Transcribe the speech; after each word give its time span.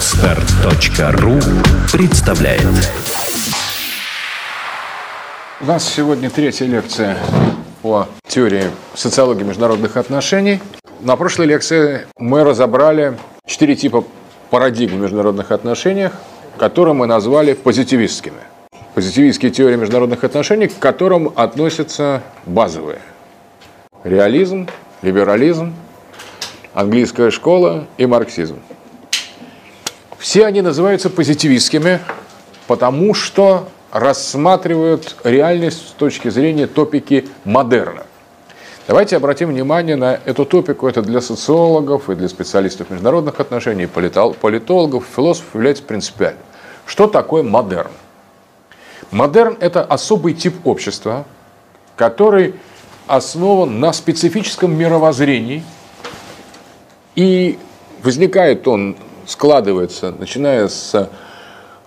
Отстар.ру 0.00 1.34
представляет 1.92 2.62
У 5.60 5.66
нас 5.66 5.86
сегодня 5.86 6.30
третья 6.30 6.64
лекция 6.64 7.18
по 7.82 8.08
теории 8.26 8.64
социологии 8.94 9.42
международных 9.42 9.98
отношений. 9.98 10.60
На 11.02 11.16
прошлой 11.16 11.48
лекции 11.48 12.06
мы 12.18 12.44
разобрали 12.44 13.18
четыре 13.44 13.76
типа 13.76 14.02
парадигм 14.48 14.96
в 14.96 15.00
международных 15.00 15.52
отношениях, 15.52 16.14
которые 16.56 16.94
мы 16.94 17.04
назвали 17.06 17.52
позитивистскими. 17.52 18.40
Позитивистские 18.94 19.50
теории 19.50 19.76
международных 19.76 20.24
отношений, 20.24 20.68
к 20.68 20.78
которым 20.78 21.30
относятся 21.36 22.22
базовые. 22.46 23.00
Реализм, 24.04 24.66
либерализм, 25.02 25.74
английская 26.72 27.30
школа 27.30 27.86
и 27.98 28.06
марксизм. 28.06 28.56
Все 30.20 30.44
они 30.44 30.60
называются 30.60 31.08
позитивистскими, 31.08 31.98
потому 32.66 33.14
что 33.14 33.70
рассматривают 33.90 35.16
реальность 35.24 35.88
с 35.88 35.92
точки 35.92 36.28
зрения 36.28 36.66
топики 36.66 37.26
модерна. 37.46 38.02
Давайте 38.86 39.16
обратим 39.16 39.48
внимание 39.48 39.96
на 39.96 40.20
эту 40.26 40.44
топику. 40.44 40.86
Это 40.86 41.00
для 41.00 41.22
социологов 41.22 42.10
и 42.10 42.14
для 42.14 42.28
специалистов 42.28 42.90
международных 42.90 43.40
отношений, 43.40 43.86
политологов, 43.86 45.06
философов 45.16 45.54
является 45.54 45.84
принципиальным. 45.84 46.42
Что 46.84 47.06
такое 47.06 47.42
модерн? 47.42 47.90
Модерн– 49.12 49.56
это 49.60 49.82
особый 49.82 50.34
тип 50.34 50.66
общества, 50.66 51.24
который 51.96 52.56
основан 53.06 53.80
на 53.80 53.94
специфическом 53.94 54.76
мировоззрении, 54.76 55.64
и 57.16 57.58
возникает 58.02 58.68
он, 58.68 58.96
складывается, 59.26 60.12
начиная 60.16 60.68
с 60.68 61.08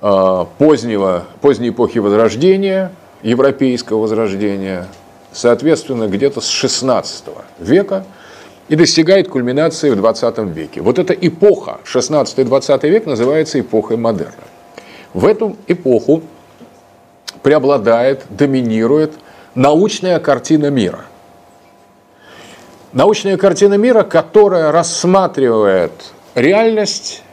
э, 0.02 0.46
позднего, 0.58 1.26
поздней 1.42 1.70
эпохи 1.70 2.00
Возрождения, 2.00 2.92
европейского 3.22 4.00
Возрождения, 4.00 4.88
соответственно, 5.32 6.08
где-то 6.08 6.42
с 6.42 6.48
16 6.48 7.26
века, 7.60 8.06
и 8.70 8.76
достигает 8.76 9.28
кульминации 9.28 9.90
в 9.90 9.96
20 9.96 10.38
веке. 10.56 10.82
Вот 10.82 10.98
эта 11.00 11.14
эпоха, 11.14 11.80
16-20 11.86 12.90
век, 12.90 13.06
называется 13.06 13.60
эпохой 13.60 13.98
модерна. 13.98 14.44
В 15.14 15.26
эту 15.26 15.58
эпоху 15.68 16.24
преобладает, 17.42 18.24
доминирует 18.30 19.14
научная 19.54 20.20
картина 20.20 20.68
мира. 20.68 21.06
Научная 22.94 23.38
картина 23.38 23.74
мира, 23.74 24.04
которая 24.04 24.72
рассматривает 24.72 25.92
реальность 26.36 27.24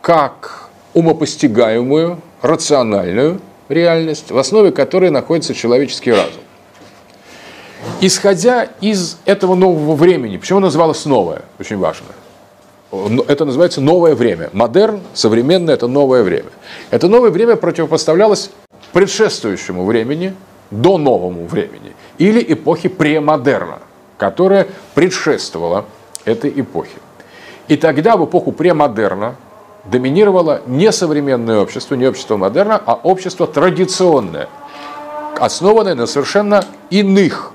как 0.00 0.68
умопостигаемую, 0.94 2.20
рациональную 2.42 3.40
реальность, 3.68 4.30
в 4.30 4.38
основе 4.38 4.70
которой 4.70 5.10
находится 5.10 5.54
человеческий 5.54 6.12
разум. 6.12 6.42
Исходя 8.00 8.68
из 8.80 9.18
этого 9.24 9.54
нового 9.54 9.94
времени, 9.94 10.36
почему 10.36 10.60
называлось 10.60 11.04
новое, 11.04 11.42
очень 11.58 11.76
важно, 11.76 12.06
это 13.28 13.44
называется 13.44 13.80
новое 13.80 14.14
время. 14.14 14.50
Модерн, 14.52 15.00
современное– 15.12 15.74
это 15.76 15.88
новое 15.88 16.22
время. 16.22 16.50
Это 16.90 17.08
новое 17.08 17.30
время 17.30 17.56
противопоставлялось 17.56 18.50
предшествующему 18.92 19.84
времени, 19.84 20.34
до 20.70 20.98
новому 20.98 21.46
времени, 21.46 21.94
или 22.18 22.44
эпохи 22.52 22.88
премодерна, 22.88 23.78
которая 24.18 24.66
предшествовала 24.94 25.84
этой 26.24 26.50
эпохе. 26.50 26.98
И 27.68 27.76
тогда, 27.76 28.16
в 28.16 28.24
эпоху 28.24 28.52
премодерна, 28.52 29.36
доминировало 29.84 30.62
не 30.66 30.92
современное 30.92 31.60
общество, 31.60 31.94
не 31.94 32.06
общество 32.06 32.36
модерна, 32.36 32.80
а 32.84 32.94
общество 32.94 33.46
традиционное, 33.46 34.48
основанное 35.38 35.94
на 35.94 36.06
совершенно 36.06 36.64
иных 36.90 37.52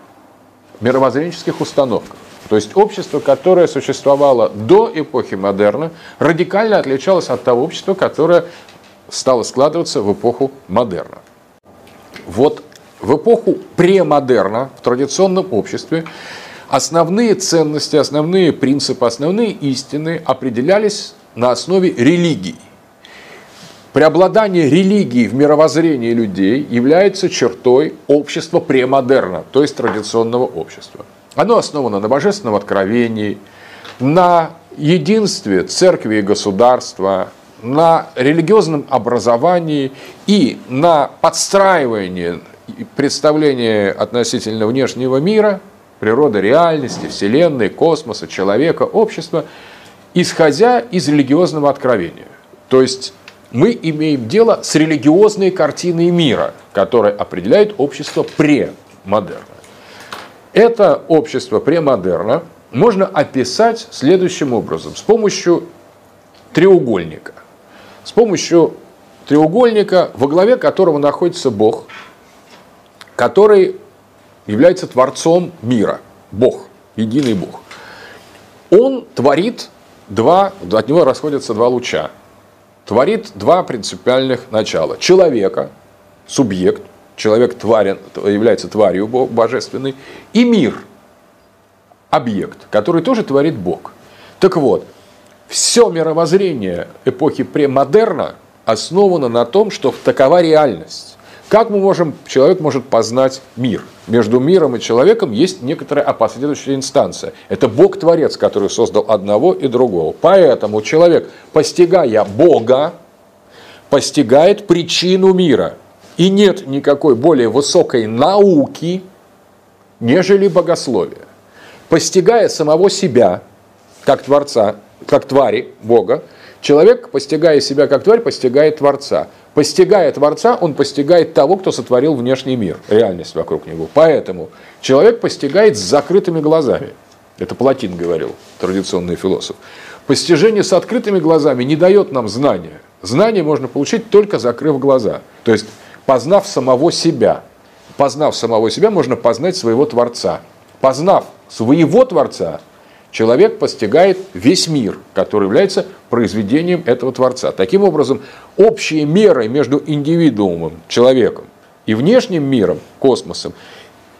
мировоззренческих 0.81 1.62
установках. 1.62 2.18
То 2.50 2.56
есть 2.58 2.75
общество, 2.75 3.19
которое 3.19 3.68
существовало 3.68 4.50
до 4.50 4.91
эпохи 4.94 5.35
модерна, 5.35 5.91
радикально 6.19 6.80
отличалось 6.80 7.30
от 7.30 7.44
того 7.44 7.64
общества, 7.64 7.94
которое 7.94 8.46
стало 9.09 9.44
складываться 9.44 10.02
в 10.02 10.12
эпоху 10.12 10.52
модерна. 10.68 11.19
Вот 12.28 12.64
в 13.00 13.16
эпоху 13.16 13.56
премодерна, 13.75 14.69
в 14.78 14.81
традиционном 14.81 15.47
обществе, 15.52 16.06
основные 16.72 17.36
ценности, 17.36 17.98
основные 17.98 18.54
принципы, 18.54 19.06
основные 19.06 19.52
истины 19.52 20.22
определялись 20.24 21.14
на 21.36 21.52
основе 21.52 21.92
религий. 21.92 22.56
Преобладание 23.92 24.70
религии 24.70 25.28
в 25.28 25.34
мировоззрении 25.34 26.14
людей 26.14 26.66
является 26.70 27.30
чертой 27.30 27.96
общества 28.08 28.62
премодерна, 28.62 29.44
то 29.52 29.62
есть 29.64 29.76
традиционного 29.76 30.46
общества. 30.46 31.06
Оно 31.36 31.58
основано 31.58 32.00
на 32.00 32.08
божественном 32.08 32.56
откровении, 32.56 33.38
на 34.00 34.52
единстве 34.78 35.64
церкви 35.64 36.20
и 36.20 36.22
государства, 36.22 37.32
на 37.62 38.08
религиозном 38.16 38.86
образовании 38.90 39.92
и 40.26 40.58
на 40.70 41.12
подстраивании 41.20 42.40
представления 42.96 43.92
относительно 43.92 44.68
внешнего 44.68 45.18
мира, 45.18 45.59
природы 46.01 46.41
реальности, 46.41 47.06
Вселенной, 47.06 47.69
космоса, 47.69 48.28
человека, 48.28 48.81
общества, 48.81 49.45
исходя 50.16 50.79
из 50.79 51.07
религиозного 51.07 51.69
откровения. 51.69 52.28
То 52.69 52.81
есть 52.81 53.13
мы 53.51 53.78
имеем 53.79 54.28
дело 54.28 54.61
с 54.63 54.73
религиозной 54.73 55.51
картиной 55.51 56.09
мира, 56.09 56.56
которая 56.73 57.13
определяет 57.13 57.75
общество 57.78 58.23
премодерна. 58.23 59.45
Это 60.53 61.03
общество 61.07 61.59
премодерна 61.59 62.44
можно 62.72 63.06
описать 63.06 63.88
следующим 63.91 64.53
образом, 64.53 64.95
с 64.95 65.01
помощью 65.01 65.66
треугольника. 66.51 67.34
С 68.03 68.11
помощью 68.11 68.73
треугольника, 69.28 70.09
во 70.16 70.28
главе 70.28 70.57
которого 70.57 70.97
находится 70.97 71.51
Бог, 71.51 71.84
который 73.16 73.75
является 74.47 74.88
творцом 74.88 75.52
мира, 75.62 76.02
Бог, 76.31 76.68
единый 76.96 77.34
Бог. 77.34 77.62
Он 78.69 79.06
творит 79.16 79.69
два, 80.07 80.53
от 80.72 80.88
него 80.88 81.03
расходятся 81.03 81.53
два 81.53 81.68
луча, 81.68 82.12
творит 82.85 83.31
два 83.35 83.63
принципиальных 83.63 84.52
начала. 84.52 84.97
Человека, 84.97 85.69
субъект, 86.28 86.81
человек 87.16 87.57
тварен, 87.57 88.00
является 88.16 88.68
тварью 88.68 89.07
божественной, 89.07 89.96
и 90.34 90.44
мир, 90.44 90.84
объект, 92.09 92.58
который 92.69 93.02
тоже 93.02 93.23
творит 93.23 93.58
Бог. 93.58 93.94
Так 94.40 94.58
вот, 94.58 94.85
все 95.47 95.90
мировоззрение 95.90 96.88
эпохи 97.06 97.44
премодерна 97.44 98.35
основано 98.66 99.28
на 99.28 99.46
том, 99.46 99.69
что 99.72 99.94
такова 100.03 100.41
реальность. 100.41 101.18
Как 101.51 101.69
мы 101.69 101.79
можем, 101.79 102.13
человек 102.28 102.62
может 102.62 102.85
познать 102.85 103.41
мир? 103.57 103.84
Между 104.07 104.39
миром 104.39 104.78
и 104.78 104.79
человеком 104.79 105.34
есть 105.34 105.62
некоторая 105.62 106.06
опосредующая 106.06 106.75
инстанция. 106.75 107.34
Это 107.50 107.67
Бог-творец, 107.67 108.38
который 108.38 108.69
создал 108.69 109.03
одного 109.09 109.51
и 109.51 109.67
другого. 109.67 110.16
Поэтому 110.22 110.81
человек, 110.81 111.29
постигая 111.51 112.23
Бога, 112.23 112.94
постигает 113.90 114.66
причину 114.66 115.34
мира. 115.34 115.73
И 116.16 116.29
нет 116.29 116.67
никакой 116.67 117.16
более 117.16 117.50
высокой 117.50 118.07
науки, 118.07 119.03
нежели 120.00 120.47
богословие. 120.47 121.25
Постигая 121.90 122.47
самого 122.47 122.90
себя, 122.90 123.41
как 124.06 124.23
Творца, 124.23 124.78
как 125.06 125.25
твари 125.25 125.73
Бога, 125.84 126.23
человек, 126.61 127.09
постигая 127.09 127.59
себя 127.59 127.87
как 127.87 128.03
тварь, 128.03 128.22
постигает 128.22 128.78
Творца. 128.78 129.28
Постигая 129.53 130.11
Творца, 130.11 130.58
он 130.59 130.73
постигает 130.73 131.34
того, 131.34 131.58
кто 131.58 131.72
сотворил 131.72 132.13
внешний 132.16 132.55
мир, 132.55 132.79
реальность 132.87 133.35
вокруг 133.35 133.67
него. 133.67 133.90
Поэтому 133.93 134.49
человек 134.79 135.19
постигает 135.19 135.78
с 135.78 135.81
закрытыми 135.81 136.40
глазами. 136.40 136.91
Это 137.37 137.55
Платин 137.55 137.97
говорил, 137.97 138.35
традиционный 138.59 139.16
философ. 139.16 139.55
Постижение 140.08 140.63
с 140.63 140.73
открытыми 140.73 141.19
глазами 141.19 141.63
не 141.63 141.75
дает 141.75 142.11
нам 142.11 142.28
знания. 142.29 142.81
Знание 143.02 143.43
можно 143.43 143.67
получить 143.67 144.09
только 144.09 144.40
закрыв 144.40 144.79
глаза. 144.79 145.22
То 145.43 145.52
есть 145.52 145.66
познав 146.05 146.47
самого 146.47 146.91
себя. 146.91 147.43
Познав 147.97 148.35
самого 148.35 148.69
себя, 148.69 148.90
можно 148.90 149.16
познать 149.16 149.55
своего 149.55 149.85
Творца. 149.85 150.41
Познав 150.79 151.25
своего 151.49 152.05
Творца, 152.05 152.61
человек 153.11 153.59
постигает 153.59 154.17
весь 154.34 154.67
мир, 154.67 154.97
который 155.13 155.46
является 155.46 155.85
произведением 156.09 156.84
этого 156.85 157.11
Творца. 157.11 157.52
Таким 157.52 157.84
образом, 157.84 158.22
общие 158.58 159.05
меры 159.05 159.47
между 159.47 159.81
индивидуумом, 159.85 160.73
человеком, 160.87 161.46
и 161.85 161.93
внешним 161.93 162.43
миром, 162.43 162.79
космосом, 162.99 163.53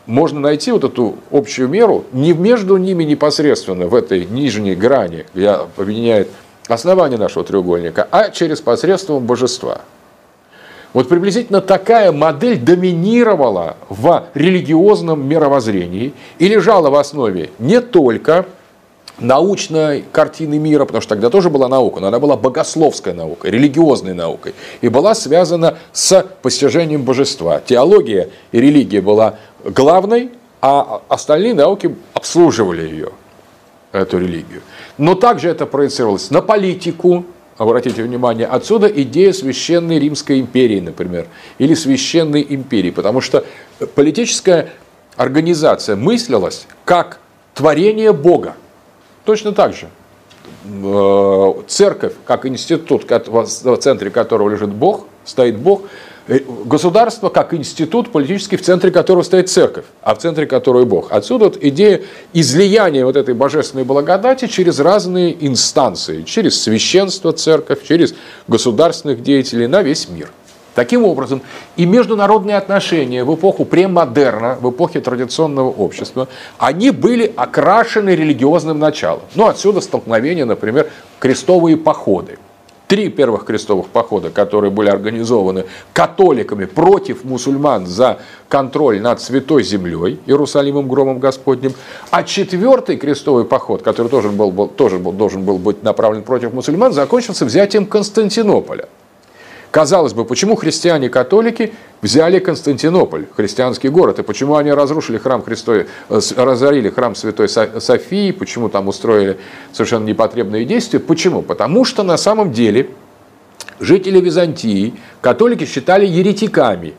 можно 0.06 0.40
найти 0.40 0.72
вот 0.72 0.84
эту 0.84 1.16
общую 1.32 1.70
меру 1.70 2.06
не 2.12 2.34
между 2.34 2.78
ними 2.78 3.04
непосредственно, 3.04 3.88
в 3.88 3.96
этой 3.96 4.26
нижней 4.26 4.76
грани, 4.76 5.26
где 5.34 5.50
объединяет 5.50 6.28
основание 6.68 7.18
нашего 7.18 7.46
треугольника, 7.46 8.08
а 8.12 8.30
через 8.30 8.62
посредством 8.62 9.26
божества. 9.26 9.82
Вот 10.94 11.08
приблизительно 11.08 11.62
такая 11.62 12.12
модель 12.12 12.58
доминировала 12.58 13.78
в 13.88 14.26
религиозном 14.34 15.26
мировоззрении 15.26 16.14
и 16.38 16.48
лежала 16.50 16.90
в 16.90 16.96
основе 16.96 17.50
не 17.60 17.80
только 17.80 18.46
научной 19.22 20.04
картины 20.12 20.60
мира, 20.60 20.86
потому 20.86 21.02
что 21.02 21.10
тогда 21.10 21.30
тоже 21.30 21.50
была 21.50 21.68
наука, 21.68 22.00
но 22.00 22.08
она 22.08 22.20
была 22.20 22.36
богословской 22.36 23.14
наукой, 23.14 23.52
религиозной 23.52 24.14
наукой, 24.14 24.54
и 24.82 24.90
была 24.90 25.16
связана 25.16 25.78
с 25.94 26.26
постижением 26.42 27.04
божества. 27.04 27.62
Теология 27.66 28.30
и 28.52 28.60
религия 28.60 29.02
была 29.02 29.36
главной, 29.64 30.32
а 30.62 31.02
остальные 31.08 31.54
науки 31.54 31.96
обслуживали 32.14 32.84
ее, 32.84 33.10
эту 33.92 34.20
религию. 34.20 34.62
Но 34.98 35.16
также 35.16 35.50
это 35.50 35.66
проецировалось 35.66 36.30
на 36.32 36.42
политику, 36.42 37.26
обратите 37.58 38.04
внимание, 38.04 38.48
отсюда 38.48 38.88
идея 38.88 39.34
священной 39.34 40.00
Римской 40.00 40.40
империи, 40.40 40.80
например, 40.80 41.28
или 41.58 41.74
священной 41.74 42.46
империи, 42.48 42.92
потому 42.92 43.22
что 43.22 43.46
политическая 43.96 44.70
организация 45.16 45.96
мыслилась 45.96 46.66
как 46.86 47.20
творение 47.54 48.14
Бога. 48.14 48.56
Точно 49.32 49.54
так 49.54 49.74
же. 49.74 49.88
Э, 50.66 51.54
церковь, 51.66 52.12
как 52.26 52.46
институт, 52.46 53.10
в 53.10 53.78
центре 53.78 54.10
которого 54.10 54.50
лежит 54.50 54.72
Бог, 54.72 55.06
стоит 55.24 55.56
Бог, 55.56 55.84
э, 56.28 56.40
государство 56.66 57.30
как 57.30 57.54
институт 57.54 58.12
политический, 58.12 58.58
в 58.58 58.62
центре 58.62 58.92
которого 58.92 59.24
стоит 59.24 59.50
церковь, 59.50 59.86
а 60.02 60.16
в 60.16 60.18
центре 60.18 60.48
которого 60.48 60.84
Бог. 60.84 61.14
Отсюда 61.14 61.46
вот 61.46 61.58
идея 61.62 62.02
излияния 62.34 63.06
вот 63.06 63.16
этой 63.16 63.34
божественной 63.34 63.86
благодати 63.86 64.48
через 64.48 64.82
разные 64.82 65.34
инстанции, 65.48 66.24
через 66.24 66.62
священство 66.62 67.32
церковь, 67.32 67.88
через 67.88 68.14
государственных 68.50 69.24
деятелей 69.24 69.68
на 69.68 69.82
весь 69.82 70.10
мир– 70.10 70.30
Таким 70.74 71.04
образом, 71.04 71.42
и 71.76 71.86
международные 71.86 72.56
отношения 72.56 73.26
в 73.26 73.36
эпоху 73.36 73.66
премодерна, 73.66 74.58
в 74.62 74.70
эпохе 74.70 75.02
традиционного 75.02 75.70
общества, 75.70 76.30
они 76.58 76.92
были 76.92 77.32
окрашены 77.36 78.12
религиозным 78.12 78.80
началом. 78.80 79.24
Ну, 79.36 79.48
отсюда 79.48 79.82
столкновение, 79.82 80.46
например, 80.46 80.90
крестовые 81.20 81.76
походы. 81.76 82.38
Три 82.88 83.10
первых 83.10 83.46
крестовых 83.46 83.88
похода, 83.88 84.30
которые 84.30 84.72
были 84.72 84.90
организованы 84.90 85.66
католиками 85.94 86.66
против 86.66 87.24
мусульман 87.24 87.86
за 87.86 88.20
контроль 88.50 89.02
над 89.02 89.22
Святой 89.22 89.64
Землей, 89.64 90.20
Иерусалимом, 90.26 90.90
громом 90.90 91.20
Господним. 91.20 91.74
А 92.12 92.24
четвертый 92.24 92.98
крестовый 92.98 93.46
поход, 93.46 93.82
который 93.82 94.08
тоже, 94.08 94.30
был, 94.30 94.68
тоже 94.68 95.00
должен 95.00 95.44
был 95.44 95.58
быть 95.58 95.84
направлен 95.84 96.24
против 96.24 96.54
мусульман, 96.54 96.92
закончился 96.92 97.46
взятием 97.46 97.86
Константинополя. 97.86 98.88
Казалось 99.72 100.14
бы, 100.14 100.26
почему 100.26 100.58
христиане-католики 100.58 101.74
взяли 102.02 102.40
Константинополь, 102.40 103.28
христианский 103.38 103.88
город, 103.88 104.20
и 104.20 104.24
почему 104.24 104.58
они 104.58 104.74
разрушили 104.74 105.18
храм 105.18 105.42
Христовый, 105.42 105.88
э, 106.10 106.20
разорили 106.36 106.90
храм 106.90 107.16
Святой 107.16 107.48
Софии, 107.48 108.32
почему 108.32 108.68
там 108.68 108.90
устроили 108.90 109.38
совершенно 109.72 110.04
непотребные 110.04 110.66
действия? 110.66 111.00
Почему? 111.00 111.42
Потому 111.42 111.86
что 111.86 112.04
на 112.04 112.18
самом 112.18 112.52
деле 112.52 112.90
жители 113.80 114.20
Византии 114.20 114.94
католики 115.22 115.66
считали 115.66 116.06
еретиками, 116.06 116.94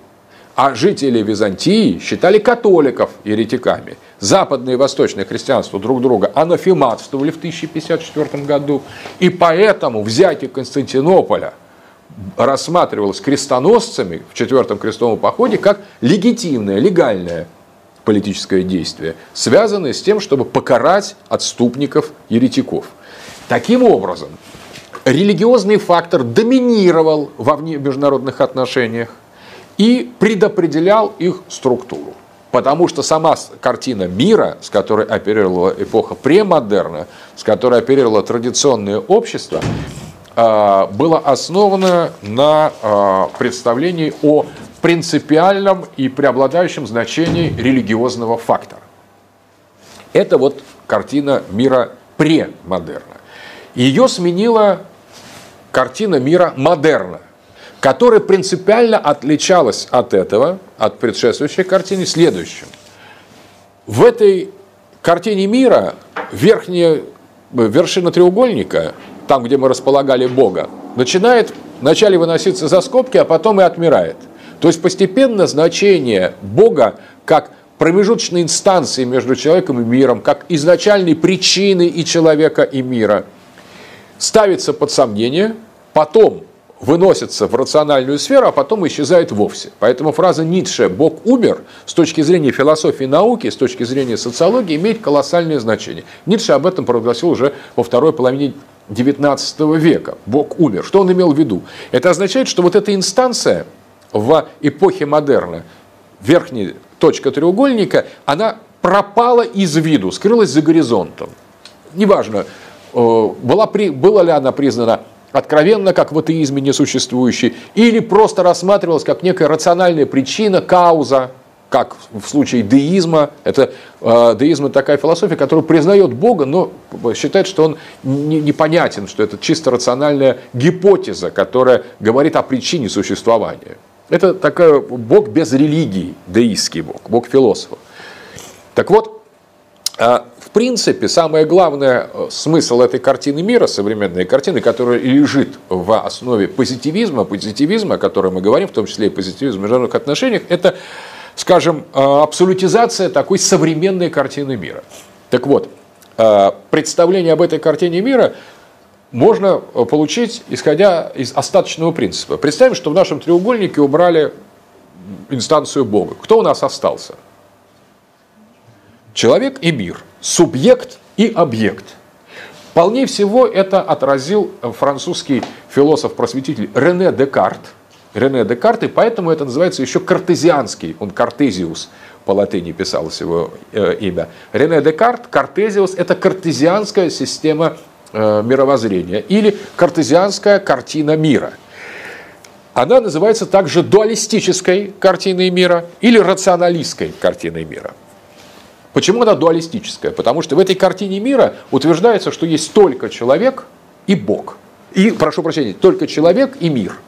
а 0.56 0.74
жители 0.74 1.20
Византии 1.20 1.98
считали 1.98 2.38
католиков 2.38 3.10
еретиками. 3.24 3.98
Западное 4.18 4.74
и 4.74 4.76
восточное 4.78 5.26
христианство 5.26 5.78
друг 5.78 6.00
друга 6.00 6.32
анафематствовали 6.34 7.32
в 7.32 7.36
1054 7.36 8.44
году, 8.44 8.80
и 9.18 9.28
поэтому 9.28 10.02
взятие 10.02 10.48
Константинополя– 10.48 11.52
рассматривалось 12.36 13.20
крестоносцами 13.20 14.22
в 14.30 14.34
четвертом 14.34 14.78
крестовом 14.78 15.18
походе 15.18 15.58
как 15.58 15.80
легитимное, 16.00 16.78
легальное 16.78 17.46
политическое 18.04 18.62
действие, 18.62 19.14
связанное 19.32 19.92
с 19.92 20.02
тем, 20.02 20.20
чтобы 20.20 20.44
покарать 20.44 21.16
отступников, 21.28 22.12
еретиков. 22.28 22.86
Таким 23.48 23.82
образом, 23.82 24.30
религиозный 25.04 25.76
фактор 25.76 26.22
доминировал 26.22 27.30
во 27.36 27.56
международных 27.56 28.40
отношениях 28.40 29.10
и 29.78 30.12
предопределял 30.18 31.14
их 31.18 31.42
структуру. 31.48 32.14
Потому 32.50 32.86
что 32.86 33.02
сама 33.02 33.34
картина 33.60 34.06
мира, 34.06 34.58
с 34.60 34.68
которой 34.68 35.06
оперировала 35.06 35.74
эпоха 35.76 36.14
премодерна, 36.14 37.06
с 37.34 37.42
которой 37.44 37.78
оперировало 37.78 38.22
традиционное 38.22 38.98
общество, 38.98 39.60
было 40.34 41.18
основано 41.18 42.12
на 42.22 42.72
а, 42.82 43.30
представлении 43.38 44.14
о 44.22 44.46
принципиальном 44.80 45.86
и 45.96 46.08
преобладающем 46.08 46.86
значении 46.86 47.54
религиозного 47.56 48.38
фактора. 48.38 48.80
Это 50.12 50.38
вот 50.38 50.62
картина 50.86 51.42
мира 51.50 51.92
премодерна. 52.16 53.16
Ее 53.74 54.08
сменила 54.08 54.82
картина 55.70 56.16
мира 56.16 56.52
модерна, 56.56 57.20
которая 57.80 58.20
принципиально 58.20 58.98
отличалась 58.98 59.88
от 59.90 60.14
этого, 60.14 60.58
от 60.78 60.98
предшествующей 60.98 61.64
картины, 61.64 62.06
следующим. 62.06 62.66
В 63.86 64.04
этой 64.04 64.50
картине 65.00 65.46
мира 65.46 65.94
верхняя 66.30 67.02
вершина 67.52 68.12
треугольника 68.12 68.94
там, 69.26 69.42
где 69.44 69.56
мы 69.56 69.68
располагали 69.68 70.26
Бога, 70.26 70.68
начинает 70.96 71.52
вначале 71.80 72.18
выноситься 72.18 72.68
за 72.68 72.80
скобки, 72.80 73.16
а 73.16 73.24
потом 73.24 73.60
и 73.60 73.64
отмирает. 73.64 74.16
То 74.60 74.68
есть 74.68 74.80
постепенно 74.80 75.46
значение 75.46 76.34
Бога 76.42 76.96
как 77.24 77.50
промежуточной 77.78 78.42
инстанции 78.42 79.04
между 79.04 79.34
человеком 79.34 79.80
и 79.80 79.84
миром, 79.84 80.20
как 80.20 80.46
изначальной 80.48 81.16
причины 81.16 81.88
и 81.88 82.04
человека, 82.04 82.62
и 82.62 82.80
мира, 82.80 83.24
ставится 84.18 84.72
под 84.72 84.92
сомнение, 84.92 85.56
потом 85.92 86.44
выносится 86.82 87.46
в 87.46 87.54
рациональную 87.54 88.18
сферу, 88.18 88.48
а 88.48 88.52
потом 88.52 88.86
исчезает 88.86 89.30
вовсе. 89.30 89.70
Поэтому 89.78 90.12
фраза 90.12 90.44
Ницше 90.44 90.88
«Бог 90.88 91.24
умер» 91.24 91.62
с 91.86 91.94
точки 91.94 92.20
зрения 92.22 92.50
философии 92.50 93.04
науки, 93.04 93.48
с 93.48 93.56
точки 93.56 93.84
зрения 93.84 94.16
социологии 94.16 94.76
имеет 94.76 95.00
колоссальное 95.00 95.60
значение. 95.60 96.04
Ницше 96.26 96.52
об 96.52 96.66
этом 96.66 96.84
провозгласил 96.84 97.30
уже 97.30 97.54
во 97.76 97.84
второй 97.84 98.12
половине 98.12 98.54
XIX 98.90 99.78
века. 99.78 100.18
Бог 100.26 100.58
умер. 100.58 100.84
Что 100.84 101.00
он 101.00 101.12
имел 101.12 101.32
в 101.32 101.38
виду? 101.38 101.62
Это 101.92 102.10
означает, 102.10 102.48
что 102.48 102.62
вот 102.62 102.74
эта 102.74 102.92
инстанция 102.92 103.64
в 104.12 104.48
эпохе 104.60 105.06
модерна, 105.06 105.62
верхняя 106.20 106.74
точка 106.98 107.30
треугольника, 107.30 108.06
она 108.26 108.56
пропала 108.80 109.42
из 109.42 109.76
виду, 109.76 110.10
скрылась 110.10 110.50
за 110.50 110.62
горизонтом. 110.62 111.30
Неважно, 111.94 112.44
э, 112.92 113.28
была, 113.40 113.66
была 113.68 114.22
ли 114.24 114.32
она 114.32 114.50
признана 114.50 115.02
откровенно 115.32 115.92
как 115.92 116.12
в 116.12 116.18
атеизме 116.18 116.60
несуществующей, 116.60 117.56
или 117.74 117.98
просто 118.00 118.42
рассматривалась 118.42 119.04
как 119.04 119.22
некая 119.22 119.48
рациональная 119.48 120.06
причина, 120.06 120.60
кауза, 120.60 121.30
как 121.72 121.96
в 122.12 122.28
случае 122.28 122.62
деизма. 122.62 123.30
Это, 123.44 123.72
э, 124.02 124.36
деизм– 124.38 124.66
это 124.66 124.74
такая 124.74 124.98
философия, 124.98 125.36
которая 125.36 125.64
признает 125.64 126.12
Бога, 126.12 126.44
но 126.44 126.70
считает, 127.14 127.46
что 127.46 127.64
он 127.64 127.78
не, 128.02 128.40
непонятен, 128.40 129.08
что 129.08 129.22
это 129.22 129.38
чисто 129.38 129.70
рациональная 129.70 130.38
гипотеза, 130.52 131.30
которая 131.30 131.84
говорит 131.98 132.36
о 132.36 132.42
причине 132.42 132.90
существования. 132.90 133.78
Это 134.10 134.34
такой 134.34 134.82
Бог 134.82 135.28
без 135.28 135.54
религии, 135.54 136.14
деистский 136.26 136.82
Бог, 136.82 137.00
Бог 137.08 137.26
философа. 137.26 137.78
Так 138.74 138.90
вот, 138.90 139.22
э, 139.96 140.18
принципе, 140.52 141.08
самое 141.08 141.44
главное 141.44 142.10
э, 142.12 142.28
смысл 142.30 142.80
этой 142.82 143.00
картины 143.00 143.42
мира, 143.42 143.66
современной 143.66 144.24
картины, 144.24 144.60
которая 144.60 144.98
лежит 144.98 145.58
в 145.68 146.04
основе 146.04 146.48
позитивизма, 146.48 147.24
позитивизма, 147.24 147.94
о 147.96 147.98
котором 147.98 148.34
мы 148.34 148.40
говорим, 148.40 148.68
в 148.68 148.72
том 148.72 148.86
числе 148.86 149.06
и 149.06 149.10
позитивизм 149.10 149.58
в 149.58 149.62
международных 149.62 149.94
отношениях, 149.94 150.42
это 150.48 150.76
скажем, 151.34 151.84
э, 151.94 152.00
абсолютизация 152.00 153.08
такой 153.08 153.38
современной 153.38 154.10
картины 154.10 154.56
мира. 154.56 154.84
Так 155.30 155.46
вот, 155.46 155.68
э, 156.18 156.50
представление 156.70 157.32
об 157.32 157.42
этой 157.42 157.58
картине 157.58 158.00
мира 158.02 158.34
можно 159.10 159.58
получить, 159.58 160.42
исходя 160.48 161.12
из 161.14 161.32
остаточного 161.34 161.92
принципа. 161.92 162.36
Представим, 162.36 162.74
что 162.74 162.90
в 162.90 162.94
нашем 162.94 163.20
треугольнике 163.20 163.80
убрали 163.80 164.32
инстанцию 165.30 165.84
Бога. 165.84 166.14
Кто 166.20 166.38
у 166.38 166.42
нас 166.42 166.62
остался? 166.62 167.14
Человек 169.14 169.58
и 169.60 169.72
мир, 169.72 170.02
субъект 170.22 170.98
и 171.18 171.30
объект. 171.34 171.84
Вполне 172.70 173.04
всего 173.04 173.46
это 173.46 173.82
отразил 173.82 174.50
французский 174.62 175.42
философ-просветитель 175.68 176.70
Рене 176.74 177.12
Декарт– 177.12 177.60
Рене 178.14 178.44
Декарт, 178.44 178.82
и 178.82 178.88
поэтому 178.88 179.30
это 179.30 179.44
называется 179.44 179.82
еще 179.82 180.00
картезианский, 180.00 180.96
он 180.98 181.10
картезиус, 181.10 181.88
по 182.24 182.32
латыни 182.32 182.72
писалось 182.72 183.20
его 183.20 183.50
э, 183.72 183.96
имя. 184.00 184.28
Рене 184.52 184.82
Декарт, 184.82 185.28
картезиус– 185.28 185.94
это 185.96 186.14
картезианская 186.14 187.08
система 187.08 187.78
э, 188.12 188.42
мировоззрения 188.44 189.20
или 189.20 189.56
картезианская 189.76 190.58
картина 190.58 191.16
мира. 191.16 191.54
Она 192.74 193.00
называется 193.00 193.46
также 193.46 193.82
дуалистической 193.82 194.94
картиной 194.98 195.50
мира 195.50 195.86
или 196.00 196.18
рационалистской 196.18 197.12
картиной 197.18 197.64
мира. 197.64 197.94
Почему 198.92 199.22
она 199.22 199.34
дуалистическая? 199.34 200.12
Потому 200.12 200.42
что 200.42 200.56
в 200.56 200.58
этой 200.58 200.74
картине 200.74 201.18
мира 201.20 201.54
утверждается, 201.70 202.30
что 202.30 202.44
есть 202.46 202.72
только 202.72 203.08
человек 203.08 203.64
и 204.06 204.14
Бог. 204.14 204.58
И, 204.92 205.10
прошу 205.10 205.42
прощения, 205.42 205.72
только 205.72 206.06
человек 206.06 206.56
и 206.60 206.68
мир. 206.68 206.98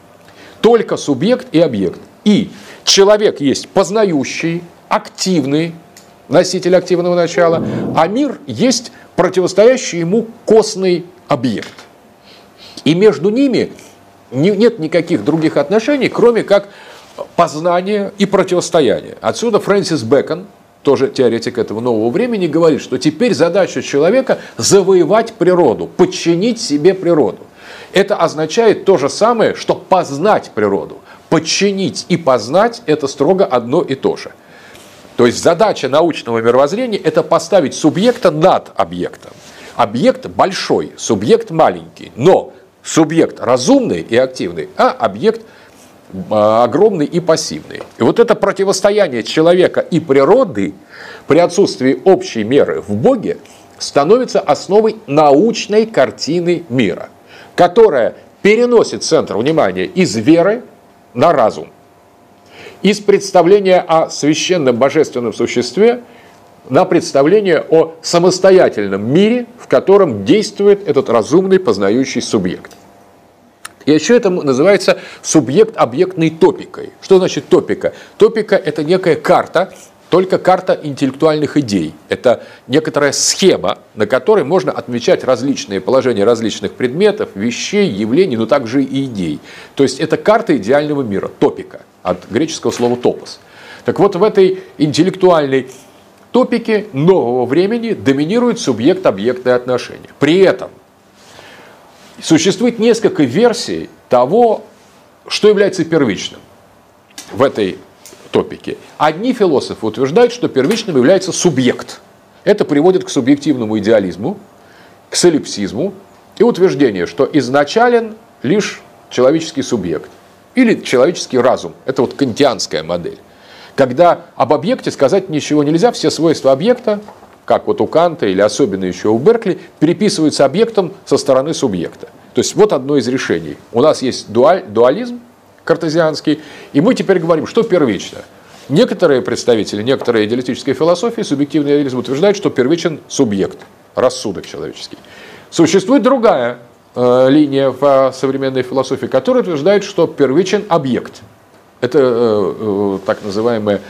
Только 0.60 0.96
субъект 0.96 1.48
и 1.52 1.60
объект. 1.60 2.00
И 2.24 2.50
человек 2.84 3.40
есть 3.40 3.68
познающий, 3.68 4.62
активный, 4.88 5.74
носитель 6.28 6.74
активного 6.74 7.14
начала, 7.14 7.62
а 7.94 8.06
мир 8.08 8.38
есть 8.46 8.92
противостоящий 9.16 9.98
ему 9.98 10.28
костный 10.46 11.04
объект. 11.28 11.74
И 12.84 12.94
между 12.94 13.28
ними 13.28 13.72
нет 14.30 14.78
никаких 14.78 15.24
других 15.24 15.58
отношений, 15.58 16.08
кроме 16.08 16.42
как 16.42 16.68
познания 17.36 18.12
и 18.16 18.24
противостояния. 18.24 19.16
Отсюда 19.20 19.60
Фрэнсис 19.60 20.02
Бэкон, 20.02 20.46
тоже 20.84 21.08
теоретик 21.08 21.58
этого 21.58 21.80
нового 21.80 22.10
времени, 22.10 22.46
говорит, 22.46 22.80
что 22.80 22.98
теперь 22.98 23.34
задача 23.34 23.82
человека 23.82 24.38
завоевать 24.56 25.32
природу, 25.32 25.88
подчинить 25.88 26.60
себе 26.60 26.94
природу. 26.94 27.40
Это 27.92 28.16
означает 28.16 28.84
то 28.84 28.98
же 28.98 29.08
самое, 29.08 29.54
что 29.56 29.74
познать 29.74 30.52
природу. 30.54 30.98
Подчинить 31.28 32.06
и 32.08 32.16
познать– 32.16 32.82
это 32.86 33.08
строго 33.08 33.44
одно 33.44 33.82
и 33.82 33.96
то 33.96 34.16
же– 34.16 34.30
то 35.16 35.26
есть 35.26 35.42
задача 35.42 35.88
научного 35.88 36.40
мировоззрения– 36.40 36.98
это 37.04 37.22
поставить 37.22 37.74
субъекта 37.74 38.30
над 38.30 38.72
объектом. 38.74 39.32
Объект 39.76 40.26
большой, 40.26 40.92
субъект 40.96 41.50
маленький, 41.50 42.12
но 42.16 42.52
субъект 42.82 43.40
разумный 43.40 44.00
и 44.00 44.16
активный, 44.16 44.68
а 44.76 44.90
объект 44.90 45.42
огромный 46.30 47.06
и 47.06 47.20
пассивный. 47.20 47.82
И 47.98 48.02
вот 48.02 48.18
это 48.18 48.34
противостояние 48.34 49.22
человека 49.22 49.80
и 49.80 50.00
природы 50.00 50.74
при 51.26 51.38
отсутствии 51.38 52.00
общей 52.04 52.44
меры 52.44 52.80
в 52.80 52.94
Боге 52.94 53.38
становится 53.78 54.40
основой 54.40 54.96
научной 55.06 55.86
картины 55.86 56.64
мира, 56.68 57.08
которая 57.56 58.14
переносит 58.42 59.02
центр 59.02 59.36
внимания 59.36 59.84
из 59.84 60.14
веры 60.16 60.62
на 61.14 61.32
разум 61.32 61.68
из 62.84 63.00
представления 63.00 63.80
о 63.80 64.10
священном 64.10 64.76
божественном 64.76 65.32
существе 65.32 66.02
на 66.68 66.84
представление 66.84 67.64
о 67.70 67.94
самостоятельном 68.02 69.10
мире, 69.10 69.46
в 69.58 69.68
котором 69.68 70.26
действует 70.26 70.86
этот 70.86 71.08
разумный 71.08 71.58
познающий 71.58 72.20
субъект. 72.20 72.72
И 73.86 73.92
еще 73.92 74.16
это 74.16 74.30
называется 74.30 74.98
субъект-объектной 75.22 76.30
топикой. 76.30 76.90
Что 77.00 77.18
значит 77.18 77.48
топика? 77.48 77.92
Топика– 78.18 78.56
это 78.64 78.82
некая 78.82 79.16
карта, 79.16 79.72
только 80.10 80.38
карта 80.38 80.78
интеллектуальных 80.80 81.56
идей. 81.56 81.94
Это 82.08 82.44
некоторая 82.68 83.12
схема, 83.12 83.78
на 83.94 84.06
которой 84.06 84.44
можно 84.44 84.70
отмечать 84.72 85.24
различные 85.24 85.80
положения 85.80 86.24
различных 86.24 86.74
предметов, 86.74 87.30
вещей, 87.34 87.90
явлений, 87.90 88.36
но 88.36 88.46
также 88.46 88.84
и 88.84 89.04
идей. 89.04 89.40
То 89.74 89.82
есть 89.82 90.00
это 90.00 90.16
карта 90.16 90.56
идеального 90.56 91.02
мира, 91.02 91.28
топика– 91.38 91.80
от 92.04 92.28
греческого 92.30 92.70
слова 92.70 92.96
«топос». 92.96 93.40
Так 93.84 93.98
вот, 93.98 94.14
в 94.14 94.22
этой 94.22 94.62
интеллектуальной 94.78 95.68
топике 96.30 96.86
нового 96.92 97.44
времени 97.46 97.92
доминирует 97.92 98.60
субъект-объектное 98.60 99.56
отношение. 99.56 100.10
При 100.20 100.38
этом 100.40 100.70
существует 102.22 102.78
несколько 102.78 103.24
версий 103.24 103.88
того, 104.08 104.64
что 105.26 105.48
является 105.48 105.84
первичным 105.84 106.40
в 107.32 107.42
этой 107.42 107.78
топике. 108.30 108.76
Одни 108.98 109.32
философы 109.32 109.86
утверждают, 109.86 110.32
что 110.32 110.48
первичным 110.48 110.96
является 110.96 111.32
субъект. 111.32 112.00
Это 112.44 112.64
приводит 112.64 113.04
к 113.04 113.08
субъективному 113.08 113.78
идеализму, 113.78 114.38
к 115.10 115.16
солипсизму 115.16 115.94
и 116.38 116.42
утверждение, 116.42 117.06
что 117.06 117.28
изначален 117.32 118.16
лишь 118.42 118.82
человеческий 119.10 119.62
субъект– 119.62 120.10
или 120.54 120.80
человеческий 120.80 121.38
разум. 121.38 121.74
Это 121.84 122.02
вот 122.02 122.14
кантианская 122.14 122.82
модель. 122.82 123.18
Когда 123.76 124.26
об 124.36 124.52
объекте 124.52 124.90
сказать 124.90 125.28
ничего 125.28 125.64
нельзя, 125.64 125.90
все 125.92 126.10
свойства 126.10 126.52
объекта, 126.52 127.00
как 127.44 127.66
вот 127.66 127.80
у 127.80 127.86
Канта 127.86 128.26
или 128.26 128.40
особенно 128.40 128.84
еще 128.84 129.08
у 129.08 129.18
Беркли, 129.18 129.58
переписываются 129.78 130.44
объектом 130.44 130.92
со 131.04 131.16
стороны 131.16 131.54
субъекта. 131.54 132.08
То 132.34 132.40
есть 132.40 132.54
вот 132.54 132.72
одно 132.72 132.96
из 132.96 133.06
решений. 133.08 133.56
У 133.72 133.80
нас 133.80 134.02
есть 134.02 134.30
дуаль, 134.32 134.64
дуализм 134.66 135.20
картезианский, 135.64 136.40
и 136.72 136.80
мы 136.80 136.94
теперь 136.94 137.18
говорим, 137.18 137.46
что 137.46 137.62
первично. 137.62 138.18
Некоторые 138.68 139.22
представители, 139.22 139.82
некоторые 139.82 140.26
идеалистической 140.26 140.74
философии, 140.74 141.22
субъективный 141.22 141.72
идеализм 141.72 141.98
утверждают, 141.98 142.36
что 142.36 142.50
первичен 142.50 143.00
субъект, 143.08 143.58
рассудок 143.94 144.46
человеческий. 144.46 144.98
Существует 145.50 146.02
другая 146.02 146.58
Э, 146.96 147.28
линия 147.28 147.70
в 147.70 147.82
э, 147.82 148.12
современной 148.12 148.62
философии, 148.62 149.06
которая 149.06 149.42
утверждает, 149.42 149.82
что 149.82 150.06
первичен 150.06 150.64
объект. 150.68 151.22
Это 151.80 151.98
э, 152.00 152.98
так 153.04 153.22
называемая 153.24 153.80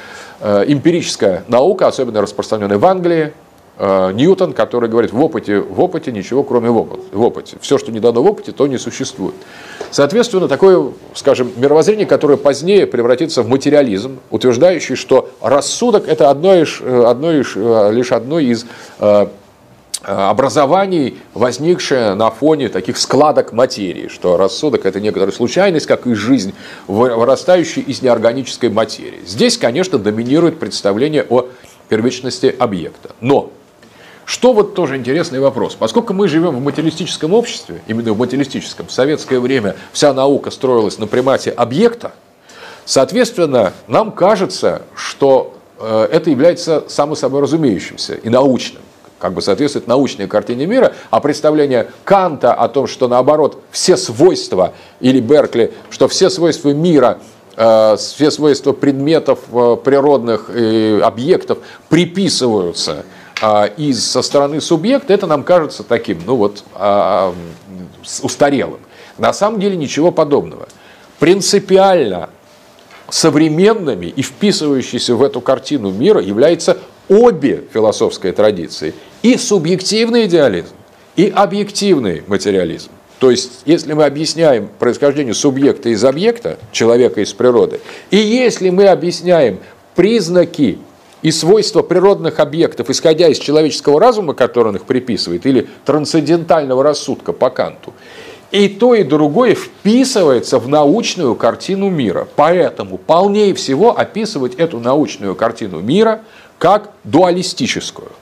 эмпирическая 0.42 1.44
наука, 1.48 1.86
особенно 1.86 2.20
распространенная 2.20 2.76
в 2.76 2.84
Англии, 2.84 3.32
Ньютон, 3.78 4.52
который 4.52 4.88
говорит, 4.88 5.12
в 5.12 5.20
опыте, 5.20 5.58
в 5.58 5.80
опыте 5.80 6.12
ничего, 6.12 6.44
кроме 6.44 6.70
в 6.70 6.76
опыте. 6.76 7.02
В 7.10 7.22
опыте. 7.22 7.56
Все, 7.60 7.76
что 7.76 7.90
не 7.90 7.98
дано 7.98 8.22
в 8.22 8.26
опыте, 8.26 8.52
то 8.52 8.66
не 8.68 8.78
существует. 8.78 9.34
Соответственно, 9.90 10.46
такое, 10.46 10.92
скажем, 11.14 11.50
мировоззрение, 11.56 12.06
которое 12.06 12.36
позднее 12.36 12.86
превратится 12.86 13.42
в 13.42 13.48
материализм, 13.48 14.20
утверждающий, 14.30 14.94
что 14.94 15.28
рассудок– 15.40 16.06
это 16.08 16.30
одно 16.30 16.54
из, 16.54 16.80
одно 16.80 17.32
из, 17.32 17.56
лишь 17.94 18.12
одно 18.12 18.38
из 18.38 18.64
Э, 20.06 20.28
образований, 20.28 21.16
возникшее 21.32 22.14
на 22.14 22.30
фоне 22.30 22.68
таких 22.68 22.98
складок 22.98 23.52
материи, 23.52 24.08
что 24.08 24.36
рассудок– 24.36 24.84
это 24.86 25.00
некоторая 25.00 25.32
случайность, 25.32 25.86
как 25.86 26.06
и 26.06 26.12
жизнь, 26.12 26.52
вырастающая 26.88 27.82
из 27.82 28.02
неорганической 28.02 28.68
материи. 28.68 29.20
Здесь, 29.26 29.56
конечно, 29.56 29.98
доминирует 29.98 30.58
представление 30.58 31.24
о 31.28 31.46
первичности 31.88 32.54
объекта. 32.58 33.12
Но 33.20 33.50
что 34.24 34.52
вот 34.52 34.74
тоже 34.74 34.96
интересный 34.96 35.40
вопрос. 35.40 35.74
Поскольку 35.74 36.12
мы 36.12 36.28
живем 36.28 36.56
в 36.56 36.60
материалистическом 36.60 37.32
обществе, 37.34 37.82
именно 37.86 38.12
в 38.12 38.18
материалистическом, 38.18 38.86
в 38.86 38.92
советское 38.92 39.38
время 39.38 39.76
вся 39.92 40.12
наука 40.12 40.50
строилась 40.50 40.98
на 40.98 41.06
примате 41.06 41.50
объекта, 41.50 42.12
соответственно, 42.84 43.72
нам 43.86 44.12
кажется, 44.12 44.82
что 44.94 45.54
э, 45.78 46.08
это 46.10 46.30
является 46.30 46.84
само 46.88 47.14
собой 47.14 47.42
разумеющимся 47.42 48.14
и 48.14 48.28
научным 48.28 48.82
как 49.20 49.32
бы 49.32 49.40
соответствует 49.40 49.86
научной 49.86 50.26
картине 50.26 50.66
мира, 50.66 50.92
а 51.08 51.18
представление 51.18 51.88
Канта 52.04 52.52
о 52.52 52.68
том, 52.68 52.86
что 52.86 53.08
наоборот 53.08 53.58
все 53.70 53.96
свойства, 53.96 54.74
или 55.00 55.18
Беркли, 55.18 55.72
что 55.88 56.08
все 56.08 56.28
свойства 56.28 56.70
мира 56.74 57.20
э, 57.56 57.96
все 57.96 58.30
свойства 58.30 58.72
предметов 58.72 59.38
э, 59.50 59.76
природных 59.82 60.50
объектов 61.02 61.58
приписываются 61.88 63.06
э, 63.40 63.70
из, 63.76 64.04
со 64.04 64.22
стороны 64.22 64.60
субъекта, 64.60 65.12
это 65.12 65.26
нам 65.26 65.44
кажется 65.44 65.82
таким, 65.82 66.20
ну 66.26 66.36
вот, 66.36 66.64
а, 66.74 67.34
устарелым. 68.22 68.80
На 69.18 69.32
самом 69.32 69.60
деле 69.60 69.76
ничего 69.76 70.10
подобного. 70.10 70.68
Принципиально 71.18 72.30
современными 73.10 74.06
и 74.06 74.22
вписывающиеся 74.22 75.14
в 75.14 75.22
эту 75.22 75.40
картину 75.40 75.90
мира 75.90 76.20
являются 76.20 76.78
обе 77.08 77.64
философской 77.72 78.32
традиции 78.32 78.94
и 79.22 79.36
субъективный 79.36 80.26
идеализм, 80.26 80.74
и 81.16 81.32
объективный 81.34 82.22
материализм. 82.26 82.90
То 83.20 83.30
есть, 83.30 83.62
если 83.64 83.92
мы 83.92 84.04
объясняем 84.04 84.68
происхождение 84.78 85.34
субъекта 85.34 85.90
из 85.90 86.04
объекта, 86.04 86.58
человека 86.72 87.20
из 87.20 87.32
природы, 87.32 87.80
и 88.10 88.16
если 88.16 88.70
мы 88.70 88.88
объясняем 88.88 89.60
признаки 89.94 90.78
и 91.24 91.30
свойства 91.32 91.82
природных 91.82 92.38
объектов, 92.38 92.90
исходя 92.90 93.28
из 93.28 93.38
человеческого 93.38 93.98
разума, 93.98 94.34
который 94.34 94.68
он 94.68 94.76
их 94.76 94.84
приписывает, 94.84 95.46
или 95.46 95.66
трансцендентального 95.86 96.84
рассудка 96.84 97.32
по 97.32 97.48
Канту, 97.48 97.94
и 98.52 98.68
то, 98.68 98.94
и 98.94 99.02
другое 99.02 99.54
вписывается 99.54 100.58
в 100.58 100.68
научную 100.68 101.34
картину 101.34 101.88
мира. 101.88 102.28
Поэтому 102.36 102.98
полнее 102.98 103.54
всего 103.54 103.98
описывать 103.98 104.56
эту 104.56 104.78
научную 104.78 105.34
картину 105.34 105.80
мира 105.80 106.20
как 106.58 106.90
дуалистическую. 107.04 108.12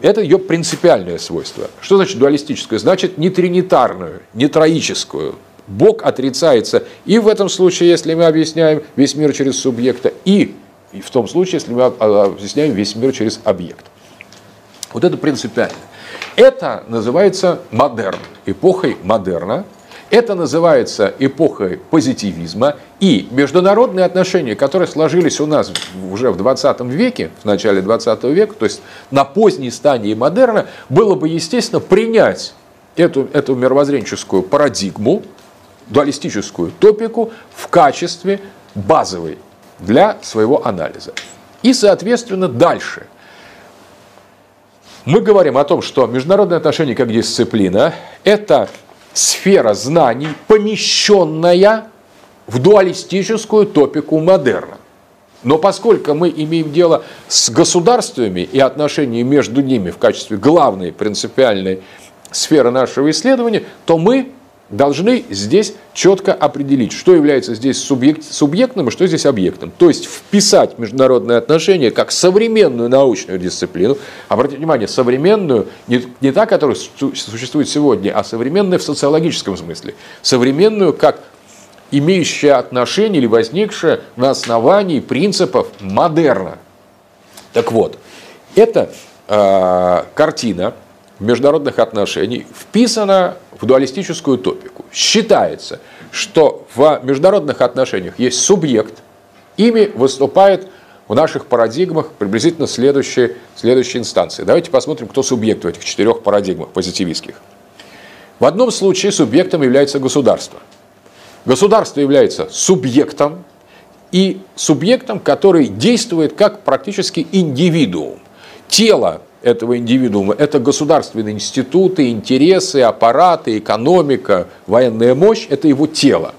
Это 0.00 0.22
ее 0.22 0.38
принципиальное 0.38 1.18
свойство. 1.18 1.68
Что 1.80 1.96
значит 1.96 2.18
дуалистическое? 2.18 2.78
Значит 2.78 3.18
не 3.18 3.28
тринитарную, 3.28 4.22
не 4.32 4.48
троическую. 4.48 5.34
Бог 5.66 6.02
отрицается 6.02 6.84
и 7.04 7.18
в 7.18 7.28
этом 7.28 7.50
случае, 7.50 7.90
если 7.90 8.14
мы 8.14 8.24
объясняем 8.24 8.82
весь 8.96 9.14
мир 9.14 9.34
через 9.34 9.60
субъекта, 9.60 10.12
и, 10.24 10.54
и 10.92 11.00
в 11.00 11.10
том 11.10 11.28
случае, 11.28 11.54
если 11.54 11.72
мы 11.72 11.84
объясняем 11.84 12.72
весь 12.72 12.94
мир 12.96 13.12
через 13.12 13.40
объект. 13.44 13.86
Вот 14.92 15.04
это 15.04 15.16
принципиально. 15.16 15.76
Это 16.36 16.84
называется 16.88 17.60
модерн, 17.70 18.18
эпохой 18.46 18.96
модерна. 19.02 19.64
Это 20.10 20.34
называется 20.34 21.12
эпохой 21.18 21.78
позитивизма. 21.90 22.76
И 22.98 23.28
международные 23.30 24.06
отношения, 24.06 24.54
которые 24.54 24.88
сложились 24.88 25.38
у 25.40 25.46
нас 25.46 25.70
уже 26.10 26.30
в 26.30 26.38
20 26.38 26.80
веке, 26.82 27.30
в 27.42 27.44
начале 27.44 27.82
20 27.82 28.24
века, 28.24 28.54
то 28.54 28.64
есть 28.64 28.80
на 29.10 29.24
поздней 29.24 29.70
стадии 29.70 30.14
модерна, 30.14 30.66
было 30.88 31.14
бы, 31.14 31.28
естественно, 31.28 31.80
принять 31.80 32.54
эту, 32.96 33.28
эту 33.34 33.54
мировоззренческую 33.54 34.42
парадигму, 34.42 35.22
дуалистическую 35.88 36.72
топику 36.78 37.30
в 37.54 37.68
качестве 37.68 38.40
базовой 38.74 39.36
для 39.78 40.18
своего 40.22 40.66
анализа. 40.66 41.12
И, 41.62 41.72
соответственно, 41.72 42.48
дальше. 42.48 43.06
Мы 45.04 45.20
говорим 45.20 45.56
о 45.56 45.64
том, 45.64 45.82
что 45.82 46.06
международные 46.06 46.58
отношения 46.58 46.94
как 46.94 47.10
дисциплина– 47.10 47.94
это 48.24 48.68
сфера 49.12 49.74
знаний, 49.74 50.28
помещенная 50.46 51.88
в 52.46 52.58
дуалистическую 52.60 53.66
топику 53.66 54.18
модерна. 54.20 54.78
Но 55.44 55.58
поскольку 55.58 56.14
мы 56.14 56.30
имеем 56.30 56.72
дело 56.72 57.04
с 57.28 57.48
государствами 57.50 58.40
и 58.40 58.58
отношения 58.58 59.22
между 59.22 59.62
ними 59.62 59.90
в 59.90 59.98
качестве 59.98 60.36
главной 60.36 60.92
принципиальной 60.92 61.82
сферы 62.30 62.70
нашего 62.70 63.10
исследования, 63.10 63.64
то 63.86 63.98
мы 63.98 64.32
должны 64.70 65.24
здесь 65.30 65.74
четко 65.94 66.32
определить, 66.34 66.92
что 66.92 67.14
является 67.14 67.54
здесь 67.54 67.82
субъект, 67.82 68.24
субъектным 68.24 68.88
и 68.88 68.90
что 68.90 69.06
здесь 69.06 69.26
объектом. 69.26 69.72
То 69.76 69.88
есть 69.88 70.06
вписать 70.06 70.78
международные 70.78 71.38
отношения 71.38 71.90
как 71.90 72.10
современную 72.10 72.88
научную 72.88 73.38
дисциплину. 73.38 73.96
Обратите 74.28 74.58
внимание, 74.58 74.88
современную, 74.88 75.68
не, 75.86 76.04
не 76.20 76.32
та, 76.32 76.46
которая 76.46 76.76
существует 76.76 77.68
сегодня, 77.68 78.12
а 78.16 78.24
современную 78.24 78.78
в 78.78 78.82
социологическом 78.82 79.56
смысле. 79.56 79.94
Современную 80.22 80.92
как 80.92 81.20
имеющая 81.90 82.52
отношение 82.52 83.18
или 83.18 83.26
возникшая 83.26 84.00
на 84.16 84.30
основании 84.30 85.00
принципов 85.00 85.68
модерна. 85.80 86.58
Так 87.54 87.72
вот, 87.72 87.98
эта 88.54 88.90
э, 89.26 90.02
картина 90.14 90.74
международных 91.20 91.78
отношений 91.78 92.46
вписана 92.54 93.36
в 93.60 93.66
дуалистическую 93.66 94.38
топику. 94.38 94.84
Считается, 94.92 95.80
что 96.10 96.66
в 96.74 97.00
международных 97.02 97.60
отношениях 97.60 98.18
есть 98.18 98.40
субъект, 98.40 98.94
ими 99.56 99.90
выступает 99.94 100.68
в 101.08 101.14
наших 101.14 101.46
парадигмах 101.46 102.12
приблизительно 102.12 102.66
следующие, 102.66 103.36
следующие 103.56 104.00
инстанции. 104.00 104.44
Давайте 104.44 104.70
посмотрим, 104.70 105.08
кто 105.08 105.22
субъект 105.22 105.64
в 105.64 105.66
этих 105.66 105.84
четырех 105.84 106.22
парадигмах 106.22 106.68
позитивистских. 106.68 107.36
В 108.38 108.44
одном 108.44 108.70
случае 108.70 109.10
субъектом 109.10 109.62
является 109.62 109.98
государство. 109.98 110.60
Государство 111.44 112.00
является 112.00 112.48
субъектом 112.50 113.44
и 114.12 114.40
субъектом, 114.54 115.18
который 115.18 115.66
действует 115.66 116.34
как 116.34 116.62
практически 116.62 117.26
индивидуум. 117.32 118.20
Тело 118.68 119.22
этого 119.42 119.78
индивидуума– 119.78 120.34
это 120.38 120.58
государственные 120.58 121.34
институты, 121.34 122.10
интересы, 122.10 122.82
аппараты, 122.82 123.58
экономика, 123.58 124.48
военная 124.66 125.14
мощь– 125.14 125.46
это 125.50 125.68
его 125.68 125.86
тело. 125.86 126.34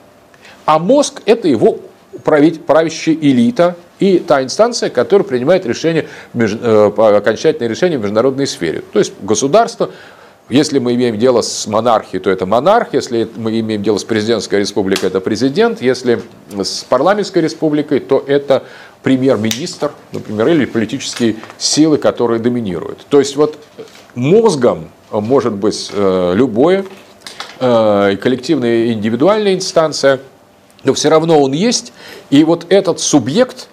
А 0.66 0.80
мозг– 0.80 1.22
это 1.26 1.48
его 1.48 1.80
правящая 2.24 3.16
элита 3.16 3.76
и 4.00 4.20
та 4.20 4.44
инстанция, 4.44 4.90
которая 4.90 5.28
принимает 5.28 5.66
решение, 5.66 6.08
э, 6.34 6.92
окончательное 6.96 7.70
решение 7.70 7.98
в 7.98 8.02
международной 8.02 8.48
сфере. 8.48 8.84
То 8.94 9.00
есть 9.00 9.14
государство, 9.22 9.90
если 10.50 10.80
мы 10.80 10.96
имеем 10.96 11.18
дело 11.18 11.42
с 11.42 11.68
монархией, 11.68 12.22
то 12.22 12.30
это 12.30 12.46
монарх, 12.46 12.94
если 12.94 13.30
мы 13.36 13.60
имеем 13.60 13.84
дело 13.84 13.98
с 13.98 14.04
президентской 14.04 14.60
республикой, 14.60 15.10
это 15.10 15.20
президент, 15.20 15.82
если 15.82 16.22
с 16.52 16.84
парламентской 16.84 17.40
республикой, 17.40 18.00
то 18.00 18.24
это 18.26 18.64
премьер-министр, 19.04 19.92
например, 20.12 20.48
или 20.50 20.66
политические 20.66 21.38
силы, 21.58 21.98
которые 21.98 22.40
доминируют. 22.40 23.06
То 23.10 23.20
есть 23.20 23.36
вот 23.36 23.58
мозгом 24.16 24.90
может 25.12 25.54
быть 25.54 25.90
э, 25.94 26.34
любое, 26.36 26.86
э, 27.60 28.18
коллективная 28.22 28.86
и 28.86 28.94
индивидуальная 28.94 29.56
инстанция, 29.56 30.20
но 30.84 30.94
все 30.94 31.10
равно 31.10 31.40
он 31.40 31.52
есть, 31.52 31.94
и 32.30 32.44
вот 32.44 32.66
этот 32.70 33.00
субъект 33.00 33.68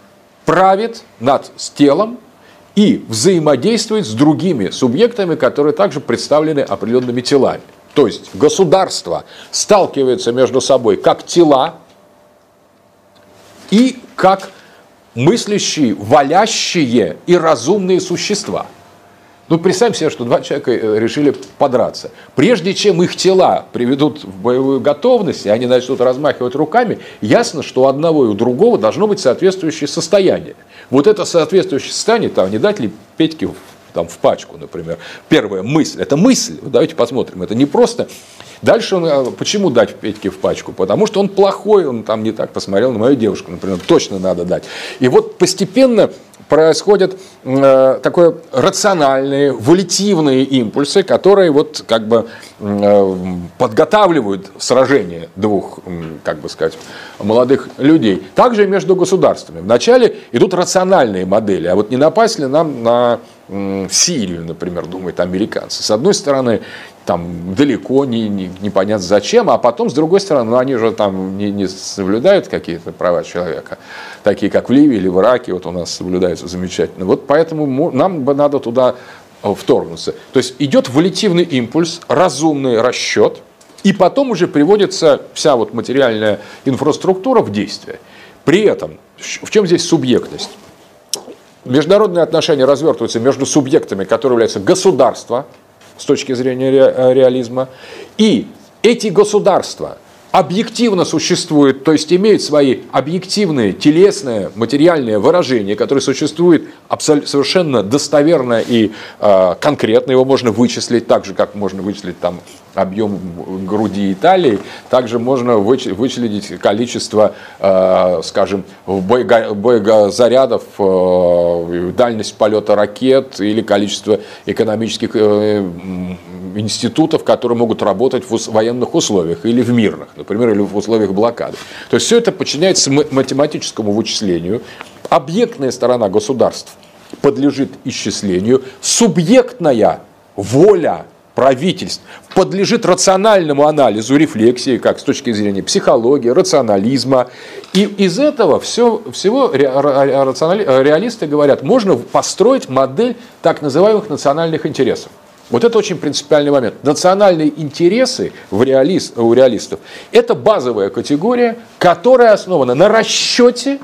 правит 0.45 1.03
над 1.21 1.51
телом 1.75 2.19
и 2.75 3.05
взаимодействует 3.09 4.07
с 4.07 4.13
другими 4.13 4.71
субъектами, 4.71 5.35
которые 5.35 5.73
также 5.73 6.01
представлены 6.01 6.61
определенными 6.61 7.21
телами. 7.21 7.63
То 7.95 8.07
есть 8.07 8.31
государство 8.35 9.25
сталкивается 9.51 10.31
между 10.31 10.61
собой 10.61 10.99
как 10.99 11.25
тела 11.25 11.77
и 13.71 13.99
как 14.15 14.51
мыслящие, 15.17 15.95
валящие 15.95 17.17
и 17.27 17.37
разумные 17.37 18.01
существа. 18.01 18.67
Ну, 19.49 19.59
представим 19.59 19.95
себе, 19.95 20.11
что 20.11 20.25
два 20.25 20.41
человека 20.41 20.73
э, 20.73 20.99
решили 20.99 21.33
подраться. 21.59 22.11
Прежде 22.35 22.75
чем 22.75 23.01
их 23.03 23.15
тела 23.15 23.67
приведут 23.73 24.25
в 24.25 24.41
боевую 24.41 24.81
готовность, 24.81 25.47
и 25.47 25.49
они 25.49 25.67
начнут 25.67 26.01
размахивать 26.01 26.57
руками, 26.57 26.99
ясно, 27.21 27.63
что 27.63 27.83
у 27.83 27.87
одного 27.87 28.25
и 28.25 28.29
у 28.29 28.35
другого 28.35 28.77
должно 28.77 29.07
быть 29.07 29.21
соответствующее 29.21 29.87
состояние. 29.87 30.57
Вот 30.91 31.07
это 31.07 31.25
соответствующее 31.25 31.93
состояние, 31.93 32.31
там, 32.31 32.51
не 32.51 32.59
дать 32.59 32.81
ли 32.81 32.91
Петьке 33.17 33.49
там, 33.93 34.09
в 34.09 34.19
пачку, 34.19 34.59
например. 34.59 34.99
Первая 35.29 35.63
мысль. 35.63 36.03
Это 36.03 36.17
мысль. 36.17 36.59
Давайте 36.61 36.95
посмотрим. 36.95 37.43
Это 37.43 37.55
не 37.55 37.67
просто 37.67 38.09
Дальше 38.63 38.97
он, 38.97 39.05
а, 39.07 39.25
почему 39.31 39.71
дать 39.71 39.95
Петьке 39.95 40.31
в 40.31 40.39
пачку? 40.39 40.73
Потому 40.73 41.07
что 41.07 41.21
он 41.21 41.29
плохой, 41.29 41.87
он 41.87 42.03
там 42.03 42.23
не 42.23 42.33
так 42.33 42.53
посмотрел 42.53 42.93
на 42.93 42.99
мою 42.99 43.17
девушку, 43.17 43.51
например, 43.51 43.79
точно 43.87 44.19
надо 44.19 44.45
дать. 44.45 44.65
И 45.01 45.09
вот 45.09 45.39
постепенно 45.39 46.11
происходят 46.49 47.19
э, 47.45 47.99
такое 48.03 48.37
рациональные, 48.53 49.53
волитивные 49.53 50.45
импульсы, 50.45 51.03
которые 51.03 51.51
вот 51.51 51.85
как 51.87 52.07
бы 52.07 52.27
э, 52.61 53.17
подготавливают 53.59 54.53
сражение 54.59 55.29
двух, 55.35 55.81
как 56.23 56.39
бы 56.39 56.49
сказать, 56.49 56.75
молодых 57.19 57.69
людей. 57.79 58.23
Также 58.35 58.67
между 58.67 58.95
государствами. 58.95 59.61
Вначале 59.61 60.17
идут 60.33 60.55
рациональные 60.55 61.27
модели, 61.27 61.67
а 61.67 61.75
вот 61.75 61.91
не 61.91 61.97
напасть 61.97 62.39
ли 62.39 62.47
нам 62.47 62.83
на 62.83 63.21
Сирию, 63.49 64.45
например, 64.45 64.87
думают 64.87 65.21
американцы. 65.21 65.83
С 65.83 65.91
одной 65.93 66.15
стороны, 66.15 66.63
там 67.05 67.55
далеко, 67.55 68.05
не, 68.05 68.29
не, 68.29 68.51
непонятно 68.61 69.07
зачем, 69.07 69.49
а 69.49 69.59
потом, 69.59 69.89
с 69.89 69.95
другой 69.95 70.21
стороны, 70.21 70.51
ну, 70.51 70.57
они 70.57 70.75
же 70.75 70.91
там 70.91 71.39
не, 71.39 71.53
не 71.53 71.69
соблюдают 71.69 72.49
какие-то 72.49 72.91
права 72.91 73.23
человека, 73.23 73.79
такие 74.25 74.51
как 74.51 74.69
в 74.69 74.73
Ливии 74.73 74.97
или 74.97 75.07
в 75.07 75.21
Ираке, 75.21 75.53
вот 75.53 75.65
у 75.67 75.71
нас 75.71 75.93
соблюдаются 75.93 76.49
замечательно. 76.49 77.07
Вот 77.07 77.29
поэтому 77.29 77.93
нам 77.93 78.25
бы 78.25 78.35
надо 78.35 78.59
туда 78.59 78.97
э, 79.45 79.55
вторгнуться. 79.55 80.17
То 80.33 80.39
есть 80.39 80.57
идет 80.59 80.89
волитивный 80.89 81.45
импульс, 81.45 82.01
разумный 82.09 82.81
расчет, 82.81 83.39
и 83.85 83.93
потом 83.93 84.31
уже 84.31 84.49
приводится 84.49 85.23
вся 85.35 85.55
вот 85.55 85.73
материальная 85.73 86.41
инфраструктура 86.65 87.43
в 87.43 87.53
действие. 87.53 88.01
При 88.45 88.63
этом, 88.63 88.99
в 89.17 89.51
чем 89.51 89.67
здесь 89.67 89.87
субъектность? 89.87 90.51
Международные 91.67 92.23
отношения 92.23 92.65
развертываются 92.65 93.19
между 93.19 93.45
субъектами, 93.45 94.05
которые 94.05 94.35
являются 94.35 94.61
государства, 94.61 95.47
с 95.99 96.05
точки 96.05 96.33
зрения 96.33 96.71
ре, 96.71 97.15
реализма, 97.15 97.69
и 98.19 98.47
эти 98.83 99.09
государства 99.09 99.99
объективно 100.37 101.07
существуют, 101.07 101.83
то 101.83 101.93
есть 101.93 102.13
имеют 102.13 102.43
свои 102.43 102.81
объективные, 102.93 103.73
телесные, 103.73 104.51
материальные 104.55 105.19
выражения, 105.19 105.75
которые 105.77 106.03
существуют 106.03 106.65
абсолютно, 106.89 107.27
совершенно 107.27 107.83
достоверно 107.83 108.61
и 108.61 108.93
э, 109.19 109.55
конкретно. 109.59 110.13
Его 110.13 110.27
можно 110.27 110.51
вычислить 110.51 111.07
так 111.07 111.25
же, 111.25 111.33
как 111.33 111.55
можно 111.55 111.81
вычислить 111.81 112.21
там, 112.21 112.41
объем 112.75 113.19
груди 113.67 114.13
Италии, 114.13 114.59
также 114.91 115.19
можно 115.19 115.57
вычислить 115.57 116.59
количество, 116.61 117.35
э, 117.59 118.21
скажем, 118.23 118.65
боегозарядов, 118.87 120.65
э, 120.79 121.93
дальность 121.97 122.35
полета 122.35 122.77
ракет 122.77 123.41
или 123.41 123.63
количество 123.63 124.21
экономических 124.45 125.11
э, 125.15 125.65
институтов, 126.57 127.25
которые 127.25 127.59
могут 127.59 127.83
работать 127.83 128.25
в 128.29 128.49
военных 128.51 128.95
условиях 128.95 129.45
или 129.45 129.63
в 129.63 129.71
мирных, 129.71 130.09
например, 130.17 130.51
или 130.51 130.61
в 130.61 130.77
условиях 130.77 131.13
блокады. 131.13 131.57
То 131.91 131.95
есть 131.97 132.07
все 132.07 132.19
это 132.19 132.33
подчиняется 132.33 132.91
математическому 132.91 133.93
вычислению. 133.93 134.63
Объектная 135.09 135.71
сторона 135.71 136.09
государств 136.09 136.73
подлежит 137.21 137.71
исчислению. 137.85 138.63
Субъектная 138.81 140.01
воля 140.35 141.07
правительств 141.35 142.03
подлежит 142.35 142.87
рациональному 142.87 143.67
анализу, 143.67 144.17
рефлексии, 144.17 144.79
как 144.79 144.99
с 144.99 145.03
точки 145.03 145.33
зрения 145.33 145.63
психологии, 145.63 146.31
рационализма. 146.31 147.29
И 147.75 147.83
из 147.83 148.19
этого 148.19 148.59
все, 148.59 149.03
всего 149.13 149.51
реалисты 149.53 151.27
говорят, 151.27 151.63
можно 151.63 151.97
построить 151.97 152.71
модель 152.71 153.17
так 153.43 153.61
называемых 153.61 154.09
национальных 154.09 154.65
интересов. 154.65 155.13
Вот 155.49 155.63
это 155.63 155.79
очень 155.79 155.97
принципиальный 155.97 156.51
момент. 156.51 156.83
Национальные 156.83 157.53
интересы 157.61 158.33
в 158.51 158.63
реалист, 158.63 159.17
у 159.17 159.33
реалистов– 159.33 159.79
это 160.13 160.35
базовая 160.35 160.91
категория, 160.91 161.59
которая 161.79 162.33
основана 162.33 162.75
на 162.75 162.89
расчете 162.89 163.79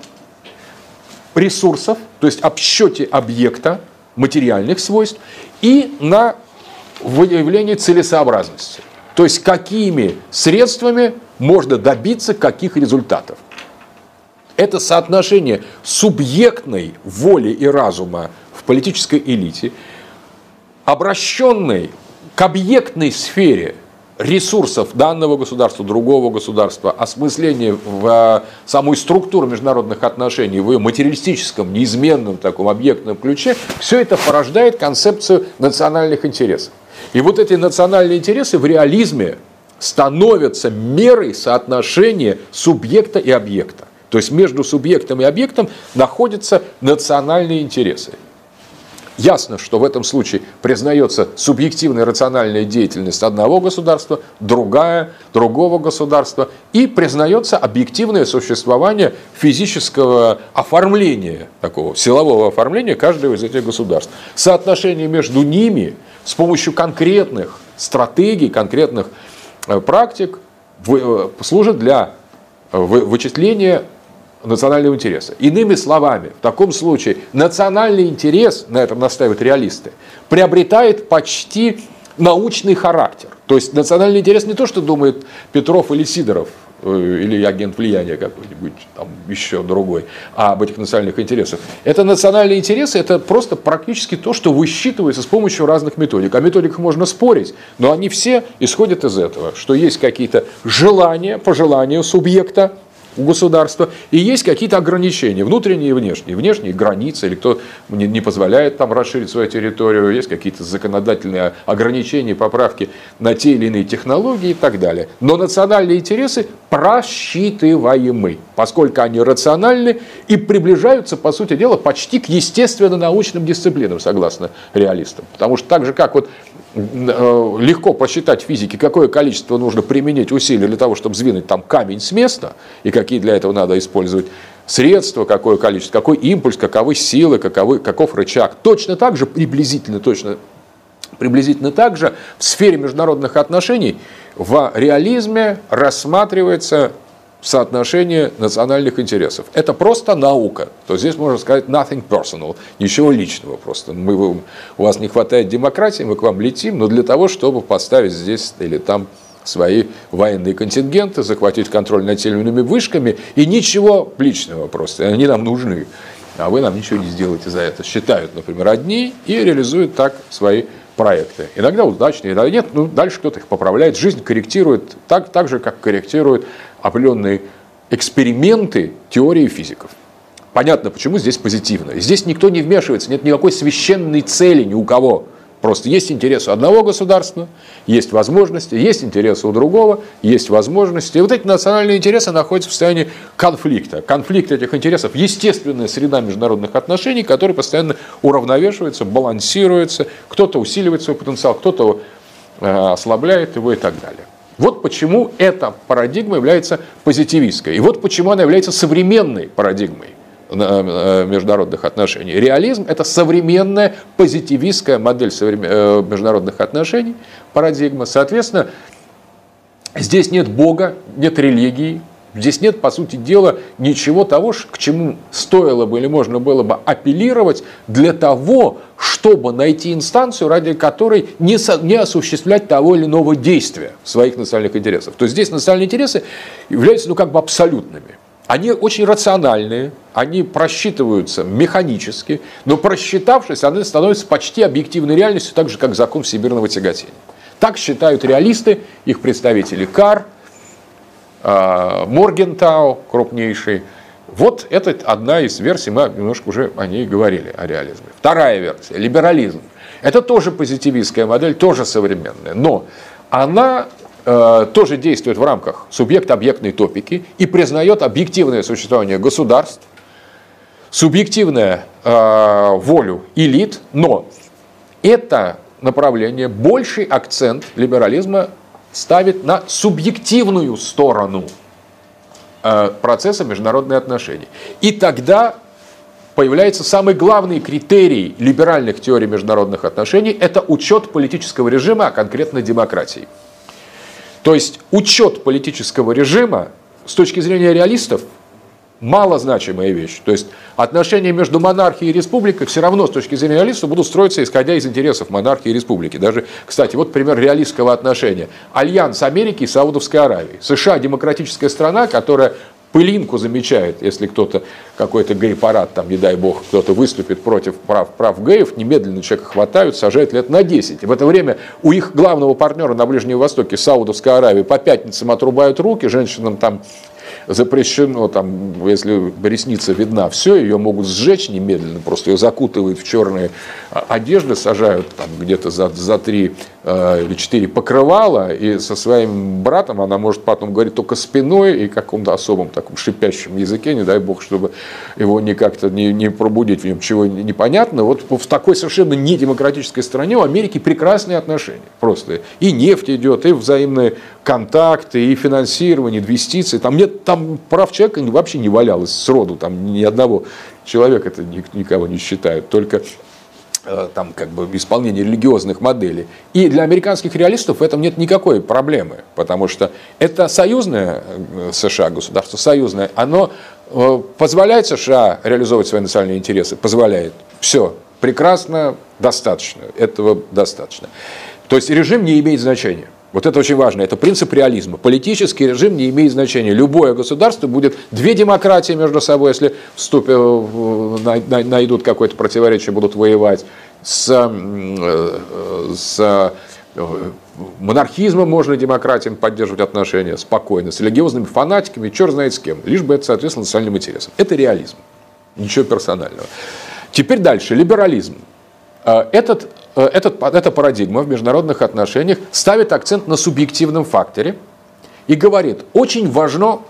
ресурсов, 1.35 1.99
то 2.19 2.27
есть 2.27 2.41
обсчете 2.41 3.05
объекта, 3.05 3.81
материальных 4.17 4.81
свойств, 4.81 5.19
и 5.61 5.97
на 6.01 6.35
выявлении 7.01 7.75
целесообразности. 7.75 8.83
То 9.15 9.25
есть 9.25 9.43
какими 9.43 10.17
средствами 10.31 11.15
можно 11.39 11.79
добиться 11.79 12.35
каких 12.35 12.77
результатов. 12.77 13.39
Это 14.57 14.81
соотношение 14.81 15.63
субъектной 15.83 16.95
воли 17.05 17.51
и 17.51 17.67
разума 17.67 18.31
в 18.53 18.65
политической 18.65 19.23
элите, 19.25 19.73
обращенной 20.85 21.91
к 22.35 22.43
объектной 22.43 23.13
сфере 23.13 23.77
ресурсов 24.19 24.91
данного 24.95 25.37
государства, 25.37 25.85
другого 25.85 26.31
государства, 26.31 26.91
осмысление 26.91 27.77
в 27.85 28.45
самой 28.67 28.97
структуру 28.97 29.47
международных 29.47 30.03
отношений 30.05 30.61
в 30.61 30.71
ее 30.71 30.79
материалистическом, 30.79 31.73
неизменном 31.73 32.37
таком 32.37 32.69
объектном 32.69 33.17
ключе, 33.17 33.57
все 33.81 34.01
это 34.01 34.17
порождает 34.17 34.77
концепцию 34.77 35.47
национальных 35.59 36.25
интересов. 36.25 36.73
И 37.13 37.21
вот 37.21 37.39
эти 37.39 37.55
национальные 37.55 38.19
интересы 38.19 38.59
в 38.59 38.67
реализме 38.67 39.39
становятся 39.79 40.71
мерой 40.71 41.35
соотношения 41.35 42.39
субъекта 42.53 43.19
и 43.19 43.31
объекта. 43.31 43.89
То 44.11 44.19
есть 44.19 44.31
между 44.31 44.63
субъектом 44.63 45.21
и 45.21 45.25
объектом 45.25 45.69
находятся 45.95 46.63
национальные 46.81 47.63
интересы. 47.63 48.13
Ясно, 49.19 49.59
что 49.59 49.79
в 49.79 49.85
этом 49.85 50.05
случае 50.05 50.41
признается 50.63 51.29
субъективная 51.37 52.05
рациональная 52.05 52.65
деятельность 52.65 53.23
одного 53.23 53.61
государства, 53.61 54.21
другая, 54.41 55.13
другого 55.35 55.79
государства, 55.79 56.49
и 56.73 56.87
признается 56.87 57.59
объективное 57.59 58.25
существование 58.25 59.15
физического 59.35 60.41
оформления, 60.55 61.49
такого 61.61 61.95
силового 61.95 62.49
оформления 62.49 62.95
каждого 62.95 63.35
из 63.35 63.43
этих 63.43 63.65
государств. 63.65 64.11
Соотношение 64.35 65.09
между 65.09 65.43
ними 65.43 65.95
с 66.25 66.35
помощью 66.35 66.73
конкретных 66.73 67.59
стратегий, 67.77 68.49
конкретных 68.49 69.09
э, 69.69 69.81
практик 69.81 70.39
э, 70.87 71.29
служит 71.43 71.79
для 71.79 72.15
э, 72.73 72.79
вычисления 72.79 73.83
национального 74.45 74.95
интереса. 74.95 75.35
Иными 75.39 75.75
словами, 75.75 76.31
в 76.39 76.43
таком 76.43 76.73
случае 76.73 77.19
национальный 77.33 78.09
интерес, 78.09 78.67
на 78.69 78.79
этом 78.79 78.99
настаивают 78.99 79.43
реалисты, 79.43 79.93
приобретает 80.29 81.09
почти 81.09 81.81
научный 82.19 82.75
характер. 82.75 83.31
То 83.47 83.55
есть 83.55 83.73
национальный 83.75 84.21
интерес 84.21 84.47
не 84.47 84.55
то, 84.55 84.67
что 84.67 84.81
думает 84.81 85.25
Петров 85.53 85.91
или 85.91 86.05
Сидоров, 86.05 86.49
э, 86.83 87.21
или 87.23 87.43
агент 87.45 87.79
влияния 87.79 88.17
какой-нибудь, 88.17 88.73
там 88.97 89.09
еще 89.29 89.63
другой, 89.63 90.05
а 90.35 90.53
об 90.53 90.63
этих 90.63 90.77
национальных 90.77 91.19
интересах. 91.19 91.61
Это 91.85 92.05
национальные 92.05 92.59
интересы, 92.59 92.99
это 92.99 93.19
просто 93.19 93.57
практически 93.57 94.17
то, 94.17 94.33
что 94.33 94.53
высчитывается 94.53 95.23
с 95.23 95.27
помощью 95.27 95.67
разных 95.67 95.97
методик. 95.97 96.35
О 96.35 96.41
методиках 96.41 96.79
можно 96.79 97.07
спорить, 97.07 97.55
но 97.79 97.93
они 97.93 98.09
все 98.09 98.45
исходят 98.61 99.05
из 99.05 99.19
этого, 99.19 99.53
что 99.55 99.75
есть 99.75 99.99
какие-то 99.99 100.45
желания, 100.65 101.39
пожелания 101.39 102.03
субъекта, 102.03 102.73
у 103.17 103.25
государства, 103.25 103.91
и 104.11 104.19
есть 104.19 104.43
какие-то 104.43 104.77
ограничения, 104.79 105.45
внутренние 105.45 105.91
и 105.91 105.93
внешние. 105.93 106.37
Внешние 106.37 106.73
границы, 106.73 107.27
или 107.27 107.35
кто 107.35 107.61
не, 107.89 108.21
позволяет 108.21 108.77
там 108.77 108.93
расширить 108.93 109.31
свою 109.31 109.49
территорию, 109.49 110.11
есть 110.11 110.29
какие-то 110.29 110.65
законодательные 110.65 111.55
ограничения, 111.67 112.35
поправки 112.35 112.89
на 113.19 113.35
те 113.35 113.53
или 113.53 113.67
иные 113.67 113.85
технологии 113.85 114.51
и 114.51 114.55
так 114.55 114.79
далее. 114.79 115.09
Но 115.21 115.37
национальные 115.37 115.99
интересы 115.99 116.47
просчитываемы, 116.71 118.39
поскольку 118.57 119.03
они 119.03 119.21
рациональны 119.21 120.01
и 120.29 120.37
приближаются, 120.37 121.17
по 121.17 121.33
сути 121.33 121.55
дела, 121.55 121.77
почти 121.77 122.19
к 122.19 122.29
естественно-научным 122.29 123.45
дисциплинам, 123.45 124.01
согласно 124.01 124.51
реалистам. 124.73 125.25
Потому 125.33 125.57
что 125.57 125.69
так 125.69 125.85
же, 125.85 125.93
как 125.93 126.15
вот 126.15 126.29
легко 126.75 127.93
посчитать 127.93 128.43
в 128.43 128.47
физике, 128.47 128.79
какое 128.79 129.09
количество 129.09 129.59
нужно 129.59 129.83
применить 129.83 130.33
усилий 130.33 130.67
для 130.67 130.77
того, 130.77 130.95
чтобы 130.95 131.15
сдвинуть 131.15 131.47
там 131.47 131.63
камень 131.63 132.01
с 132.01 132.13
места, 132.13 132.55
и 132.83 132.91
какие 132.91 133.19
для 133.19 133.37
этого 133.37 133.53
надо 133.53 133.79
использовать 133.79 134.27
средства, 134.67 135.25
какое 135.25 135.57
количество, 135.57 135.93
какой 135.93 136.17
импульс, 136.17 136.57
каковы 136.57 136.95
силы, 136.95 137.39
каковы, 137.39 137.79
каков 137.79 138.15
рычаг. 138.15 138.57
Точно 138.63 138.97
так 138.97 139.17
же, 139.17 139.27
приблизительно, 139.27 140.01
точно, 140.01 140.37
приблизительно 141.19 141.73
так 141.73 141.97
же 141.97 142.15
в 142.39 142.45
сфере 142.45 142.79
международных 142.79 143.37
отношений 143.37 143.99
в 144.37 144.73
реализме 144.75 145.59
рассматривается 145.69 146.93
соотношение 147.43 148.33
национальных 148.39 148.99
интересов. 148.99 149.47
Это 149.53 149.75
просто 149.75 150.15
наука. 150.15 150.69
То 150.87 150.97
здесь 150.97 151.17
можно 151.17 151.39
сказать 151.39 151.67
nothing 151.67 152.03
personal, 152.09 152.57
ничего 152.79 153.11
личного 153.11 153.57
просто. 153.57 153.93
Мы, 153.93 154.15
у 154.15 154.43
вас 154.79 154.99
не 154.99 155.09
хватает 155.09 155.49
демократии, 155.49 156.05
мы 156.05 156.17
к 156.17 156.23
вам 156.23 156.41
летим, 156.41 156.79
но 156.79 156.87
для 156.87 157.03
того, 157.03 157.29
чтобы 157.29 157.61
поставить 157.61 158.13
здесь 158.13 158.55
или 158.61 158.79
там 158.79 159.09
свои 159.45 159.85
военные 160.13 160.55
контингенты, 160.55 161.25
захватить 161.25 161.69
контроль 161.69 162.05
над 162.05 162.19
теми 162.19 162.61
вышками, 162.61 163.19
и 163.35 163.45
ничего 163.45 164.13
личного 164.19 164.69
просто, 164.69 165.09
они 165.09 165.27
нам 165.27 165.43
нужны. 165.43 165.87
А 166.39 166.49
вы 166.49 166.61
нам 166.61 166.77
ничего 166.77 167.03
не 167.03 167.11
сделаете 167.11 167.51
за 167.51 167.61
это. 167.61 167.83
Считают, 167.83 168.35
например, 168.35 168.69
одни 168.69 169.13
и 169.27 169.35
реализуют 169.35 169.95
так 169.95 170.15
свои 170.31 170.65
проекты. 170.97 171.49
Иногда 171.57 171.85
удачные, 171.85 172.33
иногда 172.33 172.51
нет. 172.51 172.67
Ну, 172.73 172.87
дальше 172.87 173.19
кто-то 173.19 173.41
их 173.41 173.47
поправляет. 173.47 173.97
Жизнь 173.97 174.23
корректирует 174.23 174.97
так, 175.09 175.31
так 175.31 175.49
же, 175.49 175.59
как 175.59 175.81
корректирует 175.81 176.47
определенные 176.83 177.43
эксперименты 177.91 178.93
теории 179.11 179.47
физиков. 179.47 179.91
Понятно, 180.53 180.91
почему 180.91 181.19
здесь 181.19 181.39
позитивно. 181.39 181.99
Здесь 181.99 182.27
никто 182.27 182.51
не 182.51 182.61
вмешивается, 182.61 183.11
нет 183.11 183.25
никакой 183.25 183.53
священной 183.53 184.21
цели 184.21 184.65
ни 184.65 184.75
у 184.75 184.85
кого. 184.85 185.27
Просто 185.63 185.89
есть 185.89 186.11
интересы 186.11 186.51
одного 186.51 186.83
государства, 186.83 187.47
есть 187.87 188.11
возможности, 188.11 188.75
есть 188.75 189.05
интересы 189.05 189.47
у 189.47 189.53
другого, 189.53 190.01
есть 190.21 190.51
возможности. 190.51 191.19
И 191.19 191.21
вот 191.21 191.31
эти 191.31 191.47
национальные 191.47 191.99
интересы 191.99 192.33
находятся 192.33 192.69
в 192.69 192.73
состоянии 192.73 193.09
конфликта. 193.37 194.03
Конфликт 194.03 194.51
этих 194.51 194.75
интересов– 194.75 195.13
естественная 195.15 195.87
среда 195.87 196.21
международных 196.21 196.75
отношений, 196.75 197.23
которая 197.23 197.55
постоянно 197.55 197.95
уравновешивается, 198.23 199.05
балансируется. 199.05 200.09
Кто-то 200.29 200.59
усиливает 200.59 201.03
свой 201.03 201.17
потенциал, 201.17 201.55
кто-то 201.55 202.01
э, 202.61 202.69
ослабляет 202.69 203.55
его 203.55 203.73
и 203.73 203.77
так 203.77 203.95
далее. 204.01 204.27
Вот 204.63 204.81
почему 204.81 205.33
эта 205.39 205.75
парадигма 205.89 206.37
является 206.37 206.79
позитивистской. 207.03 207.75
И 207.75 207.81
вот 207.81 208.01
почему 208.01 208.31
она 208.31 208.43
является 208.43 208.71
современной 208.71 209.49
парадигмой 209.49 210.11
э, 210.51 211.27
международных 211.27 211.85
отношений. 211.85 212.35
Реализм– 212.35 212.85
это 212.89 213.03
современная 213.03 213.97
позитивистская 214.17 215.01
модель 215.01 215.33
э, 215.41 216.05
международных 216.09 216.61
отношений, 216.61 217.17
парадигма. 217.53 218.05
Соответственно, 218.05 218.69
здесь 219.97 220.31
нет 220.31 220.47
Бога, 220.47 220.95
нет 221.17 221.41
религии, 221.41 222.01
Здесь 222.35 222.63
нет, 222.63 222.81
по 222.81 222.91
сути 222.91 223.17
дела, 223.17 223.59
ничего 223.77 224.25
того, 224.25 224.55
к 224.71 224.79
чему 224.79 225.17
стоило 225.31 225.85
бы 225.85 225.99
или 225.99 226.07
можно 226.07 226.39
было 226.39 226.63
бы 226.63 226.79
апеллировать 226.87 227.63
для 227.89 228.15
того, 228.15 228.79
чтобы 228.97 229.53
найти 229.53 229.93
инстанцию, 229.93 230.49
ради 230.49 230.73
которой 230.73 231.29
не, 231.39 231.59
со, 231.59 231.77
не 231.77 231.97
осуществлять 231.97 232.69
того 232.69 232.97
или 232.97 233.05
иного 233.05 233.37
действия 233.37 233.93
своих 234.03 234.39
национальных 234.39 234.75
интересов. 234.77 235.15
То 235.19 235.25
есть 235.25 235.35
здесь 235.35 235.51
национальные 235.51 235.87
интересы 235.87 236.23
являются 236.71 237.09
ну, 237.11 237.15
как 237.15 237.33
бы 237.33 237.39
абсолютными. 237.39 238.19
Они 238.47 238.73
очень 238.73 239.05
рациональные, 239.05 239.93
они 240.15 240.43
просчитываются 240.43 241.45
механически, 241.45 242.41
но 242.65 242.77
просчитавшись, 242.77 243.63
они 243.63 243.85
становятся 243.85 244.27
почти 244.27 244.63
объективной 244.63 245.17
реальностью, 245.17 245.55
так 245.55 245.69
же, 245.69 245.79
как 245.79 245.95
закон 245.95 246.23
всемирного 246.23 246.69
тяготения. 246.69 247.13
Так 247.61 247.77
считают 247.77 248.25
реалисты, 248.25 248.81
их 249.05 249.21
представители 249.21 249.85
Кар, 249.85 250.27
Моргентау, 251.43 253.01
крупнейший. 253.11 253.83
Вот 254.29 254.67
это 254.71 254.97
одна 255.05 255.41
из 255.41 255.59
версий, 255.61 255.91
мы 255.91 256.09
немножко 256.09 256.49
уже 256.49 256.73
о 256.77 256.87
ней 256.87 257.07
говорили, 257.07 257.53
о 257.57 257.67
реализме. 257.67 258.07
Вторая 258.19 258.59
версия, 258.61 258.97
либерализм. 258.97 259.61
Это 260.01 260.23
тоже 260.23 260.51
позитивистская 260.51 261.27
модель, 261.27 261.55
тоже 261.55 261.85
современная, 261.85 262.55
но 262.55 262.87
она 263.31 263.89
э, 264.25 264.67
тоже 264.73 264.97
действует 264.97 265.39
в 265.39 265.45
рамках 265.45 265.87
субъект-объектной 265.91 266.73
топики 266.73 267.25
и 267.39 267.47
признает 267.47 268.03
объективное 268.03 268.63
существование 268.63 269.19
государств, 269.19 269.83
субъективную 270.91 271.81
э, 272.05 272.71
волю 272.77 273.25
элит, 273.35 273.81
но 273.93 274.27
это 275.03 275.59
направление, 275.81 276.49
больший 276.49 277.05
акцент 277.05 277.65
либерализма 277.77 278.49
ставит 278.93 279.45
на 279.45 279.65
субъективную 279.67 280.77
сторону 280.77 281.45
э, 282.63 282.91
процесса 283.01 283.45
международных 283.45 283.99
отношений. 283.99 284.49
И 284.81 284.93
тогда 284.93 285.57
появляется 286.35 286.85
самый 286.85 287.15
главный 287.15 287.61
критерий 287.61 288.35
либеральных 288.39 289.01
теорий 289.01 289.27
международных 289.27 289.85
отношений– 289.85 290.37
это 290.41 290.61
учет 290.61 291.13
политического 291.13 291.69
режима, 291.69 292.07
а 292.07 292.11
конкретно 292.11 292.63
демократии. 292.63 293.29
То 294.43 294.55
есть 294.55 294.81
учет 294.91 295.45
политического 295.45 296.13
режима 296.13 296.69
с 297.07 297.15
точки 297.15 297.41
зрения 297.41 297.73
реалистов 297.73 298.23
малозначимая 299.03 299.91
вещь. 299.91 300.23
То 300.25 300.33
есть 300.33 300.47
отношения 300.77 301.33
между 301.33 301.61
монархией 301.61 302.11
и 302.11 302.13
республикой 302.15 302.67
все 302.67 302.81
равно 302.81 303.07
с 303.07 303.11
точки 303.11 303.35
зрения 303.35 303.57
реалистов 303.57 303.91
будут 303.91 304.07
строиться 304.07 304.43
исходя 304.43 304.75
из 304.75 304.87
интересов 304.87 305.29
монархии 305.29 305.71
и 305.71 305.73
республики. 305.75 306.17
Даже, 306.17 306.47
кстати, 306.65 306.97
вот 306.97 307.13
пример 307.13 307.39
реалистского 307.39 307.93
отношения. 307.93 308.49
Альянс 308.73 309.23
Америки 309.23 309.65
и 309.65 309.67
Саудовской 309.67 310.21
Аравии. 310.21 310.59
США 310.61 310.99
демократическая 311.01 311.69
страна, 311.69 312.07
которая 312.07 312.55
пылинку 312.93 313.39
замечает, 313.39 314.03
если 314.03 314.27
кто-то, 314.27 314.63
какой-то 314.97 315.35
гей-парад, 315.35 315.95
там, 315.95 316.09
не 316.09 316.17
дай 316.17 316.37
бог, 316.37 316.63
кто-то 316.63 316.93
выступит 316.93 317.43
против 317.43 317.75
прав, 317.77 318.11
прав 318.11 318.39
геев, 318.47 318.77
немедленно 318.77 319.23
человека 319.23 319.51
хватают, 319.51 319.97
сажают 319.97 320.33
лет 320.33 320.51
на 320.51 320.63
10. 320.63 321.03
И 321.03 321.07
в 321.07 321.11
это 321.11 321.27
время 321.27 321.59
у 321.83 321.91
их 321.91 322.15
главного 322.15 322.55
партнера 322.55 322.95
на 322.95 323.07
Ближнем 323.07 323.39
Востоке, 323.39 323.77
Саудовской 323.77 324.37
Аравии, 324.37 324.63
по 324.63 324.79
пятницам 324.79 325.31
отрубают 325.31 325.81
руки, 325.81 326.07
женщинам 326.07 326.57
там 326.59 326.83
запрещено, 327.47 328.29
там, 328.29 328.87
если 328.87 329.33
ресница 329.43 329.93
видна, 329.93 330.29
все, 330.29 330.57
ее 330.57 330.79
могут 330.79 331.07
сжечь 331.07 331.49
немедленно, 331.49 332.01
просто 332.01 332.31
ее 332.31 332.37
закутывают 332.37 332.99
в 332.99 333.05
черные 333.05 333.51
а, 333.91 334.05
одежды, 334.09 334.57
сажают 334.57 335.09
там 335.17 335.27
где-то 335.39 335.71
за, 335.71 335.89
за 335.89 336.19
три 336.19 336.55
или 336.85 337.35
четыре 337.35 337.69
покрывала, 337.69 338.53
и 338.53 338.81
со 338.81 338.97
своим 338.97 339.63
братом 339.63 340.01
она 340.01 340.19
может 340.19 340.43
потом 340.43 340.73
говорить 340.73 340.95
только 340.95 341.15
спиной 341.15 341.85
и 341.85 341.89
каком-то 341.89 342.35
особом 342.35 342.71
таком 342.71 342.97
шипящем 342.97 343.57
языке, 343.57 343.95
не 343.95 344.03
дай 344.03 344.19
бог, 344.19 344.43
чтобы 344.43 344.73
его 345.17 345.41
не 345.41 345.55
как-то 345.55 345.91
не, 345.91 346.13
не 346.13 346.29
пробудить 346.29 346.81
в 346.81 346.85
нем 346.85 346.99
чего 346.99 347.27
непонятно. 347.27 348.03
Вот 348.03 348.25
в 348.29 348.47
такой 348.49 348.75
совершенно 348.75 349.15
недемократической 349.15 350.03
стране 350.03 350.37
у 350.37 350.43
Америки 350.43 350.79
прекрасные 350.79 351.39
отношения 351.39 351.83
просто. 352.01 352.41
И 352.59 352.73
нефть 352.73 353.11
идет, 353.11 353.47
и 353.47 353.53
взаимные 353.53 354.15
контакты, 354.43 355.25
и 355.25 355.35
финансирование, 355.37 356.21
инвестиции. 356.21 356.79
Там 356.79 356.97
нет 356.97 357.25
там 357.25 357.61
прав 357.69 357.93
человека 357.93 358.21
вообще 358.23 358.59
не 358.59 358.69
валялось 358.69 359.13
сроду, 359.13 359.55
там 359.55 359.93
ни 359.93 360.03
одного 360.03 360.45
человека 360.85 361.29
это 361.29 361.45
никого 361.75 362.09
не 362.09 362.19
считают, 362.19 362.69
только 362.69 362.97
э, 362.97 363.01
там 364.15 364.33
как 364.33 364.49
бы 364.49 364.69
исполнение 364.77 365.25
религиозных 365.25 365.81
моделей. 365.81 366.27
И 366.53 366.69
для 366.69 366.83
американских 366.83 367.35
реалистов 367.35 367.81
в 367.81 367.83
этом 367.83 368.01
нет 368.01 368.17
никакой 368.17 368.61
проблемы, 368.61 369.19
потому 369.35 369.69
что 369.69 369.91
это 370.19 370.49
союзное 370.49 371.25
э, 371.55 371.71
США 371.73 372.11
государство, 372.11 372.57
союзное, 372.57 373.11
оно 373.15 373.51
э, 373.91 374.23
позволяет 374.39 374.87
США 374.87 375.41
реализовывать 375.43 375.89
свои 375.89 376.01
национальные 376.01 376.39
интересы, 376.39 376.77
позволяет. 376.77 377.33
Все, 377.61 377.97
прекрасно, 378.21 378.97
достаточно, 379.19 379.83
этого 379.97 380.43
достаточно. 380.53 381.09
То 381.69 381.77
есть 381.77 381.91
режим 381.91 382.25
не 382.25 382.39
имеет 382.41 382.61
значения. 382.61 383.09
Вот 383.33 383.47
это 383.47 383.59
очень 383.59 383.77
важно. 383.77 384.03
Это 384.03 384.17
принцип 384.17 384.53
реализма. 384.53 384.99
Политический 384.99 385.67
режим 385.67 385.97
не 385.97 386.11
имеет 386.11 386.33
значения. 386.33 386.73
Любое 386.73 387.15
государство 387.15 387.67
будет 387.67 387.97
две 388.11 388.35
демократии 388.35 388.93
между 388.93 389.21
собой, 389.21 389.51
если 389.51 389.75
вступят, 389.95 390.37
найдут 391.49 392.03
какое-то 392.03 392.37
противоречие, 392.37 392.93
будут 392.93 393.15
воевать. 393.15 393.65
С, 394.03 394.29
э, 394.29 395.95
с 395.95 396.53
э, 396.95 397.01
монархизмом 397.79 398.51
можно 398.51 398.77
демократиям 398.77 399.37
поддерживать 399.37 399.81
отношения 399.81 400.37
спокойно, 400.37 400.91
с 400.91 401.01
религиозными 401.01 401.45
фанатиками, 401.45 402.11
черт 402.11 402.33
знает 402.33 402.53
с 402.53 402.59
кем, 402.59 402.79
лишь 402.85 403.03
бы 403.03 403.15
это 403.15 403.25
соответствовало 403.25 403.65
национальным 403.65 403.97
интересам. 403.97 404.33
Это 404.37 404.57
реализм. 404.57 404.97
Ничего 405.57 405.85
персонального. 405.85 406.47
Теперь 407.13 407.39
дальше. 407.39 407.75
Либерализм. 407.75 408.37
Э, 409.05 409.27
этот 409.33 409.69
этот, 409.95 410.43
эта 410.43 410.71
парадигма 410.71 411.23
в 411.23 411.29
международных 411.29 411.83
отношениях 411.83 412.39
ставит 412.51 412.93
акцент 412.93 413.29
на 413.29 413.37
субъективном 413.37 414.05
факторе 414.05 414.57
и 415.27 415.35
говорит, 415.35 415.85
очень 415.93 416.31
важно, 416.31 416.81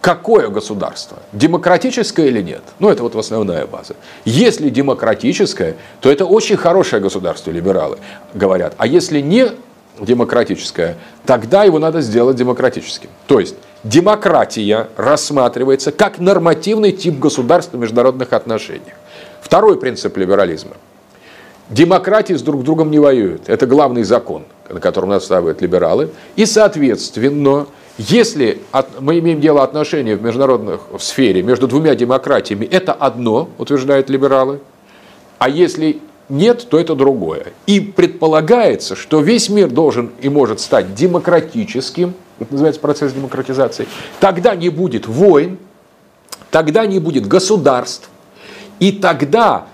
какое 0.00 0.48
государство, 0.48 1.18
демократическое 1.32 2.28
или 2.28 2.40
нет. 2.40 2.62
Ну, 2.78 2.88
это 2.88 3.02
вот 3.02 3.14
основная 3.16 3.66
база. 3.66 3.94
Если 4.24 4.70
демократическое, 4.70 5.76
то 6.00 6.10
это 6.10 6.24
очень 6.24 6.56
хорошее 6.56 7.02
государство, 7.02 7.50
либералы 7.50 7.98
говорят. 8.32 8.74
А 8.78 8.86
если 8.86 9.20
не 9.20 9.50
демократическое, 10.00 10.96
тогда 11.24 11.64
его 11.64 11.78
надо 11.78 12.00
сделать 12.00 12.36
демократическим. 12.36 13.10
То 13.26 13.40
есть 13.40 13.56
демократия 13.82 14.88
рассматривается 14.96 15.92
как 15.92 16.18
нормативный 16.18 16.92
тип 16.92 17.18
государства 17.18 17.76
в 17.76 17.80
международных 17.80 18.32
отношениях. 18.32 18.94
Второй 19.40 19.78
принцип 19.78 20.16
либерализма– 20.16 20.72
Демократии 21.68 22.34
с 22.34 22.42
друг 22.42 22.62
другом 22.62 22.90
не 22.90 22.98
воюют. 22.98 23.48
Это 23.48 23.66
главный 23.66 24.04
закон, 24.04 24.44
на 24.68 24.80
котором 24.80 25.08
настаивают 25.08 25.60
либералы. 25.60 26.10
И, 26.36 26.46
соответственно, 26.46 27.66
если 27.98 28.60
мы 29.00 29.18
имеем 29.18 29.40
дело 29.40 29.64
отношения 29.64 30.16
в 30.16 30.22
международной 30.22 30.78
в 30.92 31.02
сфере 31.02 31.42
между 31.42 31.66
двумя 31.66 31.94
демократиями, 31.94 32.66
это 32.66 32.92
одно, 32.92 33.48
утверждают 33.58 34.10
либералы. 34.10 34.60
А 35.38 35.48
если 35.48 36.00
нет, 36.28 36.68
то 36.68 36.78
это 36.78 36.94
другое. 36.94 37.46
И 37.66 37.80
предполагается, 37.80 38.94
что 38.94 39.20
весь 39.20 39.48
мир 39.48 39.68
должен 39.68 40.10
и 40.20 40.28
может 40.28 40.60
стать 40.60 40.94
демократическим, 40.94 42.14
это 42.38 42.52
называется 42.52 42.80
процесс 42.80 43.12
демократизации, 43.12 43.86
тогда 44.20 44.54
не 44.54 44.68
будет 44.68 45.06
войн, 45.06 45.58
тогда 46.50 46.86
не 46.86 46.98
будет 46.98 47.26
государств, 47.26 48.08
и 48.78 48.92
тогда 48.92 49.66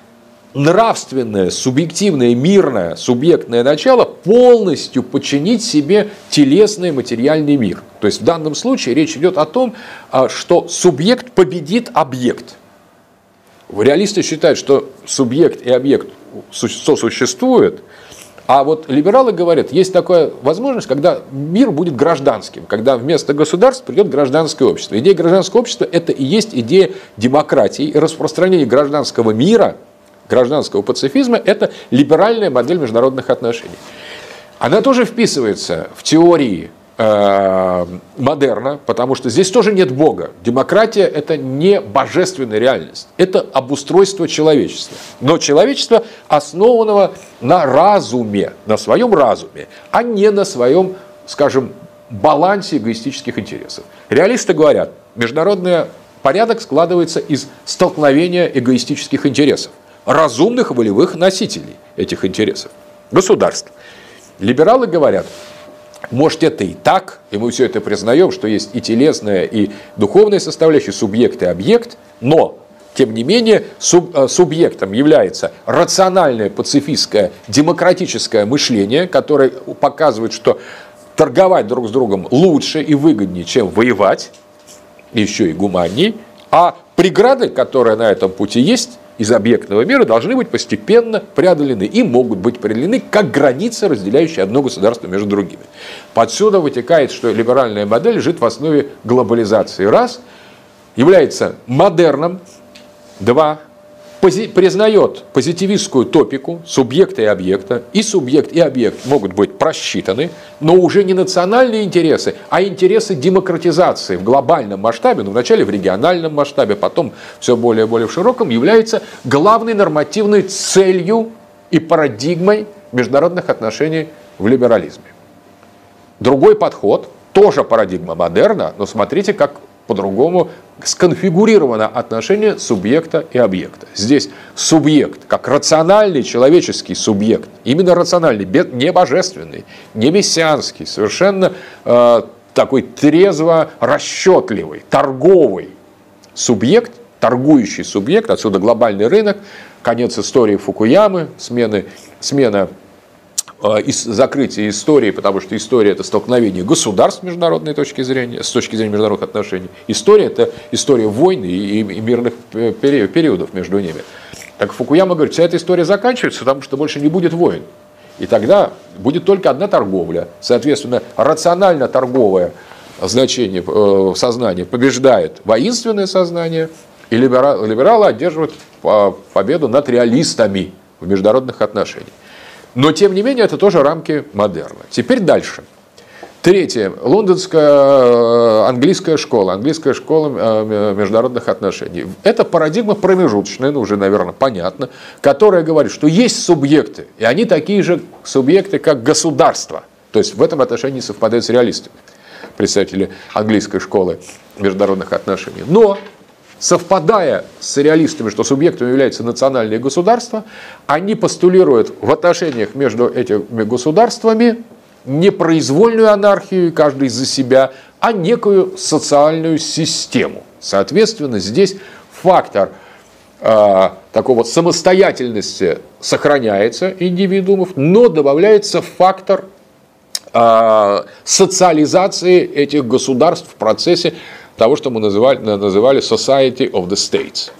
нравственное, 0.54 1.50
субъективное, 1.50 2.34
мирное, 2.34 2.96
субъектное 2.96 3.62
начало 3.62 4.04
полностью 4.04 5.02
подчинить 5.02 5.64
себе 5.64 6.10
телесный 6.30 6.92
материальный 6.92 7.56
мир. 7.56 7.82
То 8.00 8.06
есть 8.06 8.20
в 8.20 8.24
данном 8.24 8.54
случае 8.54 8.94
речь 8.94 9.16
идет 9.16 9.38
о 9.38 9.46
том, 9.46 9.74
а, 10.10 10.28
что 10.28 10.68
субъект 10.68 11.32
победит 11.32 11.90
объект. 11.94 12.56
Реалисты 13.74 14.22
считают, 14.22 14.58
что 14.58 14.90
субъект 15.06 15.62
и 15.62 15.70
объект 15.70 16.08
сосуществуют, 16.50 17.82
а 18.46 18.64
вот 18.64 18.90
либералы 18.90 19.32
говорят, 19.32 19.72
есть 19.72 19.94
такая 19.94 20.30
возможность, 20.42 20.86
когда 20.86 21.22
мир 21.30 21.70
будет 21.70 21.96
гражданским, 21.96 22.66
когда 22.66 22.98
вместо 22.98 23.32
государства 23.32 23.86
придет 23.86 24.10
гражданское 24.10 24.66
общество. 24.66 24.98
Идея 24.98 25.14
гражданского 25.14 25.60
общества– 25.60 25.88
это 25.92 26.12
и 26.12 26.22
есть 26.22 26.50
идея 26.52 26.90
демократии 27.16 27.86
и 27.86 27.98
распространения 27.98 28.66
гражданского 28.66 29.30
мира– 29.30 29.76
гражданского 30.32 30.80
пацифизма– 30.80 31.36
это 31.44 31.70
либеральная 31.90 32.48
модель 32.48 32.78
международных 32.78 33.28
отношений. 33.28 33.76
Она 34.58 34.80
тоже 34.80 35.04
вписывается 35.04 35.88
в 35.94 36.02
теории 36.02 36.70
э, 36.96 37.86
модерна, 38.16 38.80
потому 38.86 39.14
что 39.14 39.28
здесь 39.28 39.50
тоже 39.50 39.72
нет 39.74 39.92
Бога. 39.92 40.30
Демократия– 40.42 41.02
это 41.20 41.36
не 41.36 41.82
божественная 41.82 42.58
реальность, 42.58 43.08
это 43.18 43.44
обустройство 43.52 44.26
человечества. 44.26 44.96
Но 45.20 45.36
человечество 45.36 46.02
основанного 46.28 47.12
на 47.42 47.66
разуме, 47.66 48.54
на 48.64 48.78
своем 48.78 49.12
разуме, 49.14 49.68
а 49.90 50.02
не 50.02 50.30
на 50.30 50.46
своем, 50.46 50.94
скажем, 51.26 51.72
балансе 52.08 52.78
эгоистических 52.78 53.38
интересов. 53.38 53.84
Реалисты 54.08 54.54
говорят, 54.54 54.92
международный 55.14 55.86
порядок 56.22 56.62
складывается 56.62 57.20
из 57.20 57.48
столкновения 57.66 58.46
эгоистических 58.46 59.26
интересов 59.26 59.72
разумных 60.04 60.70
волевых 60.70 61.14
носителей 61.14 61.76
этих 61.96 62.24
интересов, 62.24 62.70
государств. 63.10 63.70
Либералы 64.38 64.86
говорят, 64.86 65.26
может 66.10 66.42
это 66.42 66.64
и 66.64 66.74
так, 66.74 67.20
и 67.30 67.38
мы 67.38 67.50
все 67.50 67.66
это 67.66 67.80
признаем, 67.80 68.32
что 68.32 68.48
есть 68.48 68.70
и 68.72 68.80
телесная, 68.80 69.44
и 69.44 69.70
духовная 69.96 70.40
составляющая, 70.40 70.92
субъект 70.92 71.42
и 71.42 71.46
объект, 71.46 71.96
но 72.20 72.58
тем 72.94 73.14
не 73.14 73.24
менее, 73.24 73.64
суб, 73.78 74.14
э, 74.14 74.28
субъектом 74.28 74.92
является 74.92 75.52
рациональное, 75.64 76.50
пацифистское, 76.50 77.32
демократическое 77.48 78.44
мышление, 78.44 79.06
которое 79.06 79.48
показывает, 79.48 80.32
что 80.32 80.60
торговать 81.16 81.66
друг 81.66 81.88
с 81.88 81.90
другом 81.90 82.28
лучше 82.30 82.82
и 82.82 82.94
выгоднее, 82.94 83.44
чем 83.44 83.68
воевать, 83.68 84.30
еще 85.14 85.50
и 85.50 85.52
гуманней, 85.52 86.16
а 86.50 86.76
преграды, 86.96 87.48
которые 87.48 87.96
на 87.96 88.10
этом 88.10 88.30
пути 88.30 88.60
есть, 88.60 88.98
из 89.18 89.30
объектного 89.30 89.84
мира 89.84 90.04
должны 90.04 90.34
быть 90.34 90.48
постепенно 90.48 91.20
преодолены 91.20 91.84
и 91.84 92.02
могут 92.02 92.38
быть 92.38 92.58
преодолены 92.58 93.02
как 93.10 93.30
границы, 93.30 93.88
разделяющие 93.88 94.42
одно 94.42 94.62
государство 94.62 95.06
между 95.06 95.26
другими. 95.26 95.62
Подсюда 96.14 96.60
вытекает, 96.60 97.10
что 97.10 97.30
либеральная 97.30 97.86
модель 97.86 98.16
лежит 98.16 98.40
в 98.40 98.44
основе 98.44 98.88
глобализации. 99.04 99.84
Раз, 99.84 100.20
является 100.96 101.56
модерном. 101.66 102.40
Два, 103.20 103.60
пози- 104.22 104.48
признает 104.48 105.24
позитивистскую 105.32 106.06
топику 106.06 106.62
субъекта 106.64 107.22
и 107.22 107.24
объекта, 107.26 107.82
и 107.92 108.02
субъект 108.02 108.52
и 108.52 108.60
объект 108.60 109.04
могут 109.04 109.34
быть 109.34 109.58
просчитаны, 109.58 110.30
но 110.60 110.74
уже 110.74 111.04
не 111.04 111.12
национальные 111.12 111.82
интересы, 111.82 112.36
а 112.48 112.62
интересы 112.62 113.14
демократизации 113.14 114.16
в 114.16 114.22
глобальном 114.22 114.80
масштабе, 114.80 115.24
ну 115.24 115.32
вначале 115.32 115.64
в 115.64 115.70
региональном 115.70 116.34
масштабе, 116.34 116.76
потом 116.76 117.12
все 117.40 117.56
более 117.56 117.84
и 117.84 117.88
более 117.88 118.06
в 118.06 118.12
широком, 118.12 118.48
является 118.48 119.02
главной 119.24 119.74
нормативной 119.74 120.42
целью 120.42 121.30
и 121.70 121.80
парадигмой 121.80 122.66
международных 122.92 123.50
отношений 123.50 124.08
в 124.38 124.46
либерализме. 124.46 125.04
Другой 126.20 126.54
подход, 126.54 127.08
тоже 127.32 127.64
парадигма 127.64 128.14
модерна, 128.14 128.74
но 128.78 128.86
смотрите, 128.86 129.32
как 129.32 129.54
по-другому 129.86 130.50
сконфигурировано 130.84 131.86
отношение 131.86 132.58
субъекта 132.58 133.24
и 133.32 133.38
объекта. 133.38 133.86
Здесь 133.94 134.30
субъект, 134.54 135.22
как 135.28 135.48
рациональный 135.48 136.22
человеческий 136.22 136.94
субъект, 136.94 137.48
именно 137.64 137.94
рациональный, 137.94 138.44
не 138.44 138.92
божественный, 138.92 139.64
не 139.94 140.10
мессианский, 140.10 140.86
совершенно 140.86 141.52
э, 141.84 142.22
такой 142.54 142.82
трезво 142.82 143.70
расчетливый, 143.80 144.82
торговый 144.88 145.70
субъект, 146.34 146.92
торгующий 147.20 147.84
субъект, 147.84 148.30
отсюда 148.30 148.58
глобальный 148.58 149.06
рынок, 149.06 149.38
конец 149.82 150.18
истории 150.18 150.56
Фукуямы, 150.56 151.28
смены, 151.38 151.86
смена 152.20 152.68
из 153.62 154.02
закрытия 154.02 154.68
истории, 154.68 155.12
потому 155.12 155.40
что 155.40 155.56
история– 155.56 155.90
это 155.92 156.02
столкновение 156.02 156.64
государств 156.64 157.20
с 157.20 157.22
международной 157.22 157.74
точки 157.74 158.02
зрения, 158.02 158.42
с 158.42 158.50
точки 158.50 158.74
зрения 158.74 158.90
международных 158.90 159.28
отношений. 159.28 159.68
История– 159.86 160.24
это 160.26 160.50
история 160.72 161.06
войн 161.06 161.44
и, 161.44 161.82
мирных 161.82 162.34
периодов 162.52 163.54
между 163.54 163.78
ними. 163.78 164.02
Так 164.58 164.72
Фукуяма 164.72 165.14
говорит, 165.14 165.34
вся 165.34 165.44
эта 165.44 165.56
история 165.56 165.84
заканчивается, 165.84 166.40
потому 166.40 166.62
что 166.62 166.76
больше 166.76 167.00
не 167.00 167.08
будет 167.08 167.32
войн. 167.32 167.62
И 168.18 168.26
тогда 168.26 168.72
будет 168.98 169.24
только 169.24 169.50
одна 169.50 169.68
торговля. 169.68 170.28
Соответственно, 170.40 171.02
рационально-торговое 171.16 172.52
значение 173.00 173.64
э, 173.66 174.12
сознания 174.16 174.64
побеждает 174.64 175.40
воинственное 175.44 176.06
сознание, 176.06 176.68
и 177.10 177.16
либералы 177.16 178.06
одерживают 178.06 178.54
победу 179.32 179.68
над 179.68 179.88
реалистами 179.88 180.72
в 180.98 181.06
международных 181.06 181.60
отношениях. 181.62 182.08
Но, 182.74 182.92
тем 182.92 183.14
не 183.14 183.22
менее, 183.22 183.44
это 183.44 183.58
тоже 183.58 183.82
рамки 183.82 184.24
модерна. 184.32 184.80
Теперь 184.90 185.20
дальше. 185.20 185.62
Третье. 186.42 186.92
Лондонская 187.00 187.70
э, 187.70 188.64
английская 188.66 189.16
школа, 189.16 189.52
английская 189.52 189.94
школа 189.94 190.32
э, 190.36 190.94
международных 190.98 191.48
отношений. 191.48 192.06
Это 192.24 192.42
парадигма 192.44 192.96
промежуточная, 192.96 193.70
ну 193.70 193.80
уже, 193.80 193.96
наверное, 193.96 194.32
понятно, 194.32 194.88
которая 195.20 195.62
говорит, 195.62 195.92
что 195.92 196.08
есть 196.08 196.42
субъекты, 196.42 197.06
и 197.18 197.24
они 197.24 197.44
такие 197.44 197.84
же 197.84 198.02
субъекты, 198.24 198.80
как 198.80 199.04
государство. 199.04 199.84
То 200.10 200.18
есть 200.18 200.34
в 200.34 200.42
этом 200.42 200.60
отношении 200.60 200.98
совпадают 200.98 201.44
с 201.44 201.48
реалистами, 201.48 201.94
представители 202.56 203.10
английской 203.34 203.78
школы 203.78 204.18
международных 204.58 205.12
отношений. 205.12 205.62
Но 205.64 205.96
совпадая 206.62 207.44
с 207.58 207.76
реалистами, 207.76 208.30
что 208.30 208.44
субъектом 208.44 208.88
является 208.88 209.24
национальное 209.24 209.80
государство, 209.80 210.44
они 210.86 211.16
постулируют 211.16 211.92
в 212.00 212.08
отношениях 212.08 212.76
между 212.76 213.08
этими 213.08 213.64
государствами 213.64 214.62
не 215.04 215.30
произвольную 215.32 216.12
анархию, 216.12 216.72
каждый 216.72 217.08
за 217.08 217.26
себя, 217.26 217.72
а 217.98 218.12
некую 218.12 218.78
социальную 218.78 219.58
систему. 219.58 220.44
Соответственно, 220.60 221.40
здесь 221.40 221.74
фактор 222.12 222.70
э, 223.40 223.88
такого 224.12 224.44
самостоятельности 224.44 225.80
сохраняется 225.98 226.94
индивидуумов, 226.96 227.70
но 227.74 228.06
добавляется 228.06 228.82
фактор 228.82 229.46
э, 230.32 231.02
социализации 231.24 232.48
этих 232.48 232.86
государств 232.86 233.48
в 233.50 233.56
процессе 233.56 234.14
того, 234.56 234.76
что 234.76 234.90
мы 234.90 235.00
называли, 235.00 235.38
называли 235.38 236.00
Society 236.00 236.70
of 236.70 236.88
the 236.88 236.96
States. 236.96 237.50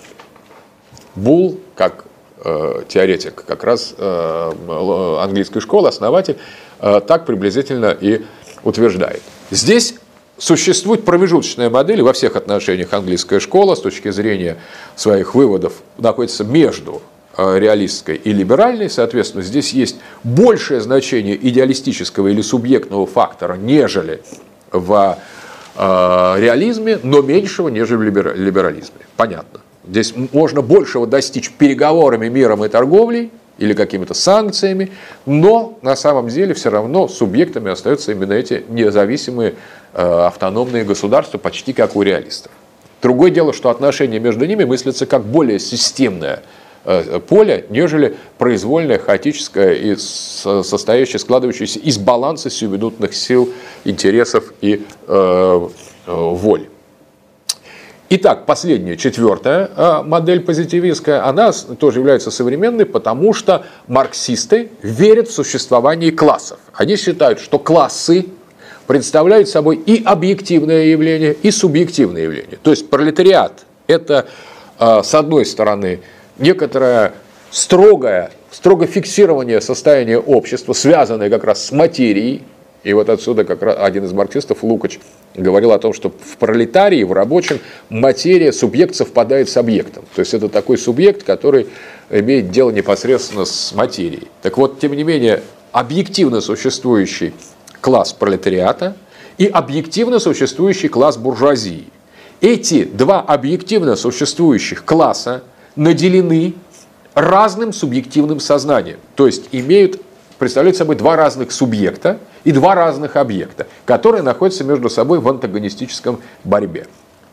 Булл, 1.14 1.58
как 1.74 2.04
э, 2.44 2.82
теоретик 2.88 3.44
как 3.46 3.64
раз 3.64 3.94
э, 3.96 5.18
английской 5.20 5.60
школы, 5.60 5.88
основатель, 5.88 6.38
э, 6.80 7.00
так 7.06 7.26
приблизительно 7.26 7.96
и 7.98 8.22
утверждает. 8.64 9.22
Здесь 9.50 9.94
существует 10.38 11.04
промежуточная 11.04 11.70
модель, 11.70 12.02
во 12.02 12.12
всех 12.12 12.36
отношениях 12.36 12.92
английская 12.92 13.40
школа 13.40 13.74
с 13.74 13.80
точки 13.80 14.10
зрения 14.10 14.56
своих 14.96 15.34
выводов 15.34 15.74
находится 15.98 16.44
между 16.44 17.02
э, 17.36 17.58
реалистской 17.58 18.16
и 18.16 18.32
либеральной, 18.32 18.88
соответственно, 18.88 19.42
здесь 19.42 19.72
есть 19.72 19.96
большее 20.24 20.80
значение 20.80 21.36
идеалистического 21.36 22.28
или 22.28 22.40
субъектного 22.40 23.06
фактора, 23.06 23.54
нежели 23.54 24.22
в 24.70 25.18
Э, 25.18 25.41
реализме, 25.76 26.98
но 27.02 27.22
меньшего, 27.22 27.68
нежели 27.68 28.10
в 28.10 28.34
либерализме. 28.36 29.00
Понятно. 29.16 29.60
Здесь 29.88 30.14
можно 30.32 30.62
большего 30.62 31.06
достичь 31.06 31.50
переговорами, 31.50 32.28
миром 32.28 32.64
и 32.64 32.68
торговлей 32.68 33.30
или 33.58 33.74
какими-то 33.74 34.14
санкциями, 34.14 34.92
но 35.26 35.78
на 35.82 35.96
самом 35.96 36.28
деле 36.28 36.54
все 36.54 36.70
равно 36.70 37.08
субъектами 37.08 37.70
остаются 37.70 38.12
именно 38.12 38.32
эти 38.32 38.64
независимые 38.68 39.54
э, 39.94 40.02
автономные 40.26 40.84
государства, 40.84 41.38
почти 41.38 41.72
как 41.72 41.96
у 41.96 42.02
реалистов. 42.02 42.52
Другое 43.02 43.30
дело, 43.30 43.52
что 43.52 43.68
отношения 43.70 44.20
между 44.20 44.46
ними 44.46 44.64
мыслятся 44.64 45.06
как 45.06 45.24
более 45.24 45.58
системное 45.58 46.42
Э, 46.84 47.20
поле, 47.20 47.66
нежели 47.70 48.16
произвольное, 48.38 48.98
хаотическое 48.98 49.74
и 49.74 49.96
состоящее, 49.96 51.20
складывающееся 51.20 51.78
из 51.78 51.96
баланса 51.96 52.50
сиюминутных 52.50 53.14
сил, 53.14 53.50
интересов 53.84 54.52
и 54.60 54.84
э, 55.06 55.68
э, 56.06 56.12
воли. 56.12 56.68
Итак, 58.10 58.46
последняя, 58.46 58.96
четвертая 58.96 59.70
э, 59.76 60.02
модель 60.02 60.40
позитивистская, 60.40 61.24
она 61.24 61.52
тоже 61.52 62.00
является 62.00 62.32
современной, 62.32 62.84
потому 62.84 63.32
что 63.32 63.64
марксисты 63.86 64.70
верят 64.82 65.28
в 65.28 65.32
существование 65.32 66.10
классов. 66.10 66.58
Они 66.74 66.96
считают, 66.96 67.38
что 67.38 67.60
классы 67.60 68.26
представляют 68.88 69.48
собой 69.48 69.76
и 69.76 70.02
объективное 70.02 70.86
явление, 70.86 71.32
и 71.32 71.52
субъективное 71.52 72.24
явление. 72.24 72.58
То 72.60 72.72
есть 72.72 72.90
пролетариат– 72.90 73.66
это, 73.86 74.26
с 74.78 75.14
одной 75.14 75.46
стороны, 75.46 76.00
некоторое 76.38 77.14
строгое, 77.50 78.30
строго 78.50 78.86
фиксирование 78.86 79.60
состояния 79.60 80.18
общества, 80.18 80.72
связанное 80.72 81.30
как 81.30 81.44
раз 81.44 81.66
с 81.66 81.72
материей, 81.72 82.42
и 82.84 82.92
вот 82.94 83.08
отсюда 83.08 83.44
как 83.44 83.62
раз 83.62 83.76
один 83.78 84.04
из 84.04 84.12
марксистов, 84.12 84.64
Лукач, 84.64 84.98
говорил 85.34 85.72
о 85.72 85.78
том, 85.78 85.92
что 85.92 86.10
в 86.10 86.36
пролетарии, 86.36 87.04
в 87.04 87.12
рабочем, 87.12 87.60
материя, 87.88 88.52
субъект 88.52 88.94
совпадает 88.94 89.48
с 89.48 89.56
объектом. 89.56 90.04
То 90.14 90.20
есть 90.20 90.34
это 90.34 90.48
такой 90.48 90.78
субъект, 90.78 91.22
который 91.22 91.68
имеет 92.10 92.50
дело 92.50 92.70
непосредственно 92.70 93.44
с 93.44 93.72
материей. 93.72 94.26
Так 94.42 94.58
вот, 94.58 94.80
тем 94.80 94.94
не 94.94 95.04
менее, 95.04 95.42
объективно 95.70 96.40
существующий 96.40 97.34
класс 97.80 98.12
пролетариата 98.12 98.96
и 99.38 99.46
объективно 99.46 100.18
существующий 100.18 100.88
класс 100.88 101.16
буржуазии. 101.16 101.86
Эти 102.40 102.84
два 102.84 103.20
объективно 103.20 103.94
существующих 103.94 104.84
класса 104.84 105.44
наделены 105.76 106.54
разным 107.14 107.72
субъективным 107.72 108.40
сознанием, 108.40 108.98
то 109.14 109.26
есть 109.26 109.48
имеют, 109.52 110.00
представляют 110.38 110.76
собой 110.76 110.96
два 110.96 111.16
разных 111.16 111.52
субъекта 111.52 112.18
и 112.44 112.52
два 112.52 112.74
разных 112.74 113.16
объекта, 113.16 113.66
которые 113.84 114.22
находятся 114.22 114.64
между 114.64 114.88
собой 114.88 115.18
в 115.20 115.28
антагонистическом 115.28 116.20
борьбе. 116.44 116.86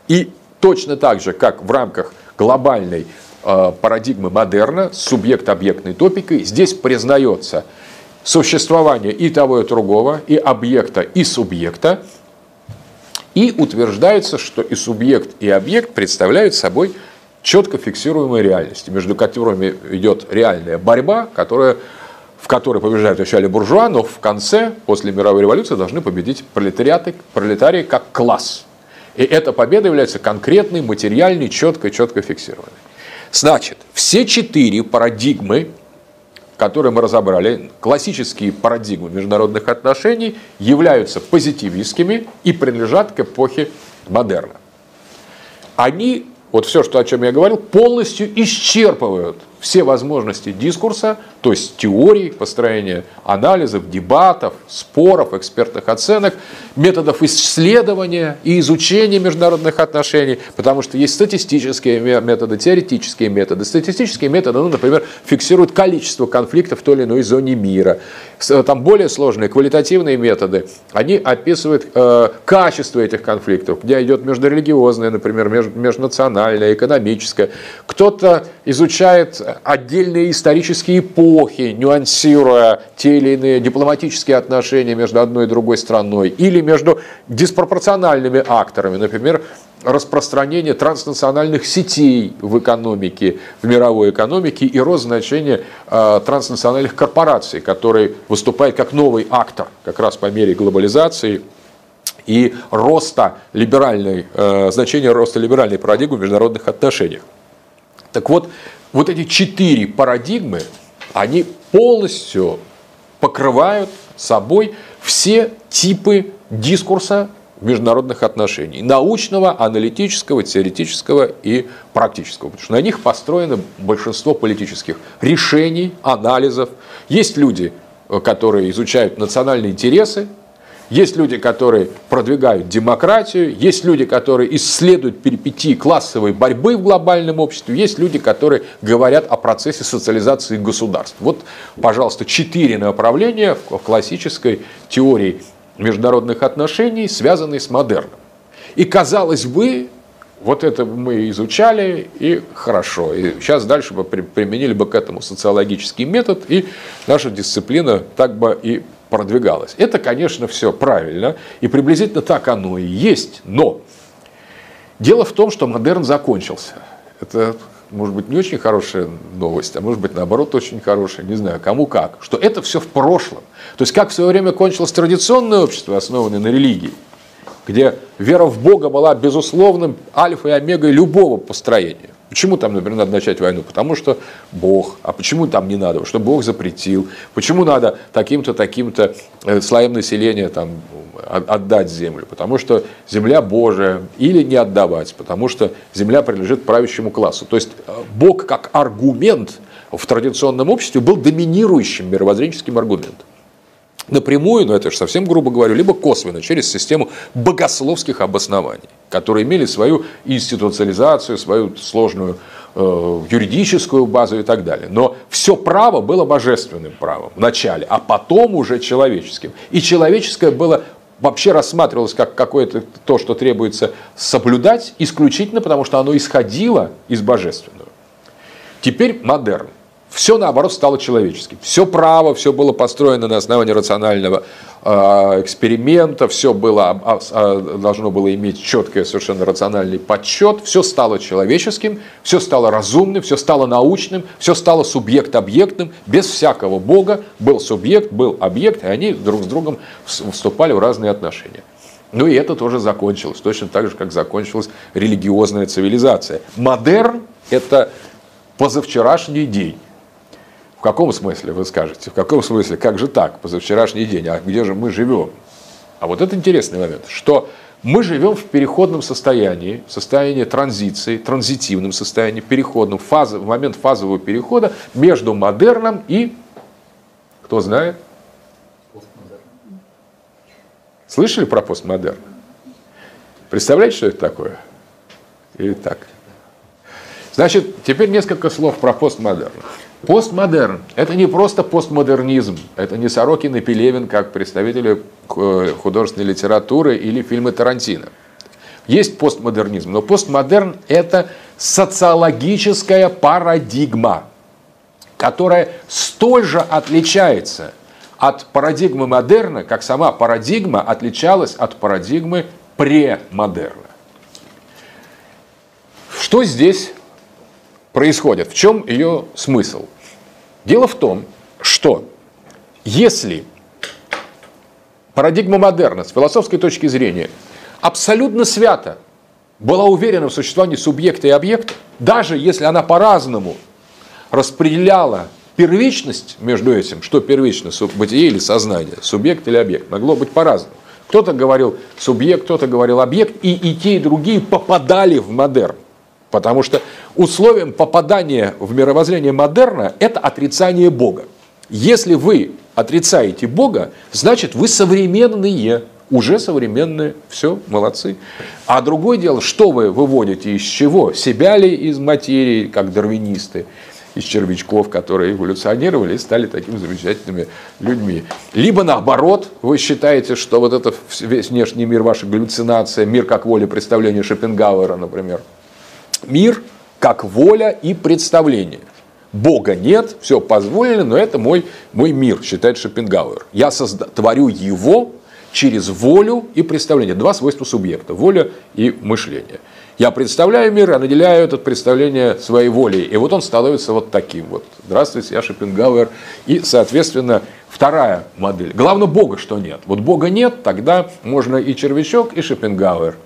И 0.08 0.30
точно 0.60 0.96
так 0.96 1.20
же, 1.20 1.32
как 1.32 1.62
в 1.62 1.70
рамках 1.70 2.12
глобальной 2.36 3.06
э, 3.42 3.72
парадигмы 3.80 4.30
модерна 4.30 4.90
с 4.92 4.98
субъект-объектной 4.98 5.94
топикой, 5.94 6.44
здесь 6.44 6.74
признается 6.74 7.64
существование 8.22 9.12
и 9.12 9.30
того, 9.30 9.60
и 9.60 9.66
другого, 9.66 10.20
и 10.26 10.36
объекта, 10.36 11.00
и 11.00 11.24
субъекта, 11.24 12.02
и 13.34 13.54
утверждается, 13.56 14.38
что 14.38 14.60
и 14.60 14.74
субъект, 14.74 15.30
и 15.40 15.48
объект 15.48 15.94
представляют 15.94 16.54
собой 16.54 16.94
четко 17.42 17.78
фиксируемой 17.78 18.42
реальности, 18.42 18.90
между 18.90 19.14
которыми 19.14 19.74
идет 19.90 20.26
реальная 20.30 20.78
борьба, 20.78 21.28
которая, 21.32 21.76
в 22.38 22.46
которой 22.48 22.80
побеждают 22.80 23.18
вначале 23.18 23.48
буржуа, 23.48 23.88
но 23.88 24.02
в 24.02 24.18
конце, 24.18 24.72
после 24.86 25.12
мировой 25.12 25.42
революции, 25.42 25.74
должны 25.74 26.00
победить 26.00 26.44
пролетариаты, 26.54 27.14
пролетарии 27.32 27.82
как 27.82 28.04
класс. 28.12 28.64
И 29.16 29.24
эта 29.24 29.52
победа 29.52 29.88
является 29.88 30.18
конкретной, 30.18 30.82
материальной, 30.82 31.48
четко, 31.48 31.90
четко 31.90 32.22
фиксированной. 32.22 32.72
Значит, 33.32 33.78
все 33.92 34.26
четыре 34.26 34.82
парадигмы, 34.82 35.70
которые 36.56 36.92
мы 36.92 37.00
разобрали, 37.00 37.70
классические 37.80 38.52
парадигмы 38.52 39.08
международных 39.08 39.68
отношений, 39.68 40.38
являются 40.58 41.20
позитивистскими 41.20 42.26
и 42.44 42.52
принадлежат 42.52 43.12
к 43.12 43.20
эпохе 43.20 43.68
модерна. 44.08 44.54
Они 45.76 46.26
вот 46.52 46.66
все, 46.66 46.82
что, 46.82 46.98
о 46.98 47.04
чем 47.04 47.22
я 47.22 47.32
говорил, 47.32 47.56
полностью 47.56 48.30
исчерпывают 48.40 49.36
все 49.60 49.82
возможности 49.82 50.52
дискурса, 50.52 51.18
то 51.42 51.50
есть 51.50 51.76
теорий 51.76 52.30
построения 52.30 53.04
анализов, 53.24 53.90
дебатов, 53.90 54.54
споров, 54.68 55.34
экспертных 55.34 55.88
оценок, 55.88 56.34
методов 56.76 57.22
исследования 57.22 58.38
и 58.42 58.58
изучения 58.60 59.18
международных 59.18 59.78
отношений, 59.78 60.38
потому 60.56 60.82
что 60.82 60.96
есть 60.96 61.14
статистические 61.14 62.00
методы, 62.20 62.56
теоретические 62.56 63.28
методы. 63.28 63.64
Статистические 63.64 64.30
методы, 64.30 64.58
ну, 64.58 64.68
например, 64.68 65.04
фиксируют 65.24 65.72
количество 65.72 66.26
конфликтов 66.26 66.80
в 66.80 66.82
той 66.82 66.96
или 66.96 67.04
иной 67.04 67.22
зоне 67.22 67.54
мира. 67.54 67.98
Там 68.66 68.82
более 68.82 69.08
сложные 69.08 69.48
квалитативные 69.48 70.16
методы, 70.16 70.66
они 70.92 71.16
описывают 71.16 71.88
э, 71.94 72.28
качество 72.46 73.00
этих 73.00 73.22
конфликтов, 73.22 73.82
где 73.82 74.02
идет 74.02 74.24
междурелигиозное, 74.24 75.10
например, 75.10 75.48
межнациональное, 75.48 76.72
экономическое. 76.72 77.50
Кто-то 77.86 78.46
изучает 78.64 79.42
отдельные 79.64 80.30
исторические 80.30 81.00
эпохи, 81.00 81.74
нюансируя 81.76 82.80
те 82.96 83.18
или 83.18 83.30
иные 83.30 83.60
дипломатические 83.60 84.36
отношения 84.36 84.94
между 84.94 85.20
одной 85.20 85.44
и 85.44 85.46
другой 85.46 85.78
страной, 85.78 86.28
или 86.28 86.60
между 86.60 87.00
диспропорциональными 87.28 88.42
акторами, 88.46 88.96
например, 88.96 89.42
распространение 89.82 90.74
транснациональных 90.74 91.66
сетей 91.66 92.34
в 92.40 92.58
экономике, 92.58 93.38
в 93.62 93.66
мировой 93.66 94.10
экономике 94.10 94.66
и 94.66 94.78
рост 94.78 95.04
значения 95.04 95.62
э, 95.86 96.20
транснациональных 96.24 96.94
корпораций, 96.94 97.60
которые 97.60 98.14
выступают 98.28 98.76
как 98.76 98.92
новый 98.92 99.26
актор 99.30 99.68
как 99.84 99.98
раз 99.98 100.16
по 100.16 100.30
мере 100.30 100.54
глобализации 100.54 101.42
и 102.26 102.54
роста 102.70 103.38
либеральной, 103.52 104.26
э, 104.34 104.70
значения 104.70 105.10
роста 105.12 105.38
либеральной 105.38 105.78
парадигмы 105.78 106.18
в 106.18 106.20
международных 106.20 106.68
отношениях. 106.68 107.22
Так 108.12 108.28
вот, 108.28 108.48
вот 108.92 109.08
эти 109.08 109.24
четыре 109.24 109.86
парадигмы, 109.86 110.62
они 111.12 111.44
полностью 111.72 112.58
покрывают 113.20 113.88
собой 114.16 114.74
все 115.00 115.52
типы 115.68 116.32
дискурса 116.50 117.30
международных 117.60 118.22
отношений. 118.22 118.82
Научного, 118.82 119.60
аналитического, 119.62 120.42
теоретического 120.42 121.30
и 121.42 121.68
практического. 121.92 122.48
Потому 122.48 122.64
что 122.64 122.72
на 122.72 122.80
них 122.80 123.00
построено 123.02 123.60
большинство 123.78 124.34
политических 124.34 124.96
решений, 125.20 125.92
анализов. 126.02 126.70
Есть 127.08 127.36
люди, 127.36 127.72
которые 128.24 128.70
изучают 128.70 129.18
национальные 129.18 129.72
интересы, 129.72 130.26
есть 130.90 131.16
люди, 131.16 131.38
которые 131.38 131.88
продвигают 132.08 132.68
демократию, 132.68 133.56
есть 133.56 133.84
люди, 133.84 134.04
которые 134.04 134.54
исследуют 134.56 135.22
перипетии 135.22 135.74
классовой 135.74 136.32
борьбы 136.32 136.76
в 136.76 136.82
глобальном 136.82 137.38
обществе, 137.38 137.76
есть 137.76 137.98
люди, 138.00 138.18
которые 138.18 138.64
говорят 138.82 139.26
о 139.28 139.36
процессе 139.36 139.84
социализации 139.84 140.56
государств. 140.56 141.16
Вот, 141.20 141.38
пожалуйста, 141.80 142.24
четыре 142.24 142.76
направления 142.76 143.56
в 143.70 143.78
классической 143.78 144.62
теории 144.88 145.40
международных 145.78 146.42
отношений, 146.42 147.08
связанные 147.08 147.60
с 147.60 147.70
модерном. 147.70 148.18
И, 148.74 148.84
казалось 148.84 149.46
бы, 149.46 149.88
вот 150.42 150.64
это 150.64 150.84
мы 150.84 151.28
изучали, 151.28 152.08
и 152.18 152.42
хорошо. 152.54 153.14
И 153.14 153.34
сейчас 153.40 153.64
дальше 153.64 153.94
бы 153.94 154.02
применили 154.02 154.72
бы 154.72 154.86
к 154.86 154.94
этому 154.94 155.20
социологический 155.20 156.04
метод, 156.04 156.42
и 156.48 156.66
наша 157.06 157.30
дисциплина 157.30 158.02
так 158.16 158.36
бы 158.36 158.58
и 158.60 158.82
продвигалось. 159.10 159.74
Это, 159.76 159.98
конечно, 159.98 160.46
все 160.46 160.72
правильно, 160.72 161.36
и 161.60 161.68
приблизительно 161.68 162.22
так 162.22 162.48
оно 162.48 162.78
и 162.78 162.86
есть, 162.86 163.42
но 163.44 163.80
дело 164.98 165.24
в 165.24 165.32
том, 165.32 165.50
что 165.50 165.66
модерн 165.66 166.04
закончился. 166.04 166.74
Это, 167.20 167.56
может 167.90 168.14
быть, 168.14 168.28
не 168.28 168.38
очень 168.38 168.58
хорошая 168.58 169.08
новость, 169.34 169.76
а 169.76 169.80
может 169.80 170.00
быть, 170.00 170.14
наоборот, 170.14 170.54
очень 170.54 170.80
хорошая, 170.80 171.26
не 171.26 171.34
знаю, 171.34 171.60
кому 171.62 171.86
как, 171.86 172.18
что 172.20 172.38
это 172.38 172.62
все 172.62 172.80
в 172.80 172.86
прошлом. 172.86 173.42
То 173.76 173.82
есть, 173.82 173.92
как 173.92 174.10
в 174.10 174.12
свое 174.12 174.30
время 174.30 174.52
кончилось 174.52 174.92
традиционное 174.92 175.60
общество, 175.60 175.96
основанное 175.96 176.38
на 176.38 176.48
религии, 176.48 176.92
где 177.66 177.96
вера 178.18 178.44
в 178.44 178.62
Бога 178.62 178.88
была 178.88 179.14
безусловным 179.14 179.96
альфа 180.16 180.48
и 180.48 180.52
омегой 180.52 180.92
любого 180.92 181.36
построения. 181.36 182.10
Почему 182.30 182.56
там, 182.56 182.74
например, 182.74 182.96
надо 182.96 183.10
начать 183.10 183.40
войну? 183.40 183.62
Потому 183.62 183.96
что 183.96 184.16
Бог. 184.52 184.98
А 185.02 185.12
почему 185.12 185.48
там 185.48 185.66
не 185.66 185.74
надо? 185.76 186.06
Что 186.06 186.20
Бог 186.20 186.44
запретил. 186.44 187.08
Почему 187.34 187.64
надо 187.64 187.98
таким-то, 188.12 188.54
таким-то 188.54 189.16
э, 189.44 189.60
слоям 189.60 189.94
населения 189.94 190.48
там, 190.48 190.70
отдать 191.26 191.90
землю? 191.90 192.26
Потому 192.30 192.56
что 192.56 192.84
земля 193.08 193.42
Божия. 193.42 194.02
Или 194.16 194.44
не 194.44 194.54
отдавать, 194.54 195.12
потому 195.16 195.48
что 195.48 195.72
земля 195.92 196.22
принадлежит 196.22 196.64
правящему 196.64 197.10
классу. 197.10 197.46
То 197.46 197.56
есть 197.56 197.70
э, 197.88 197.92
Бог 198.14 198.46
как 198.46 198.70
аргумент 198.72 199.58
в 199.90 200.06
традиционном 200.06 200.70
обществе 200.70 201.00
был 201.00 201.16
доминирующим 201.16 202.08
мировоззренческим 202.10 202.78
аргументом 202.78 203.26
напрямую, 204.10 204.66
но 204.66 204.74
это 204.74 204.90
же 204.90 204.96
совсем 204.96 205.24
грубо 205.24 205.50
говорю, 205.50 205.74
либо 205.74 205.94
косвенно, 205.94 206.40
через 206.40 206.70
систему 206.70 207.08
богословских 207.34 208.20
обоснований, 208.20 208.88
которые 209.08 209.44
имели 209.44 209.66
свою 209.66 210.04
институциализацию, 210.24 211.38
свою 211.38 211.76
сложную 211.76 212.38
э, 212.74 213.20
юридическую 213.30 214.06
базу 214.06 214.38
и 214.38 214.42
так 214.42 214.64
далее. 214.64 214.88
Но 214.90 215.16
все 215.28 215.56
право 215.56 216.00
было 216.00 216.24
божественным 216.24 216.92
правом 216.98 217.32
в 217.34 217.40
начале, 217.40 217.86
а 217.88 217.98
потом 217.98 218.54
уже 218.54 218.78
человеческим. 218.78 219.52
И 219.70 219.80
человеческое 219.80 220.50
было 220.50 220.82
вообще 221.20 221.52
рассматривалось 221.52 222.14
как 222.14 222.34
какое-то 222.34 222.82
то, 223.04 223.18
что 223.18 223.34
требуется 223.34 223.92
соблюдать 224.16 224.94
исключительно 224.98 225.60
потому, 225.60 225.84
что 225.84 225.98
оно 225.98 226.16
исходило 226.16 226.90
из 227.08 227.20
божественного. 227.20 227.88
Теперь 228.80 229.20
модерн 229.22 229.68
все 230.10 230.38
наоборот 230.38 230.72
стало 230.72 230.98
человеческим. 230.98 231.56
Все 231.62 231.86
право, 231.86 232.34
все 232.34 232.52
было 232.52 232.72
построено 232.72 233.28
на 233.28 233.36
основании 233.36 233.72
рационального 233.72 234.42
э, 234.82 234.90
эксперимента, 235.40 236.26
все 236.26 236.52
было, 236.52 236.90
а, 236.90 237.20
а, 237.30 237.60
должно 237.78 238.10
было 238.10 238.34
иметь 238.34 238.60
четкий 238.60 239.04
совершенно 239.04 239.44
рациональный 239.44 240.00
подсчет, 240.00 240.58
все 240.64 240.82
стало 240.82 241.20
человеческим, 241.20 242.00
все 242.24 242.40
стало 242.40 242.72
разумным, 242.72 243.22
все 243.22 243.36
стало 243.36 243.66
научным, 243.66 244.24
все 244.40 244.54
стало 244.56 244.82
субъект-объектным, 244.82 245.92
без 246.06 246.26
всякого 246.26 246.80
бога 246.80 247.22
был 247.38 247.60
субъект, 247.60 248.12
был 248.12 248.36
объект, 248.40 248.82
и 248.82 248.88
они 248.88 249.12
друг 249.12 249.44
с 249.44 249.46
другом 249.46 249.78
вступали 250.04 250.72
в 250.72 250.80
разные 250.80 251.12
отношения. 251.12 251.62
Ну 252.12 252.26
и 252.26 252.34
это 252.34 252.56
тоже 252.56 252.80
закончилось, 252.80 253.40
точно 253.40 253.68
так 253.68 253.88
же, 253.88 253.96
как 253.96 254.10
закончилась 254.10 254.68
религиозная 254.94 255.66
цивилизация. 255.66 256.40
Модерн– 256.56 257.22
это 257.50 257.90
позавчерашний 258.58 259.46
день. 259.46 259.78
В 260.80 260.82
каком 260.82 261.12
смысле, 261.12 261.52
вы 261.52 261.66
скажете? 261.66 262.08
В 262.10 262.14
каком 262.14 262.42
смысле? 262.42 262.78
Как 262.78 262.98
же 262.98 263.06
так? 263.06 263.40
Позавчерашний 263.40 264.06
день. 264.06 264.26
А 264.28 264.40
где 264.40 264.64
же 264.64 264.74
мы 264.74 264.90
живем? 264.90 265.30
А 265.98 266.06
вот 266.06 266.22
это 266.22 266.34
интересный 266.34 266.78
момент, 266.78 267.04
что 267.06 267.50
мы 267.82 268.02
живем 268.02 268.34
в 268.34 268.44
переходном 268.44 269.02
состоянии, 269.02 269.84
состоянии 269.88 270.44
транзиции, 270.44 271.18
транзитивном 271.18 271.92
состоянии, 271.92 272.40
переходном, 272.40 272.98
фазы, 272.98 273.38
в 273.38 273.44
момент 273.44 273.76
фазового 273.76 274.18
перехода 274.18 274.72
между 274.94 275.34
модерном 275.34 276.02
и, 276.08 276.34
кто 277.42 277.60
знает? 277.60 277.96
Слышали 281.06 281.44
про 281.44 281.60
постмодерн? 281.60 282.16
Представляете, 283.50 283.98
что 283.98 284.06
это 284.06 284.16
такое? 284.16 284.58
Или 285.58 285.74
так? 285.74 286.06
Значит, 287.34 287.84
теперь 287.84 288.08
несколько 288.08 288.48
слов 288.48 288.78
про 288.78 288.94
постмодерн. 288.94 289.52
Постмодерн– 290.06 290.80
это 290.96 291.14
не 291.14 291.26
просто 291.26 291.62
постмодернизм, 291.62 292.58
это 292.76 292.96
не 292.96 293.08
Сорокин 293.08 293.54
и 293.56 293.60
Пелевин, 293.60 294.08
как 294.08 294.32
представители 294.32 295.02
э, 295.36 295.74
художественной 295.78 296.26
литературы 296.26 296.96
или 296.96 297.20
фильмы 297.20 297.52
Тарантино. 297.52 298.08
Есть 298.86 299.18
постмодернизм, 299.18 299.92
но 299.92 300.00
постмодерн– 300.00 300.76
это 300.88 301.28
социологическая 301.58 303.10
парадигма, 303.10 304.24
которая 305.18 305.68
столь 305.86 306.44
же 306.44 306.60
отличается 306.60 307.74
от 308.16 308.46
парадигмы 308.46 309.06
модерна, 309.06 309.64
как 309.64 309.82
сама 309.82 310.12
парадигма 310.12 310.80
отличалась 310.80 311.54
от 311.54 311.76
парадигмы 311.76 312.46
премодерна. 312.78 313.82
Что 316.18 316.42
здесь 316.44 316.92
происходит? 317.92 318.50
В 318.50 318.54
чем 318.54 318.86
ее 318.86 319.26
смысл? 319.34 319.86
Дело 320.64 320.86
в 320.86 320.94
том, 320.94 321.24
что 321.60 322.04
если 322.84 323.44
парадигма 325.14 325.58
модерна 325.58 326.04
с 326.04 326.10
философской 326.10 326.58
точки 326.58 326.86
зрения 326.86 327.30
абсолютно 327.80 328.44
свято 328.44 328.98
была 329.58 329.84
уверена 329.84 330.28
в 330.28 330.32
существовании 330.32 330.76
субъекта 330.76 331.28
и 331.28 331.30
объекта, 331.30 331.74
даже 331.98 332.36
если 332.36 332.64
она 332.64 332.82
по-разному 332.82 333.56
распределяла 334.30 335.28
первичность 335.56 336.36
между 336.40 336.72
этим, 336.74 337.02
что 337.02 337.20
первично, 337.20 337.70
бытие 337.94 338.28
или 338.28 338.38
сознание, 338.38 338.96
субъект 339.02 339.46
или 339.46 339.56
объект, 339.56 339.90
могло 339.90 340.16
быть 340.16 340.30
по-разному. 340.30 340.74
Кто-то 341.08 341.32
говорил 341.32 341.76
субъект, 341.98 342.44
кто-то 342.44 342.66
говорил 342.66 343.00
объект, 343.00 343.44
и 343.44 343.52
и 343.52 343.74
те, 343.74 343.96
и 343.96 343.98
другие 343.98 344.40
попадали 344.40 345.18
в 345.18 345.28
модерн. 345.28 345.76
Потому 346.30 346.62
что 346.62 346.80
условием 347.16 347.72
попадания 347.72 348.54
в 348.58 348.74
мировоззрение 348.74 349.32
модерна– 349.32 349.94
это 349.98 350.20
отрицание 350.20 350.90
Бога. 350.90 351.24
Если 351.68 352.14
вы 352.14 352.52
отрицаете 352.74 353.46
Бога, 353.46 353.90
значит 354.12 354.54
вы 354.54 354.68
современные, 354.68 355.84
уже 356.10 356.38
современные, 356.38 357.14
все, 357.28 357.58
молодцы. 357.68 358.16
А 358.66 358.80
другое 358.80 359.18
дело, 359.18 359.40
что 359.40 359.70
вы 359.70 359.90
выводите 359.90 360.54
из 360.54 360.62
чего? 360.62 361.12
Себя 361.12 361.56
ли 361.56 361.72
из 361.72 361.98
материи, 361.98 362.66
как 362.66 362.92
дарвинисты, 362.92 363.66
из 364.14 364.24
червячков, 364.24 364.88
которые 364.88 365.34
эволюционировали 365.34 366.14
и 366.14 366.18
стали 366.18 366.46
такими 366.46 366.76
замечательными 366.76 367.46
людьми. 367.78 368.24
Либо 368.54 368.82
наоборот, 368.82 369.48
вы 369.62 369.78
считаете, 369.78 370.34
что 370.34 370.58
вот 370.60 370.72
это 370.72 370.92
весь 371.20 371.50
внешний 371.50 371.86
мир, 371.86 372.02
ваша 372.02 372.26
галлюцинация, 372.26 373.06
мир 373.06 373.24
как 373.24 373.46
воля 373.46 373.66
представления 373.68 374.24
Шопенгауэра, 374.24 374.96
например. 374.96 375.40
Мир 376.30 376.62
как 376.98 377.24
воля 377.24 377.70
и 377.70 377.92
представление. 377.92 378.80
Бога 379.32 379.74
нет, 379.74 380.16
все 380.20 380.40
позволено, 380.40 381.04
но 381.04 381.16
это 381.16 381.38
мой, 381.38 381.64
мой 381.92 382.12
мир, 382.12 382.42
считает 382.42 382.78
Шопенгауэр. 382.78 383.46
Я 383.52 383.68
созда- 383.68 384.08
творю 384.12 384.48
его 384.48 385.12
через 385.52 385.88
волю 385.88 386.46
и 386.54 386.62
представление. 386.62 387.14
Два 387.14 387.34
свойства 387.34 387.64
субъекта– 387.64 388.14
воля 388.14 388.50
и 388.74 388.96
мышление. 389.00 389.60
Я 389.98 390.10
представляю 390.10 390.72
мир, 390.72 390.92
а 390.92 390.98
наделяю 390.98 391.44
это 391.44 391.58
представление 391.58 392.38
своей 392.38 392.68
волей. 392.68 393.02
И 393.02 393.16
вот 393.16 393.32
он 393.32 393.42
становится 393.42 393.92
вот 393.92 394.10
таким 394.10 394.46
вот. 394.46 394.64
Здравствуйте, 394.86 395.34
я 395.34 395.42
Шопенгауэр. 395.42 396.08
И, 396.46 396.60
соответственно, 396.60 397.42
вторая 397.68 398.24
модель. 398.36 398.72
Главное, 398.74 399.06
Бога 399.06 399.36
что 399.36 399.58
нет. 399.58 399.80
Вот 399.86 400.00
Бога 400.00 400.30
нет, 400.30 400.62
тогда 400.62 401.10
можно 401.22 401.56
и 401.56 401.74
червячок, 401.76 402.32
и 402.32 402.40
Шопенгауэр. 402.42 403.16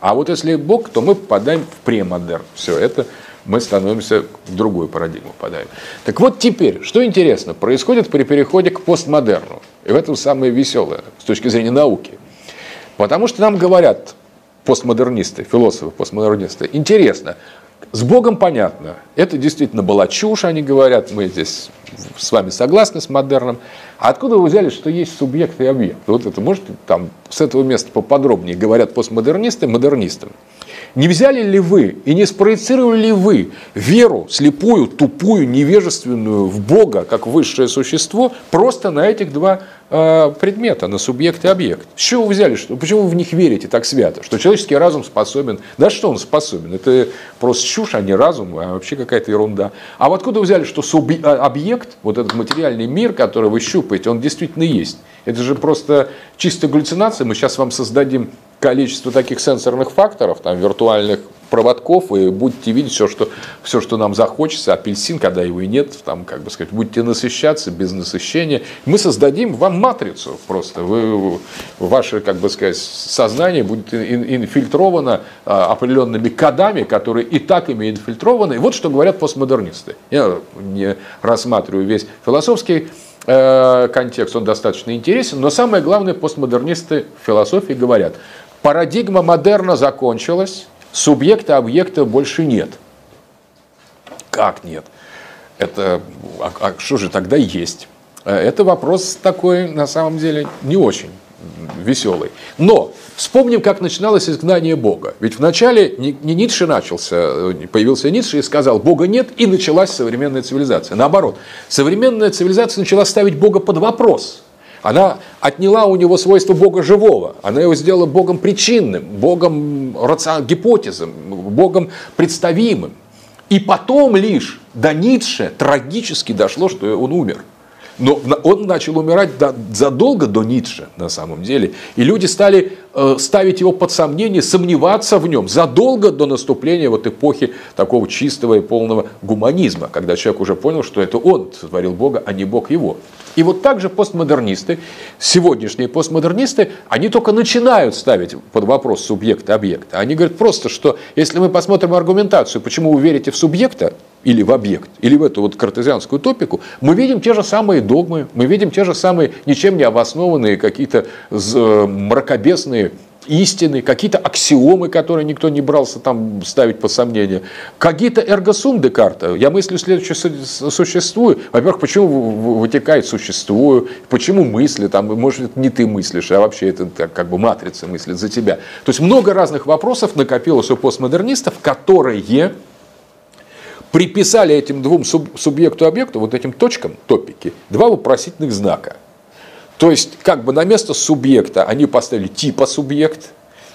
А 0.00 0.14
вот 0.14 0.28
если 0.28 0.54
Бог, 0.56 0.90
то 0.90 1.00
мы 1.00 1.14
попадаем 1.14 1.62
в 1.62 1.84
премодерн. 1.84 2.44
Все, 2.54 2.78
это 2.78 3.06
мы 3.44 3.60
становимся 3.60 4.24
в 4.46 4.54
другую 4.54 4.88
парадигму 4.88 5.32
попадаем. 5.32 5.68
Так 6.04 6.20
вот 6.20 6.38
теперь, 6.38 6.82
что 6.82 7.04
интересно, 7.04 7.54
происходит 7.54 8.08
при 8.08 8.22
переходе 8.22 8.70
к 8.70 8.82
постмодерну. 8.82 9.62
И 9.84 9.90
в 9.90 9.96
этом 9.96 10.16
самое 10.16 10.52
веселое 10.52 11.02
с 11.18 11.24
точки 11.24 11.48
зрения 11.48 11.70
науки. 11.70 12.18
Потому 12.96 13.26
что 13.26 13.40
нам 13.40 13.56
говорят 13.56 14.14
постмодернисты, 14.64 15.44
философы 15.44 15.90
постмодернисты, 15.90 16.68
интересно, 16.72 17.36
с 17.92 18.02
Богом 18.02 18.36
понятно, 18.36 18.96
это 19.16 19.38
действительно 19.38 19.82
была 19.82 20.06
чушь, 20.06 20.44
они 20.44 20.62
говорят, 20.62 21.10
мы 21.12 21.26
здесь 21.26 21.70
с 22.16 22.32
вами 22.32 22.50
согласны 22.50 23.00
с 23.00 23.08
модерном. 23.08 23.58
А 23.98 24.10
откуда 24.10 24.36
вы 24.36 24.48
взяли, 24.48 24.68
что 24.68 24.90
есть 24.90 25.16
субъект 25.16 25.60
и 25.60 25.66
объект? 25.66 25.98
Вот 26.06 26.26
это 26.26 26.40
можете 26.40 26.74
там 26.86 27.10
с 27.28 27.40
этого 27.40 27.62
места 27.62 27.90
поподробнее 27.92 28.56
говорят 28.56 28.94
постмодернисты 28.94 29.66
модернистам. 29.66 30.30
Не 30.94 31.08
взяли 31.08 31.42
ли 31.42 31.58
вы 31.58 31.96
и 32.04 32.14
не 32.14 32.26
спроецировали 32.26 33.06
ли 33.06 33.12
вы 33.12 33.50
веру 33.74 34.26
слепую, 34.30 34.86
тупую, 34.86 35.48
невежественную 35.48 36.46
в 36.46 36.60
Бога, 36.60 37.04
как 37.04 37.26
высшее 37.26 37.68
существо, 37.68 38.32
просто 38.50 38.90
на 38.90 39.06
этих 39.06 39.32
два 39.32 39.60
предмета, 39.88 40.86
на 40.86 40.98
субъект 40.98 41.44
и 41.44 41.48
объект? 41.48 41.88
С 41.96 42.00
чего 42.00 42.24
вы 42.24 42.34
взяли? 42.34 42.56
Что, 42.56 42.76
почему 42.76 43.02
вы 43.02 43.08
в 43.08 43.14
них 43.14 43.32
верите 43.32 43.68
так 43.68 43.84
свято? 43.84 44.22
Что 44.22 44.38
человеческий 44.38 44.76
разум 44.76 45.02
способен... 45.02 45.60
Да 45.78 45.88
что 45.88 46.10
он 46.10 46.18
способен? 46.18 46.74
Это 46.74 47.08
просто 47.40 47.66
чушь, 47.66 47.94
а 47.94 48.00
не 48.00 48.14
разум, 48.14 48.58
а 48.58 48.74
вообще 48.74 48.96
какая-то 48.96 49.30
ерунда. 49.30 49.72
А 49.96 50.08
вот 50.08 50.16
откуда 50.16 50.40
вы 50.40 50.44
взяли, 50.44 50.64
что 50.64 50.82
субъ... 50.82 51.14
А, 51.22 51.44
объект, 51.46 51.96
вот 52.02 52.18
этот 52.18 52.34
материальный 52.34 52.86
мир, 52.86 53.14
который 53.14 53.48
вы 53.48 53.60
щупаете, 53.60 54.10
он 54.10 54.20
действительно 54.20 54.64
есть? 54.64 54.98
Это 55.24 55.42
же 55.42 55.54
просто 55.54 56.10
чистая 56.36 56.70
галлюцинация. 56.70 57.24
Мы 57.24 57.34
сейчас 57.34 57.56
вам 57.56 57.70
создадим 57.70 58.30
количество 58.60 59.10
таких 59.10 59.40
сенсорных 59.40 59.90
факторов, 59.90 60.40
там, 60.40 60.58
виртуальных 60.58 61.20
проводков, 61.50 62.12
и 62.12 62.28
будете 62.30 62.72
видеть 62.72 62.92
все, 62.92 63.08
что, 63.08 63.28
все, 63.62 63.80
что 63.80 63.96
нам 63.96 64.14
захочется, 64.14 64.72
апельсин, 64.72 65.18
когда 65.18 65.42
его 65.42 65.60
и 65.60 65.66
нет, 65.66 65.96
там, 66.04 66.24
как 66.24 66.42
бы 66.42 66.50
сказать, 66.50 66.72
будете 66.72 67.02
насыщаться 67.02 67.70
без 67.70 67.92
насыщения. 67.92 68.62
Мы 68.86 68.98
создадим 68.98 69.54
вам 69.54 69.78
матрицу 69.78 70.38
просто. 70.46 70.82
Вы, 70.82 71.38
ваше, 71.78 72.20
как 72.20 72.36
бы 72.36 72.48
сказать, 72.50 72.76
сознание 72.76 73.62
будет 73.62 73.92
инфильтровано 73.92 75.22
а, 75.44 75.72
определенными 75.72 76.28
кодами, 76.28 76.82
которые 76.82 77.26
и 77.26 77.38
так 77.38 77.68
ими 77.70 77.90
инфильтрованы. 77.90 78.54
И 78.54 78.58
вот 78.58 78.74
что 78.74 78.90
говорят 78.90 79.18
постмодернисты. 79.18 79.96
Я 80.10 80.38
не 80.60 80.96
рассматриваю 81.22 81.86
весь 81.86 82.06
философский 82.24 82.88
э, 83.26 83.88
контекст, 83.88 84.36
он 84.36 84.44
достаточно 84.44 84.94
интересен, 84.94 85.40
но 85.40 85.50
самое 85.50 85.82
главное, 85.82 86.14
постмодернисты 86.14 87.06
в 87.20 87.26
философии 87.26 87.72
говорят, 87.72 88.14
Парадигма 88.62 89.22
модерна 89.22 89.76
закончилась, 89.76 90.66
субъекта, 90.98 91.56
объекта 91.56 92.04
больше 92.04 92.44
нет. 92.44 92.70
Как 94.30 94.64
нет? 94.64 94.84
Это, 95.58 96.00
а, 96.40 96.52
а 96.60 96.74
что 96.78 96.96
же 96.96 97.08
тогда 97.08 97.36
есть? 97.36 97.88
Э, 98.24 98.36
это 98.36 98.64
вопрос 98.64 99.18
такой, 99.20 99.68
на 99.68 99.86
самом 99.86 100.18
деле, 100.18 100.46
не 100.62 100.76
очень 100.76 101.10
веселый. 101.84 102.30
Но 102.58 102.92
вспомним, 103.14 103.60
как 103.60 103.80
начиналось 103.80 104.28
изгнание 104.28 104.74
Бога. 104.74 105.14
Ведь 105.20 105.38
вначале 105.38 105.94
не 105.96 106.34
Ницше 106.34 106.66
начался, 106.66 107.16
э, 107.16 107.66
появился 107.70 108.10
Ницше 108.10 108.38
и 108.38 108.42
сказал, 108.42 108.78
Бога 108.78 109.06
нет, 109.06 109.28
и 109.36 109.46
началась 109.46 109.90
современная 109.90 110.42
цивилизация. 110.42 110.96
Наоборот, 110.96 111.38
современная 111.68 112.30
цивилизация 112.30 112.80
начала 112.80 113.04
ставить 113.04 113.36
Бога 113.38 113.60
под 113.60 113.78
вопрос– 113.78 114.42
она 114.82 115.18
отняла 115.40 115.86
у 115.86 115.96
него 115.96 116.16
свойство 116.16 116.54
Бога 116.54 116.82
живого. 116.82 117.36
Она 117.42 117.60
его 117.60 117.74
сделала 117.74 118.06
Богом 118.06 118.38
причинным, 118.38 119.04
Богом 119.04 119.96
гипотезом, 120.46 121.12
Богом 121.28 121.90
представимым. 122.16 122.92
И 123.48 123.58
потом 123.58 124.14
лишь 124.16 124.60
до 124.74 124.92
Ницше 124.92 125.52
трагически 125.56 126.32
дошло, 126.32 126.68
что 126.68 126.98
он 126.98 127.12
умер. 127.12 127.44
Но 127.98 128.20
он 128.44 128.66
начал 128.66 128.98
умирать 128.98 129.30
задолго 129.72 130.26
до 130.26 130.44
Ницше, 130.44 130.88
на 130.96 131.08
самом 131.08 131.42
деле. 131.42 131.72
И 131.96 132.04
люди 132.04 132.26
стали 132.26 132.78
ставить 133.18 133.60
его 133.60 133.72
под 133.72 133.90
сомнение, 133.90 134.42
сомневаться 134.42 135.18
в 135.18 135.26
нем 135.26 135.48
задолго 135.48 136.10
до 136.10 136.26
наступления 136.26 136.90
вот 136.90 137.06
эпохи 137.06 137.52
такого 137.76 138.08
чистого 138.08 138.54
и 138.54 138.60
полного 138.60 139.06
гуманизма, 139.22 139.88
когда 139.88 140.16
человек 140.16 140.40
уже 140.40 140.56
понял, 140.56 140.82
что 140.82 141.00
это 141.00 141.18
он 141.18 141.50
сотворил 141.58 141.92
Бога, 141.92 142.22
а 142.24 142.32
не 142.32 142.44
Бог 142.44 142.70
его. 142.70 142.96
И 143.36 143.42
вот 143.44 143.62
также 143.62 143.88
постмодернисты, 143.88 144.80
сегодняшние 145.20 145.88
постмодернисты, 145.88 146.72
они 146.88 147.08
только 147.08 147.30
начинают 147.30 147.94
ставить 147.94 148.34
под 148.52 148.64
вопрос 148.64 149.04
субъекта 149.04 149.54
объекта. 149.54 150.00
Они 150.00 150.16
говорят 150.16 150.36
просто, 150.36 150.68
что 150.68 150.98
если 151.14 151.38
мы 151.38 151.48
посмотрим 151.48 151.94
аргументацию, 151.94 152.60
почему 152.60 152.92
вы 152.92 153.00
верите 153.00 153.30
в 153.30 153.36
субъекта, 153.36 153.94
или 154.24 154.42
в 154.42 154.50
объект, 154.52 154.90
или 155.00 155.16
в 155.16 155.22
эту 155.22 155.42
вот 155.42 155.56
картезианскую 155.56 156.18
топику, 156.18 156.60
мы 156.80 156.94
видим 156.94 157.20
те 157.20 157.34
же 157.34 157.42
самые 157.44 157.80
догмы, 157.80 158.26
мы 158.34 158.46
видим 158.46 158.70
те 158.70 158.84
же 158.84 158.94
самые 158.94 159.32
ничем 159.46 159.76
не 159.76 159.84
обоснованные 159.84 160.56
какие-то 160.56 161.06
э, 161.30 161.86
мракобесные 162.78 162.92
истины, 163.26 163.82
какие-то 163.82 164.16
аксиомы, 164.16 164.88
которые 164.88 165.24
никто 165.24 165.50
не 165.50 165.60
брался 165.60 165.98
там 165.98 166.42
ставить 166.44 166.80
под 166.80 166.90
сомнение, 166.90 167.42
какие-то 167.76 168.22
эргосум 168.22 168.80
Декарта. 168.80 169.34
Я 169.34 169.50
мыслю 169.50 169.76
следующее 169.76 170.14
существую. 170.70 171.38
Во-первых, 171.52 171.78
почему 171.78 172.06
вытекает 172.58 173.04
существую, 173.04 173.88
почему 174.08 174.44
мысли, 174.44 174.86
там, 174.86 175.06
может, 175.06 175.56
не 175.56 175.68
ты 175.68 175.86
мыслишь, 175.86 176.30
а 176.30 176.40
вообще 176.40 176.70
это 176.70 176.86
как 176.86 177.28
бы 177.28 177.36
матрица 177.36 177.86
мыслит 177.86 178.18
за 178.18 178.30
тебя. 178.30 178.56
То 178.84 178.90
есть 178.90 179.00
много 179.00 179.34
разных 179.34 179.66
вопросов 179.66 180.16
накопилось 180.16 180.70
у 180.70 180.76
постмодернистов, 180.76 181.54
которые 181.60 182.54
приписали 183.92 184.54
этим 184.54 184.80
двум 184.80 185.04
субъекту-объекту, 185.04 186.18
вот 186.18 186.32
этим 186.32 186.52
точкам, 186.52 186.96
топики, 187.06 187.52
два 187.68 187.88
вопросительных 187.88 188.52
знака– 188.52 188.96
то 189.78 189.90
есть, 189.90 190.18
как 190.22 190.44
бы 190.44 190.52
на 190.52 190.64
место 190.64 190.92
субъекта 190.92 191.64
они 191.64 191.86
поставили 191.86 192.26
типа 192.26 192.66
субъект, 192.66 193.30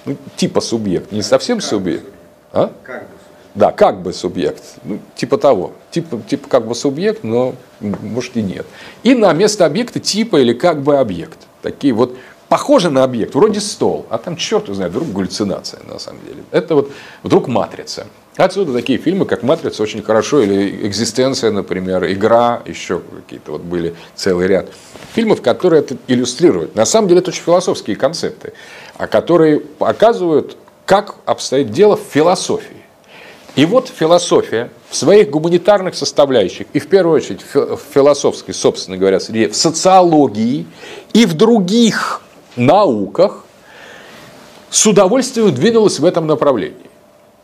ну, 0.05 0.17
типа 0.35 0.61
субъект, 0.61 1.11
не 1.11 1.21
совсем 1.21 1.59
как 1.59 1.67
субъект. 1.67 2.05
А? 2.51 2.71
Как 2.83 3.03
бы. 3.03 3.07
Да, 3.55 3.71
как 3.71 4.01
бы 4.01 4.13
субъект. 4.13 4.63
Ну, 4.83 4.99
типа 5.15 5.37
того. 5.37 5.73
Типа, 5.91 6.19
типа 6.27 6.49
как 6.49 6.67
бы 6.67 6.75
субъект, 6.75 7.23
но 7.23 7.55
может 7.79 8.35
и 8.35 8.41
нет. 8.41 8.65
И 9.03 9.13
на 9.13 9.31
место 9.31 9.65
объекта 9.65 9.99
типа 9.99 10.41
или 10.41 10.53
как 10.53 10.81
бы 10.81 10.97
объект. 10.97 11.39
Такие 11.61 11.93
вот 11.93 12.17
похожи 12.49 12.89
на 12.89 13.03
объект, 13.03 13.35
вроде 13.35 13.59
стол, 13.59 14.05
а 14.09 14.17
там 14.17 14.37
черт 14.37 14.67
знает, 14.67 14.91
вдруг 14.91 15.11
галлюцинация 15.11 15.81
на 15.87 15.99
самом 15.99 16.19
деле. 16.25 16.43
Это 16.51 16.75
вот 16.75 16.91
вдруг 17.23 17.47
матрица. 17.47 18.07
Отсюда 18.35 18.73
такие 18.73 18.97
фильмы, 18.97 19.25
как 19.25 19.43
«Матрица» 19.43 19.83
очень 19.83 20.01
хорошо, 20.01 20.41
или 20.41 20.87
«Экзистенция», 20.87 21.51
например, 21.51 22.11
«Игра», 22.11 22.63
еще 22.65 22.99
какие-то 22.99 23.51
вот 23.51 23.61
были 23.61 23.93
целый 24.15 24.47
ряд 24.47 24.69
фильмов, 25.13 25.43
которые 25.43 25.81
это 25.81 25.97
иллюстрируют. 26.07 26.75
На 26.75 26.85
самом 26.85 27.09
деле 27.09 27.19
это 27.19 27.29
очень 27.29 27.43
философские 27.43 27.95
концепты, 27.95 28.53
а 28.97 29.05
которые 29.05 29.59
показывают, 29.59 30.57
как 30.85 31.15
обстоит 31.25 31.69
дело 31.69 31.95
в 31.95 32.01
философии. 32.01 32.77
И 33.55 33.65
вот 33.65 33.87
философия 33.87 34.71
в 34.89 34.95
своих 34.95 35.29
гуманитарных 35.29 35.93
составляющих, 35.93 36.65
и 36.73 36.79
в 36.79 36.87
первую 36.87 37.17
очередь 37.17 37.41
в 37.53 37.79
философской, 37.93 38.53
собственно 38.53 38.97
говоря, 38.97 39.19
среде, 39.19 39.47
в 39.49 39.55
социологии 39.55 40.65
и 41.13 41.27
в 41.27 41.35
других 41.35 42.21
науках 42.55 43.45
с 44.69 44.85
удовольствием 44.85 45.53
двинулась 45.53 45.99
в 45.99 46.05
этом 46.05 46.27
направлении 46.27 46.89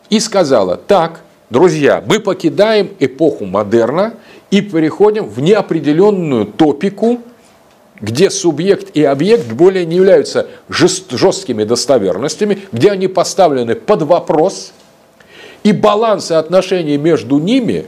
и 0.10 0.20
сказала, 0.20 0.78
так, 0.78 1.22
друзья, 1.50 2.04
мы 2.06 2.20
покидаем 2.20 2.92
эпоху 3.00 3.46
модерна 3.46 4.16
и 4.50 4.62
переходим 4.62 5.28
в 5.28 5.40
неопределенную 5.40 6.46
топику, 6.46 7.22
где 8.02 8.30
субъект 8.30 8.96
и 8.96 9.04
объект 9.04 9.52
более 9.52 9.86
не 9.86 9.98
являются 9.98 10.48
жесткими 10.70 11.64
достоверностями, 11.64 12.64
где 12.72 12.92
они 12.92 13.08
поставлены 13.08 13.76
под 13.76 14.04
вопрос, 14.04 14.74
и 15.64 15.74
баланс 15.74 16.32
и 16.32 16.34
отношения 16.34 16.98
между 16.98 17.38
ними 17.38 17.86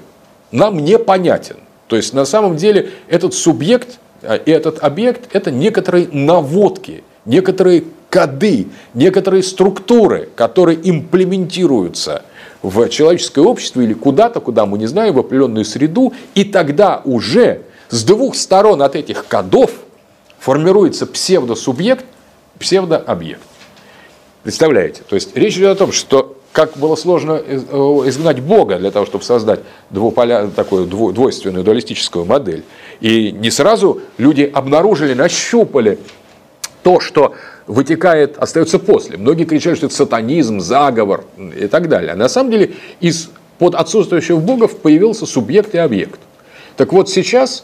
нам 0.51 0.80
непонятен. 0.80 1.57
То 1.88 1.95
есть 1.95 2.13
на 2.13 2.26
самом 2.26 2.57
деле 2.57 2.91
этот 3.07 3.34
субъект 3.34 3.99
а, 4.22 4.36
и 4.36 4.51
этот 4.51 4.84
объект– 4.84 5.30
это 5.34 5.51
некоторые 5.51 6.07
наводки, 6.11 7.03
некоторые 7.26 7.86
коды, 8.09 8.67
некоторые 8.93 9.43
структуры, 9.43 10.30
которые 10.36 10.78
имплементируются 10.84 12.24
в 12.61 12.88
человеческое 12.89 13.41
общество 13.41 13.82
или 13.82 13.93
куда-то, 13.93 14.39
куда 14.39 14.65
мы 14.65 14.78
не 14.78 14.86
знаем, 14.86 15.15
в 15.15 15.19
определенную 15.19 15.65
среду, 15.65 16.13
и 16.36 16.43
тогда 16.43 17.01
уже 17.05 17.61
с 17.89 18.03
двух 18.03 18.36
сторон 18.36 18.82
от 18.82 18.95
этих 18.95 19.26
кодов 19.26 19.72
формируется 20.39 21.05
псевдосубъект, 21.05 22.05
псевдообъект. 22.59 23.41
Представляете? 24.43 25.03
То 25.07 25.15
есть 25.15 25.36
речь 25.36 25.57
идет 25.57 25.69
о 25.69 25.76
том, 25.76 25.91
что 25.91 26.38
как 26.51 26.76
было 26.78 26.95
сложно 26.95 27.41
э, 27.45 27.57
изгнать 28.07 28.41
Бога 28.41 28.78
для 28.78 28.91
того, 28.91 29.05
чтобы 29.05 29.24
создать 29.24 29.61
двуполя, 29.89 30.47
такую 30.47 30.86
двойственную 30.86 31.63
дуалистическую 31.63 32.26
модель. 32.26 32.63
И 32.99 33.32
не 33.32 33.51
сразу 33.51 34.01
люди 34.17 34.49
обнаружили, 34.53 35.13
нащупали 35.13 35.99
то, 36.84 36.99
что 36.99 37.36
вытекает, 37.67 38.38
остается 38.38 38.79
после. 38.79 39.17
Многие 39.17 39.45
кричали, 39.45 39.75
что 39.75 39.86
это 39.88 39.95
сатанизм, 39.95 40.59
заговор 40.59 41.25
и 41.38 41.67
так 41.67 41.89
далее. 41.89 42.13
А 42.13 42.15
на 42.15 42.29
самом 42.29 42.51
деле 42.51 42.73
из 42.99 43.29
под 43.59 43.75
отсутствующего 43.75 44.39
богов 44.39 44.77
появился 44.77 45.25
субъект 45.25 45.75
и 45.75 45.77
объект. 45.77 46.19
Так 46.77 46.93
вот 46.93 47.09
сейчас 47.09 47.63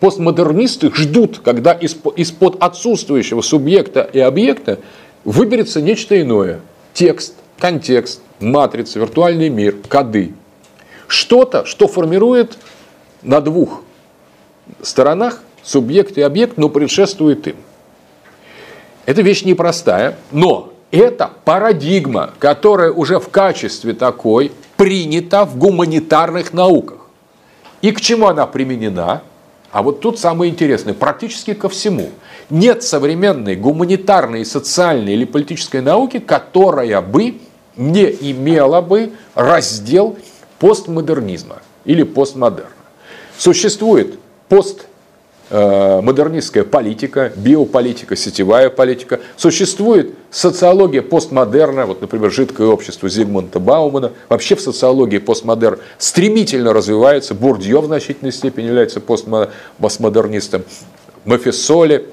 постмодернисты 0.00 0.92
ждут, 0.94 1.40
когда 1.40 1.72
из-под 1.72 2.62
отсутствующего 2.62 3.40
субъекта 3.40 4.08
и 4.12 4.20
объекта 4.20 4.78
выберется 5.24 5.82
нечто 5.82 6.20
иное. 6.20 6.60
Текст, 6.94 7.34
контекст, 7.58 8.20
матрица, 8.38 9.00
виртуальный 9.00 9.48
мир, 9.48 9.76
коды. 9.88 10.34
Что-то, 11.08 11.64
что 11.64 11.88
формирует 11.88 12.56
на 13.22 13.40
двух 13.40 13.82
сторонах 14.82 15.42
субъект 15.62 16.16
и 16.16 16.22
объект, 16.22 16.58
но 16.58 16.68
предшествует 16.68 17.46
им. 17.48 17.56
Это 19.08 19.22
вещь 19.22 19.42
непростая, 19.42 20.18
но 20.32 20.74
это 20.90 21.30
парадигма, 21.46 22.34
которая 22.38 22.92
уже 22.92 23.18
в 23.18 23.30
качестве 23.30 23.94
такой 23.94 24.52
принята 24.76 25.46
в 25.46 25.56
гуманитарных 25.56 26.52
науках. 26.52 26.98
И 27.80 27.90
к 27.92 28.02
чему 28.02 28.26
она 28.26 28.46
применена? 28.46 29.22
А 29.72 29.82
вот 29.82 30.02
тут 30.02 30.18
самое 30.18 30.52
интересное, 30.52 30.92
практически 30.92 31.54
ко 31.54 31.70
всему. 31.70 32.10
Нет 32.50 32.82
современной 32.82 33.56
гуманитарной, 33.56 34.44
социальной 34.44 35.14
или 35.14 35.24
политической 35.24 35.80
науки, 35.80 36.18
которая 36.18 37.00
бы 37.00 37.38
не 37.76 38.04
имела 38.04 38.82
бы 38.82 39.12
раздел 39.34 40.18
постмодернизма 40.58 41.62
или 41.86 42.02
постмодерна. 42.02 42.72
Существует 43.38 44.18
пост 44.50 44.86
модернистская 45.50 46.64
политика, 46.64 47.32
биополитика, 47.34 48.16
сетевая 48.16 48.68
политика. 48.68 49.20
Существует 49.36 50.14
социология 50.30 51.00
постмодерна, 51.00 51.86
вот, 51.86 52.00
например, 52.00 52.30
жидкое 52.30 52.68
общество 52.68 53.08
Зигмунда 53.08 53.58
Баумана. 53.58 54.12
Вообще 54.28 54.56
в 54.56 54.60
социологии 54.60 55.18
постмодерн 55.18 55.78
стремительно 55.98 56.72
развивается. 56.72 57.34
Бурдье 57.34 57.80
в 57.80 57.86
значительной 57.86 58.32
степени 58.32 58.66
является 58.66 59.00
постмодернистом. 59.00 60.64
Мафисоли, 61.24 62.06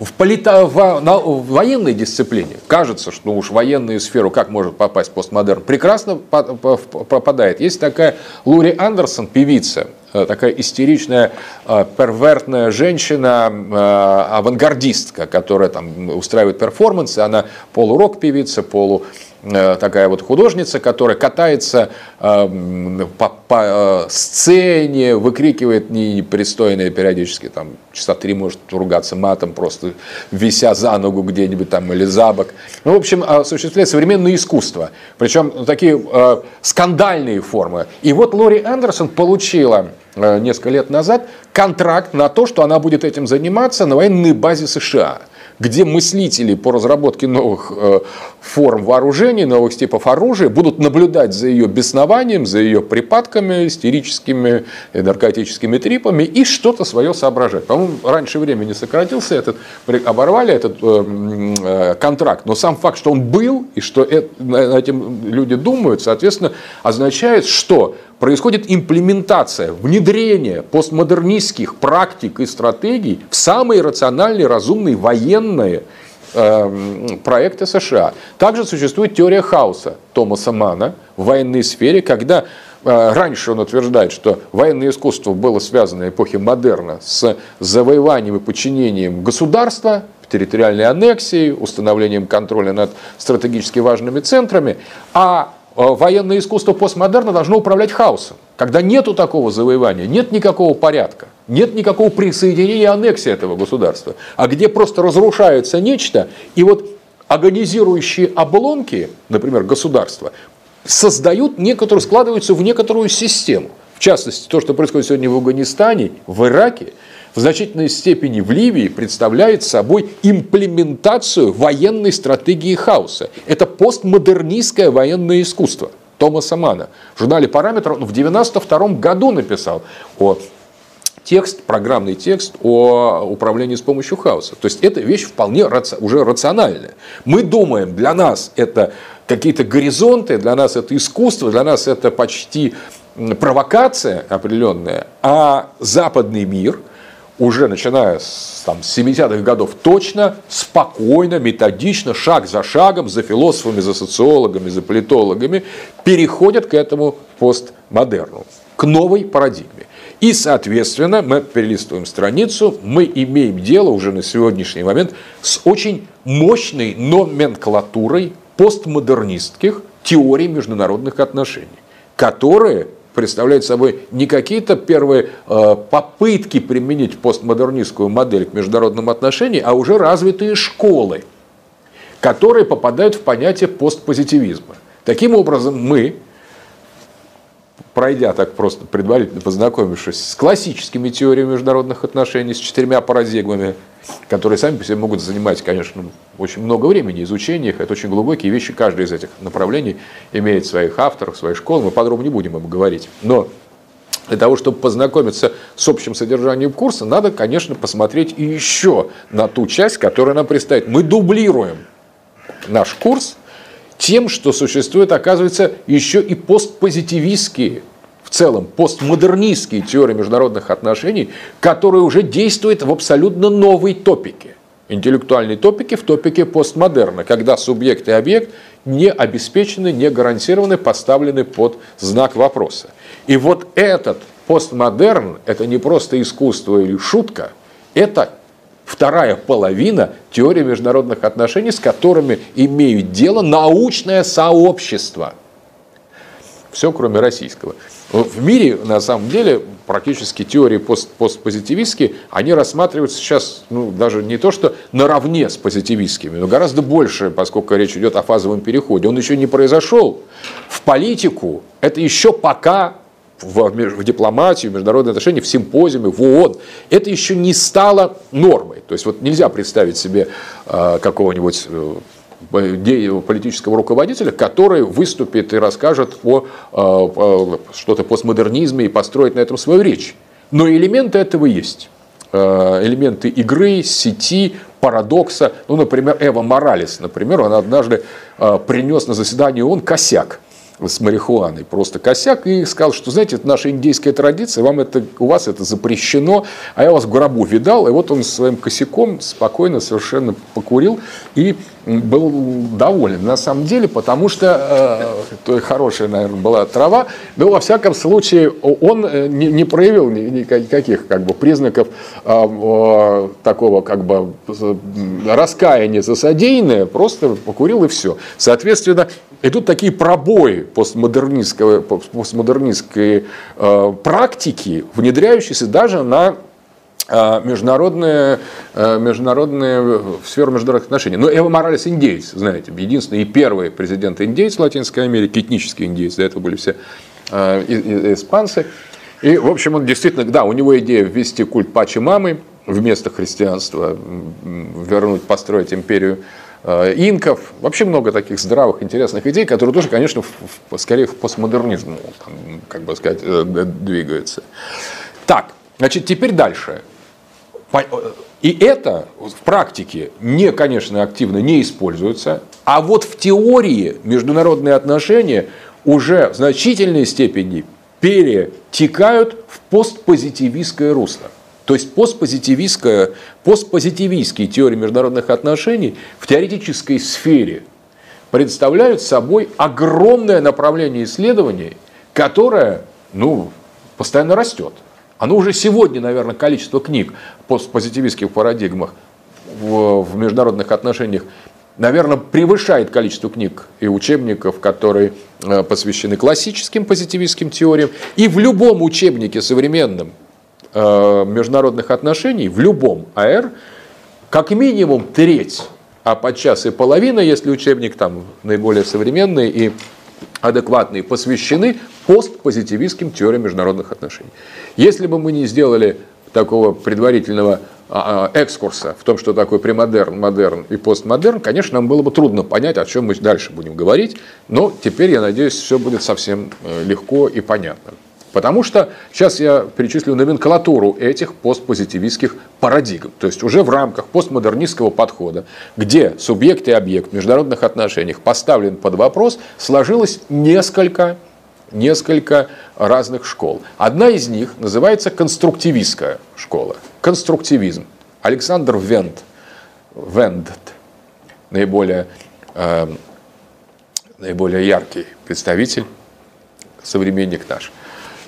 в, 0.00 0.14
полито, 0.14 0.64
в, 0.64 1.46
военной 1.46 1.92
дисциплине 1.92 2.56
кажется, 2.66 3.10
что 3.10 3.22
ну 3.26 3.38
уж 3.38 3.50
в 3.50 3.52
военную 3.52 4.00
сферу 4.00 4.30
как 4.30 4.48
может 4.48 4.76
попасть 4.76 5.12
постмодерн, 5.12 5.60
прекрасно 5.60 6.16
попадает. 6.16 7.60
Есть 7.60 7.80
такая 7.80 8.16
Лури 8.46 8.74
Андерсон, 8.76 9.26
певица, 9.26 9.80
э, 9.82 9.99
такая 10.12 10.50
истеричная, 10.52 11.32
э, 11.66 11.84
первертная 11.96 12.70
женщина, 12.70 13.50
э, 13.50 14.36
авангардистка, 14.36 15.26
которая 15.26 15.68
там 15.68 16.10
устраивает 16.10 16.58
перформансы, 16.58 17.20
она 17.20 17.46
полурок 17.72 18.20
певица, 18.20 18.62
полу 18.62 19.04
Э, 19.04 19.29
такая 19.42 20.08
вот 20.08 20.22
художница, 20.22 20.80
которая 20.80 21.16
катается 21.16 21.90
э, 22.20 23.06
по, 23.16 23.28
по 23.48 23.62
э, 23.62 24.06
сцене, 24.10 25.16
выкрикивает 25.16 25.90
непристойные 25.90 26.90
периодически, 26.90 27.48
там, 27.48 27.70
часа 27.92 28.14
три 28.14 28.34
может 28.34 28.58
ругаться 28.70 29.16
матом, 29.16 29.52
просто 29.52 29.92
вися 30.30 30.74
за 30.74 30.96
ногу 30.98 31.22
где-нибудь 31.22 31.70
там 31.70 31.92
или 31.92 32.04
за 32.04 32.32
бок. 32.32 32.48
Ну, 32.84 32.92
в 32.92 32.96
общем, 32.96 33.24
осуществляет 33.26 33.88
современное 33.88 34.34
искусство, 34.34 34.90
причем 35.18 35.64
такие 35.64 36.00
скандальные 36.60 37.40
формы. 37.40 37.86
И 38.02 38.12
вот 38.12 38.34
Лори 38.34 38.62
Андерсон 38.62 39.08
получила 39.08 39.88
несколько 40.16 40.70
лет 40.70 40.90
назад 40.90 41.28
контракт 41.52 42.14
на 42.14 42.28
то, 42.28 42.46
что 42.46 42.62
она 42.62 42.78
будет 42.78 43.04
этим 43.04 43.26
заниматься 43.26 43.86
на 43.86 43.96
военной 43.96 44.32
базе 44.32 44.66
США 44.66 45.22
где 45.60 45.84
мыслители 45.84 46.54
по 46.54 46.72
разработке 46.72 47.26
новых 47.26 47.70
э, 47.76 48.00
форм 48.40 48.82
вооружений, 48.84 49.44
новых 49.44 49.76
типов 49.76 50.06
оружия 50.06 50.48
будут 50.48 50.78
наблюдать 50.78 51.34
за 51.34 51.48
ее 51.48 51.66
беснованием, 51.66 52.46
за 52.46 52.60
ее 52.60 52.80
припадками, 52.80 53.66
истерическими, 53.66 54.64
наркотическими 54.94 55.76
трипами 55.76 56.24
и 56.24 56.44
что-то 56.44 56.84
свое 56.84 57.12
соображать. 57.12 57.66
По-моему, 57.66 57.98
раньше 58.02 58.38
времени 58.38 58.72
сократился 58.72 59.34
этот, 59.34 59.56
оборвали 60.06 60.54
этот 60.54 60.78
э, 60.82 61.04
э, 61.62 61.94
контракт, 61.96 62.46
но 62.46 62.54
сам 62.54 62.74
факт, 62.74 62.96
что 62.96 63.12
он 63.12 63.20
был 63.24 63.66
и 63.74 63.80
что 63.80 64.02
этим 64.02 65.26
люди 65.26 65.56
думают, 65.56 66.00
соответственно, 66.00 66.52
означает, 66.82 67.44
что 67.44 67.96
происходит 68.20 68.66
имплементация, 68.68 69.72
внедрение 69.72 70.62
постмодернистских 70.62 71.74
практик 71.76 72.38
и 72.38 72.46
стратегий 72.46 73.18
в 73.30 73.34
самые 73.34 73.80
рациональные, 73.80 74.46
разумные 74.46 74.94
военные 74.94 75.82
э, 76.34 77.16
проекты 77.24 77.66
США. 77.66 78.12
Также 78.38 78.64
существует 78.64 79.14
теория 79.14 79.42
хаоса 79.42 79.96
Томаса 80.12 80.52
Мана 80.52 80.94
в 81.16 81.24
военной 81.24 81.64
сфере, 81.64 82.02
когда 82.02 82.44
э, 82.84 83.12
раньше 83.12 83.52
он 83.52 83.58
утверждает, 83.58 84.12
что 84.12 84.38
военное 84.52 84.90
искусство 84.90 85.32
было 85.32 85.58
связано 85.58 86.04
в 86.04 86.08
эпохе 86.10 86.36
модерна 86.36 86.98
с 87.00 87.36
завоеванием 87.58 88.36
и 88.36 88.40
подчинением 88.40 89.24
государства, 89.24 90.04
территориальной 90.30 90.84
аннексией, 90.84 91.52
установлением 91.52 92.26
контроля 92.26 92.72
над 92.72 92.90
стратегически 93.18 93.80
важными 93.80 94.20
центрами, 94.20 94.76
а 95.12 95.54
военное 95.74 96.38
искусство 96.38 96.72
постмодерна 96.72 97.32
должно 97.32 97.58
управлять 97.58 97.92
хаосом. 97.92 98.36
Когда 98.56 98.82
нету 98.82 99.14
такого 99.14 99.50
завоевания, 99.50 100.06
нет 100.06 100.32
никакого 100.32 100.74
порядка, 100.74 101.28
нет 101.48 101.74
никакого 101.74 102.10
присоединения 102.10 102.82
и 102.82 102.84
аннексии 102.84 103.30
этого 103.32 103.56
государства, 103.56 104.14
а 104.36 104.48
где 104.48 104.68
просто 104.68 105.02
разрушается 105.02 105.80
нечто, 105.80 106.28
и 106.54 106.62
вот 106.62 106.84
агонизирующие 107.28 108.30
обломки, 108.34 109.10
например, 109.28 109.62
государства, 109.62 110.32
создают 110.84 111.58
некоторую, 111.58 112.00
складываются 112.00 112.54
в 112.54 112.62
некоторую 112.62 113.08
систему. 113.08 113.68
В 113.94 114.00
частности, 114.00 114.48
то, 114.48 114.60
что 114.60 114.74
происходит 114.74 115.08
сегодня 115.08 115.30
в 115.30 115.36
Афганистане, 115.36 116.12
в 116.26 116.46
Ираке, 116.46 116.94
в 117.34 117.40
значительной 117.40 117.88
степени 117.88 118.40
в 118.40 118.50
Ливии 118.50 118.88
представляет 118.88 119.62
собой 119.62 120.10
имплементацию 120.22 121.52
военной 121.52 122.12
стратегии 122.12 122.74
хаоса. 122.74 123.30
Это 123.46 123.66
постмодернистское 123.80 124.90
военное 124.90 125.40
искусство. 125.40 125.90
Томаса 126.18 126.54
Мана. 126.54 126.90
В 127.14 127.20
журнале 127.20 127.48
«Параметр» 127.48 127.92
он 127.92 128.04
в 128.04 128.10
1992 128.10 129.00
году 129.00 129.30
написал 129.30 129.80
о 130.18 130.36
текст, 131.24 131.62
программный 131.62 132.14
текст 132.14 132.56
о 132.62 133.22
управлении 133.22 133.76
с 133.76 133.80
помощью 133.80 134.18
хаоса. 134.18 134.54
То 134.54 134.66
есть 134.66 134.80
это 134.84 135.00
вещь 135.00 135.24
вполне 135.24 135.64
уже 135.64 136.24
рациональная. 136.24 136.92
Мы 137.24 137.42
думаем, 137.42 137.96
для 137.96 138.12
нас 138.12 138.52
это 138.56 138.92
какие-то 139.26 139.64
горизонты, 139.64 140.36
для 140.36 140.54
нас 140.54 140.76
это 140.76 140.94
искусство, 140.94 141.50
для 141.50 141.64
нас 141.64 141.88
это 141.88 142.10
почти 142.10 142.74
провокация 143.40 144.26
определенная, 144.28 145.06
а 145.22 145.70
западный 145.78 146.44
мир– 146.44 146.80
уже 147.40 147.66
начиная 147.66 148.18
с, 148.18 148.62
там, 148.64 148.82
с 148.82 148.98
70-х 148.98 149.38
годов 149.38 149.70
точно, 149.82 150.36
спокойно, 150.48 151.40
методично, 151.40 152.14
шаг 152.14 152.46
за 152.46 152.62
шагом, 152.62 153.08
за 153.08 153.22
философами, 153.22 153.80
за 153.80 153.94
социологами, 153.94 154.68
за 154.68 154.82
политологами, 154.82 155.64
переходят 156.04 156.66
к 156.66 156.74
этому 156.74 157.16
постмодерну, 157.38 158.44
к 158.76 158.84
новой 158.84 159.24
парадигме. 159.24 159.86
И, 160.20 160.34
соответственно, 160.34 161.22
мы 161.22 161.40
перелистываем 161.40 162.04
страницу, 162.04 162.76
мы 162.82 163.10
имеем 163.12 163.58
дело 163.58 163.88
уже 163.88 164.12
на 164.12 164.22
сегодняшний 164.22 164.82
момент 164.82 165.14
с 165.40 165.62
очень 165.64 166.06
мощной 166.24 166.94
номенклатурой 166.94 168.34
постмодернистских 168.58 169.82
теорий 170.04 170.46
международных 170.46 171.20
отношений. 171.20 171.68
которые 172.16 172.88
представляют 173.14 173.64
собой 173.64 174.00
не 174.10 174.26
какие-то 174.26 174.76
первые 174.76 175.30
э, 175.46 175.76
попытки 175.90 176.60
применить 176.60 177.18
постмодернистскую 177.18 178.08
модель 178.08 178.44
к 178.44 178.52
международным 178.52 179.10
отношениям, 179.10 179.64
а 179.66 179.72
уже 179.72 179.98
развитые 179.98 180.54
школы, 180.54 181.24
которые 182.20 182.64
попадают 182.64 183.14
в 183.14 183.20
понятие 183.20 183.68
постпозитивизма. 183.68 184.76
Таким 185.04 185.34
образом, 185.34 185.80
мы, 185.82 186.16
пройдя 187.94 188.32
так 188.32 188.54
просто 188.54 188.84
предварительно 188.84 189.40
познакомившись 189.40 190.30
с 190.30 190.34
классическими 190.34 191.08
теориями 191.08 191.52
международных 191.52 192.04
отношений, 192.04 192.54
с 192.54 192.58
четырьмя 192.58 193.00
парадигмами, 193.00 193.74
которые 194.28 194.58
сами 194.58 194.76
по 194.76 194.84
себе 194.84 194.96
могут 194.96 195.20
занимать, 195.20 195.62
конечно, 195.62 196.04
очень 196.38 196.62
много 196.62 196.86
времени 196.86 197.22
изучения 197.22 197.70
их. 197.70 197.80
Это 197.80 197.92
очень 197.92 198.08
глубокие 198.08 198.50
вещи. 198.50 198.72
Каждое 198.72 199.06
из 199.06 199.12
этих 199.12 199.28
направлений 199.40 199.96
имеет 200.32 200.66
своих 200.66 200.98
авторов, 200.98 201.36
свои 201.36 201.54
школы. 201.54 201.84
Мы 201.84 201.90
подробно 201.90 202.24
не 202.24 202.30
будем 202.30 202.56
об 202.56 202.68
говорить. 202.68 203.08
Но 203.22 203.48
для 204.28 204.38
того, 204.38 204.56
чтобы 204.56 204.78
познакомиться 204.78 205.52
с 205.76 205.88
общим 205.88 206.14
содержанием 206.14 206.72
курса, 206.72 207.04
надо, 207.04 207.30
конечно, 207.30 207.74
посмотреть 207.74 208.34
и 208.36 208.44
еще 208.44 209.08
на 209.30 209.48
ту 209.48 209.66
часть, 209.66 209.98
которая 209.98 210.34
нам 210.34 210.46
предстоит. 210.46 210.86
Мы 210.88 211.02
дублируем 211.02 211.78
наш 212.68 212.94
курс 212.94 213.36
тем, 214.00 214.28
что 214.28 214.52
существует, 214.52 215.12
оказывается, 215.12 215.72
еще 215.86 216.20
и 216.20 216.34
постпозитивистские 216.34 217.82
в 218.24 218.30
целом 218.30 218.64
постмодернистские 218.64 219.82
теории 219.82 220.14
международных 220.14 220.70
отношений, 220.70 221.30
которые 221.60 222.02
уже 222.02 222.22
действуют 222.22 222.82
в 222.82 222.90
абсолютно 222.90 223.50
новой 223.50 223.94
топике. 223.94 224.56
Интеллектуальной 224.88 225.56
топике 225.56 225.96
в 225.96 226.02
топике 226.02 226.44
постмодерна, 226.44 227.24
когда 227.24 227.56
субъект 227.56 228.08
и 228.08 228.12
объект 228.12 228.50
не 228.84 229.10
обеспечены, 229.10 229.92
не 229.92 230.10
гарантированы, 230.10 230.78
поставлены 230.78 231.44
под 231.44 231.76
знак 231.98 232.34
вопроса. 232.36 232.90
И 233.26 233.36
вот 233.36 233.68
этот 233.74 234.18
постмодерн– 234.46 235.38
это 235.46 235.66
не 235.66 235.78
просто 235.78 236.20
искусство 236.20 236.80
или 236.80 236.96
шутка, 236.96 237.52
это 237.94 238.30
вторая 238.90 239.36
половина 239.36 240.14
теории 240.32 240.64
международных 240.64 241.22
отношений, 241.22 241.70
с 241.70 241.78
которыми 241.78 242.40
имеют 242.56 243.12
дело 243.12 243.40
научное 243.40 244.24
сообщество. 244.24 245.34
Все, 246.72 246.90
кроме 246.90 247.20
российского. 247.20 247.76
В 248.12 248.42
мире, 248.42 248.76
на 248.84 249.00
самом 249.00 249.28
деле, 249.28 249.62
практически 249.86 250.44
теории 250.44 250.78
пост 250.78 251.08
постпозитивистские, 251.10 252.14
они 252.30 252.52
рассматриваются 252.52 253.18
сейчас 253.18 253.62
ну, 253.70 253.92
даже 253.92 254.24
не 254.24 254.38
то, 254.38 254.50
что 254.50 254.74
наравне 254.90 255.48
с 255.48 255.56
позитивистскими, 255.56 256.36
но 256.36 256.48
гораздо 256.48 256.82
больше, 256.82 257.30
поскольку 257.30 257.76
речь 257.76 257.96
идет 257.96 258.16
о 258.16 258.22
фазовом 258.22 258.60
переходе. 258.60 259.06
Он 259.06 259.16
еще 259.16 259.36
не 259.36 259.46
произошел. 259.46 260.22
В 260.68 260.82
политику 260.82 261.62
это 261.80 262.00
еще 262.00 262.32
пока 262.32 262.94
в, 263.42 263.70
в 263.70 264.04
дипломатию, 264.04 264.72
в 264.72 264.74
международные 264.74 265.10
отношения, 265.10 265.40
в 265.40 265.46
симпозиуме, 265.46 266.10
в 266.10 266.22
ООН, 266.22 266.56
это 266.90 267.10
еще 267.10 267.36
не 267.36 267.54
стало 267.54 268.18
нормой. 268.32 268.82
То 268.86 268.92
есть 268.92 269.06
вот 269.06 269.22
нельзя 269.22 269.48
представить 269.48 269.96
себе 269.96 270.28
э, 270.66 270.98
какого-нибудь 271.00 271.68
э, 271.68 271.94
политического 272.50 273.76
руководителя, 273.76 274.32
который 274.32 274.82
выступит 274.82 275.52
и 275.52 275.58
расскажет 275.58 276.18
о, 276.24 276.46
о 276.72 277.60
что-то 277.74 278.02
постмодернизме 278.02 278.86
и 278.86 278.88
построит 278.88 279.34
на 279.34 279.40
этом 279.40 279.56
свою 279.56 279.82
речь. 279.82 280.14
Но 280.50 280.68
элементы 280.68 281.18
этого 281.18 281.46
есть. 281.46 281.90
Э, 282.32 282.80
элементы 282.84 283.28
игры, 283.28 283.82
сети, 283.82 284.56
парадокса. 284.80 285.52
Ну, 285.68 285.76
например, 285.76 286.16
Эва 286.20 286.42
Моралес, 286.42 287.00
например, 287.00 287.40
он 287.40 287.52
однажды 287.52 288.02
э, 288.38 288.58
принес 288.66 289.06
на 289.06 289.14
заседание 289.14 289.64
ООН 289.64 289.80
косяк 289.80 290.40
с 290.88 291.00
марихуаной, 291.00 291.64
просто 291.64 291.98
косяк, 291.98 292.46
и 292.46 292.64
сказал, 292.64 292.92
что, 292.92 293.10
знаете, 293.10 293.36
это 293.36 293.46
наша 293.46 293.70
индейская 293.70 294.12
традиция, 294.12 294.64
вам 294.64 294.80
это, 294.80 295.04
у 295.18 295.26
вас 295.26 295.48
это 295.48 295.64
запрещено, 295.64 296.46
а 296.74 296.84
я 296.84 296.92
вас 296.92 297.04
в 297.04 297.10
гробу 297.10 297.44
видал, 297.44 297.86
и 297.88 297.90
вот 297.90 298.10
он 298.10 298.24
своим 298.24 298.56
косяком 298.56 299.20
спокойно 299.20 299.80
совершенно 299.80 300.34
покурил 300.54 301.00
и 301.34 301.56
был 301.98 302.30
доволен 302.78 303.24
на 303.24 303.36
самом 303.36 303.64
деле, 303.64 303.88
потому 303.88 304.28
что 304.28 305.26
э, 305.26 305.34
то 305.44 305.60
хорошая, 305.60 306.08
наверное, 306.08 306.40
была 306.40 306.64
трава, 306.66 307.06
но 307.36 307.48
во 307.48 307.60
всяком 307.60 307.94
случае 307.94 308.50
он 308.50 309.04
э, 309.04 309.26
не, 309.28 309.46
не 309.46 309.64
проявил 309.64 310.10
никаких 310.10 311.06
как 311.06 311.24
бы 311.24 311.34
признаков 311.34 311.88
э, 312.24 313.28
такого 313.42 313.80
как 313.80 314.04
бы 314.04 314.32
раскаяния 315.26 316.02
за 316.02 316.14
содеянное, 316.14 316.86
просто 316.86 317.36
покурил 317.44 317.84
и 317.84 317.88
все. 317.88 318.16
Соответственно, 318.36 319.08
идут 319.42 319.66
такие 319.66 319.92
пробои 319.92 320.60
постмодернистской, 320.60 321.80
постмодернистской 321.80 323.24
э, 323.56 323.92
практики, 324.02 324.84
внедряющиеся 324.94 325.66
даже 325.66 326.02
на 326.02 326.36
международные, 327.10 328.38
э, 328.74 328.98
международные, 328.98 329.80
в 329.80 330.22
сферу 330.24 330.52
международных 330.52 330.86
отношений. 330.86 331.16
Но 331.16 331.28
Эва 331.28 331.48
Моралес 331.48 331.86
индейец, 331.86 332.30
знаете, 332.32 332.72
единственный 332.76 333.22
и 333.22 333.24
первый 333.24 333.70
президент 333.70 334.20
индейец 334.20 334.58
Латинской 334.58 335.04
Америке, 335.04 335.40
этнический 335.40 335.86
индейец, 335.86 336.14
до 336.16 336.22
этого 336.22 336.40
были 336.40 336.56
все 336.56 336.76
испанцы. 337.28 338.66
И, 339.22 339.36
в 339.36 339.48
общем, 339.48 339.74
он 339.74 339.86
действительно, 339.86 340.24
да, 340.24 340.44
у 340.44 340.52
него 340.52 340.78
идея 340.78 341.04
ввести 341.04 341.44
культ 341.44 341.72
Пачи 341.72 341.98
Мамы 341.98 342.40
вместо 342.66 343.10
христианства, 343.10 343.96
вернуть, 344.42 345.22
построить 345.22 345.72
империю 345.72 346.18
инков. 346.64 347.52
Вообще 347.60 347.84
много 347.84 348.12
таких 348.12 348.38
здравых, 348.38 348.82
интересных 348.82 349.26
идей, 349.26 349.44
которые 349.46 349.74
тоже, 349.74 349.88
конечно, 349.88 350.22
в, 350.22 350.78
скорее 350.78 351.06
в 351.06 351.16
постмодернизм, 351.16 351.96
как 352.68 352.82
бы 352.82 352.96
сказать, 352.96 353.20
э, 353.22 353.44
двигаются. 353.44 354.42
Так, 355.26 355.52
значит, 355.78 356.06
теперь 356.06 356.32
дальше. 356.32 356.82
Э, 357.72 357.82
и 358.42 358.56
это 358.58 359.06
в 359.18 359.34
практике 359.44 360.10
не, 360.20 360.52
конечно, 360.52 361.02
активно 361.02 361.38
не 361.38 361.60
используется, 361.60 362.42
а 362.64 362.80
вот 362.80 363.04
в 363.04 363.16
теории 363.18 363.96
международные 364.04 364.74
отношения 364.74 365.48
уже 365.84 366.30
в 366.30 366.36
значительной 366.36 367.06
степени 367.06 367.64
перетекают 368.00 369.36
в 369.48 369.60
постпозитивистское 369.60 370.92
русло. 370.94 371.30
То 371.66 371.74
есть 371.74 371.94
постпозитивистская, 371.94 373.10
постпозитивистские 373.44 374.48
теории 374.48 374.76
международных 374.76 375.30
отношений 375.30 375.96
в 376.18 376.26
теоретической 376.26 376.98
сфере 376.98 377.62
представляют 378.30 379.02
собой 379.02 379.48
огромное 379.56 380.40
направление 380.40 381.04
исследований, 381.04 381.76
которое 382.12 382.82
ну, 383.12 383.52
постоянно 383.96 384.34
растет. 384.34 384.72
Оно 385.20 385.36
уже 385.36 385.52
сегодня, 385.52 386.00
наверное, 386.00 386.34
количество 386.34 386.80
книг 386.80 387.12
по 387.46 387.54
постпозитивистских 387.54 388.28
парадигмах 388.32 388.94
в, 389.60 390.02
в 390.02 390.16
международных 390.16 390.72
отношениях 390.72 391.22
наверное, 391.78 392.18
превышает 392.18 392.90
количество 392.90 393.30
книг 393.30 393.66
и 393.78 393.86
учебников, 393.86 394.60
которые 394.60 395.14
э, 395.42 395.62
посвящены 395.62 396.16
классическим 396.16 396.84
позитивистским 396.84 397.48
теориям. 397.48 397.88
И 398.16 398.28
в 398.28 398.38
любом 398.38 398.82
учебнике 398.82 399.40
современном 399.40 400.10
Э, 400.72 401.24
международных 401.26 401.90
отношений 401.90 402.48
в 402.48 402.60
любом 402.60 403.06
АР 403.16 403.50
как 404.28 404.52
минимум 404.52 405.04
треть, 405.12 405.64
а 406.04 406.14
подчас 406.14 406.64
и 406.64 406.70
половина, 406.70 407.18
если 407.18 407.50
учебник 407.50 407.96
там 407.96 408.22
наиболее 408.44 408.84
современный 408.84 409.50
и 409.50 409.72
адекватные, 410.40 411.02
посвящены 411.02 411.78
постпозитивистским 412.06 413.10
теориям 413.10 413.42
международных 413.42 413.92
отношений. 413.92 414.30
Если 414.76 415.06
бы 415.06 415.18
мы 415.18 415.32
не 415.32 415.46
сделали 415.46 415.98
такого 416.32 416.72
предварительного 416.72 417.60
а, 417.88 418.30
а, 418.32 418.38
экскурса 418.38 418.94
в 418.98 419.04
том, 419.04 419.18
что 419.18 419.32
такое 419.32 419.58
премодерн, 419.58 420.18
модерн 420.18 420.64
и 420.68 420.76
постмодерн, 420.76 421.40
конечно, 421.40 421.74
нам 421.74 421.88
было 421.88 422.02
бы 422.02 422.10
трудно 422.10 422.44
понять, 422.44 422.78
о 422.78 422.84
чем 422.84 423.06
мы 423.06 423.14
дальше 423.16 423.52
будем 423.52 423.74
говорить, 423.74 424.16
но 424.48 424.72
теперь, 424.82 425.10
я 425.10 425.20
надеюсь, 425.20 425.54
все 425.54 425.78
будет 425.78 426.02
совсем 426.02 426.50
э, 426.62 426.84
легко 426.84 427.28
и 427.28 427.40
понятно. 427.40 427.94
Потому 428.32 428.62
что 428.62 428.90
сейчас 429.12 429.40
я 429.40 429.66
перечислю 429.76 430.14
номенклатуру 430.14 430.96
этих 430.98 431.34
постпозитивистских 431.34 432.36
парадигм. 432.60 433.10
То 433.18 433.26
есть 433.26 433.42
уже 433.42 433.62
в 433.62 433.70
рамках 433.70 434.06
постмодернистского 434.06 434.90
подхода, 434.90 435.44
где 435.76 436.16
субъект 436.18 436.68
и 436.68 436.72
объект 436.72 437.10
в 437.10 437.14
международных 437.14 437.64
отношениях 437.64 438.20
поставлен 438.20 438.76
под 438.76 438.94
вопрос, 438.94 439.38
сложилось 439.58 440.20
несколько, 440.28 441.16
несколько 441.72 442.48
разных 442.76 443.24
школ. 443.26 443.62
Одна 443.78 444.08
из 444.08 444.28
них 444.28 444.54
называется 444.58 445.10
конструктивистская 445.10 446.18
школа. 446.36 446.76
Конструктивизм. 447.00 447.84
Александр 448.22 448.76
Вент, 448.76 449.24
Вендт, 449.94 450.50
наиболее, 451.50 452.06
э, 452.54 452.86
наиболее 454.18 454.68
яркий 454.68 455.06
представитель, 455.24 455.84
современник 456.82 457.48
наш– 457.48 457.72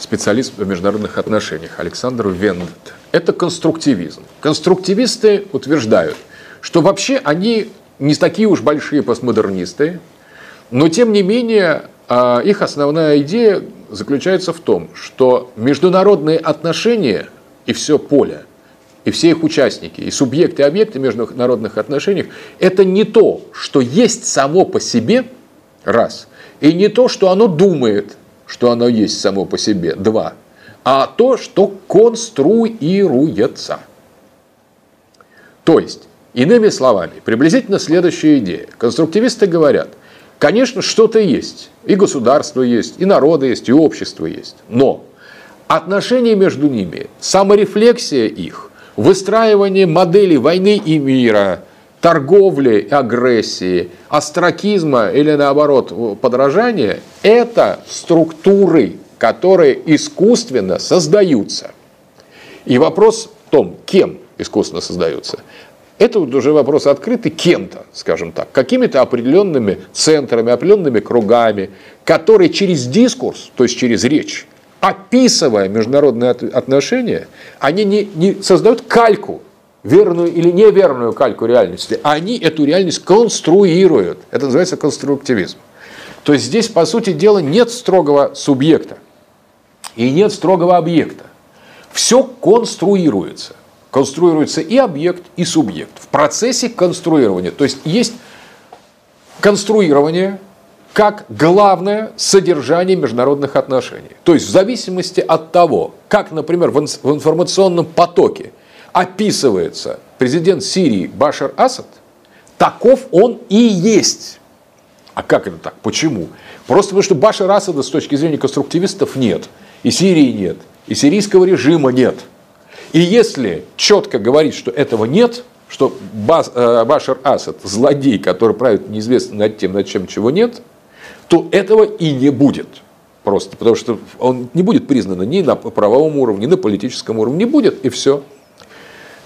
специалист 0.03 0.53
в 0.57 0.66
международных 0.66 1.16
отношениях 1.18 1.78
Александр 1.78 2.28
Вендет. 2.28 2.94
Это 3.12 3.32
конструктивизм. 3.32 4.22
Конструктивисты 4.40 5.46
утверждают, 5.53 6.16
что 6.61 6.80
вообще 6.80 7.20
они 7.22 7.70
не 7.98 8.14
такие 8.14 8.48
уж 8.48 8.61
большие 8.61 9.03
постмодернисты, 9.03 10.00
но 10.70 10.88
тем 10.88 11.12
не 11.12 11.22
менее 11.22 11.84
а, 12.09 12.40
их 12.40 12.62
основная 12.62 13.18
идея 13.18 13.62
заключается 13.90 14.53
в 14.53 14.61
том, 14.61 14.90
что 14.94 15.53
международные 15.57 16.38
отношения 16.38 17.28
и 17.66 17.72
все 17.72 17.98
поле, 17.98 18.42
и 19.05 19.11
все 19.11 19.30
их 19.30 19.44
участники, 19.44 20.00
и 20.00 20.11
субъекты 20.11 20.62
и 20.62 20.64
объекты 20.64 20.98
международных 20.98 21.78
отношений, 21.78 22.26
это 22.59 22.84
не 22.84 23.05
то, 23.05 23.42
что 23.53 23.80
есть 23.80 24.24
само 24.26 24.64
по 24.64 24.80
себе, 24.80 25.26
раз, 25.84 26.28
и 26.61 26.72
не 26.72 26.88
то, 26.88 27.09
что 27.09 27.30
оно 27.30 27.46
думает, 27.46 28.16
что 28.47 28.70
оно 28.70 28.88
есть 28.88 29.20
само 29.20 29.45
по 29.45 29.59
себе, 29.59 29.95
два, 29.95 30.34
а 30.84 31.07
то, 31.07 31.36
что 31.36 31.72
конструируется. 31.88 33.80
То 35.64 35.78
есть, 35.78 36.09
иными 36.34 36.68
словами, 36.68 37.22
приблизительно 37.24 37.78
следующая 37.78 38.38
идея. 38.38 38.66
Конструктивисты 38.78 39.47
говорят, 39.47 39.90
конечно, 40.38 40.82
что-то 40.82 41.20
есть, 41.20 41.70
и 41.84 41.95
государство 41.95 42.62
есть, 42.62 42.95
и 42.99 43.05
народы 43.05 43.47
есть, 43.47 43.68
и 43.68 43.72
общество 43.72 44.26
есть, 44.26 44.57
но 44.68 45.05
отношения 45.68 46.34
между 46.34 46.68
ними, 46.68 47.07
саморефлексия 47.20 48.26
их, 48.26 48.70
выстраивание 48.97 49.86
моделей 49.86 50.38
войны 50.38 50.76
и 50.76 50.99
мира, 50.99 51.64
торговли 52.03 52.88
агрессии, 52.90 53.90
астракизма 54.11 55.09
или 55.09 55.32
наоборот 55.32 56.20
подражания– 56.20 56.98
это 57.22 57.78
структуры, 57.88 58.96
которые 59.18 59.80
искусственно 59.86 60.78
создаются. 60.80 61.70
И 62.64 62.76
вопрос 62.76 63.30
в 63.46 63.50
том, 63.50 63.76
кем 63.86 64.18
искусственно 64.36 64.80
создаются. 64.80 65.38
Это 65.98 66.18
уже 66.18 66.53
вопрос 66.53 66.88
открытый 66.88 67.30
кем-то, 67.30 67.86
скажем 67.92 68.32
так, 68.32 68.50
какими-то 68.50 69.00
определенными 69.00 69.78
центрами, 69.92 70.50
определенными 70.50 70.98
кругами, 70.98 71.70
которые 72.05 72.50
через 72.50 72.86
дискурс, 72.86 73.53
то 73.55 73.62
есть 73.62 73.78
через 73.78 74.03
речь, 74.03 74.48
описывая 74.80 75.68
международные 75.68 76.32
отношения, 76.32 77.28
они 77.61 77.84
не, 77.84 78.11
не 78.16 78.42
создают 78.42 78.82
кальку, 78.82 79.42
верную 79.83 80.33
или 80.33 80.51
неверную 80.51 81.12
кальку 81.12 81.47
реальности, 81.47 81.99
а 82.03 82.12
они 82.12 82.39
эту 82.39 82.64
реальность 82.64 83.05
конструируют. 83.05 84.18
Это 84.30 84.47
называется 84.47 84.76
конструктивизм. 84.76 85.59
То 86.22 86.33
есть 86.33 86.45
здесь, 86.45 86.68
по 86.68 86.87
сути 86.87 87.12
дела, 87.12 87.39
нет 87.39 87.70
строгого 87.70 88.33
субъекта 88.35 88.99
и 89.97 90.11
нет 90.11 90.33
строгого 90.33 90.76
объекта. 90.76 91.24
Все 91.91 92.22
конструируется. 92.22 93.57
Конструируется 93.91 94.61
и 94.61 94.78
объект, 94.78 95.24
и 95.37 95.45
субъект. 95.45 95.93
В 95.97 96.09
процессе 96.09 96.68
конструирования. 96.68 97.51
То 97.51 97.64
есть 97.64 97.78
есть 97.85 98.14
конструирование, 99.41 100.39
как 100.95 101.24
главное 101.28 102.12
содержание 102.16 102.97
международных 102.97 103.57
отношений. 103.57 104.12
То 104.24 104.35
есть 104.35 104.47
в 104.47 104.51
зависимости 104.51 105.20
от 105.20 105.53
того, 105.53 105.95
как, 106.09 106.30
например, 106.30 106.70
в 106.70 106.78
информационном 106.78 107.85
потоке 107.85 108.53
описывается 108.93 109.99
президент 110.18 110.62
Сирии 110.62 111.07
Башар 111.07 111.53
Асад, 111.57 111.86
таков 112.59 113.07
он 113.11 113.38
и 113.49 113.57
есть. 113.57 114.38
А 115.14 115.22
как 115.22 115.47
это 115.47 115.57
так? 115.57 115.74
Почему? 115.82 116.28
Просто 116.66 116.90
потому, 116.90 117.03
что 117.03 117.14
Башар 117.14 117.51
Асада 117.51 117.82
с 117.82 117.88
точки 117.88 118.14
зрения 118.14 118.38
конструктивистов 118.38 119.16
нет. 119.16 119.49
И 119.82 119.90
Сирии 119.90 120.32
нет. 120.32 120.59
И 120.86 120.95
сирийского 120.95 121.45
режима 121.45 121.90
нет. 121.90 122.16
И 122.93 123.01
если 123.01 123.64
четко 123.76 124.18
говорить, 124.18 124.55
что 124.55 124.70
этого 124.70 125.05
нет, 125.05 125.45
что 125.68 125.97
э, 126.28 126.84
Башар 126.84 127.18
Асад 127.22 127.59
злодей, 127.62 128.18
который 128.18 128.55
правит 128.55 128.90
неизвестно 128.90 129.36
над 129.36 129.59
тем, 129.59 129.72
над 129.72 129.86
чем 129.86 130.07
чего 130.07 130.30
нет, 130.30 130.61
то 131.28 131.49
этого 131.51 131.84
и 131.84 132.12
не 132.12 132.30
будет. 132.30 132.68
Просто 133.24 133.57
потому 133.57 133.76
что 133.76 133.99
он 134.18 134.49
не 134.53 134.62
будет 134.62 134.86
признан 134.86 135.22
ни 135.28 135.40
на 135.40 135.55
правовом 135.57 136.18
уровне, 136.18 136.47
ни 136.47 136.51
на 136.51 136.57
политическом 136.57 137.18
уровне. 137.18 137.38
Не 137.38 137.51
будет, 137.51 137.84
и 137.84 137.88
все. 137.88 138.22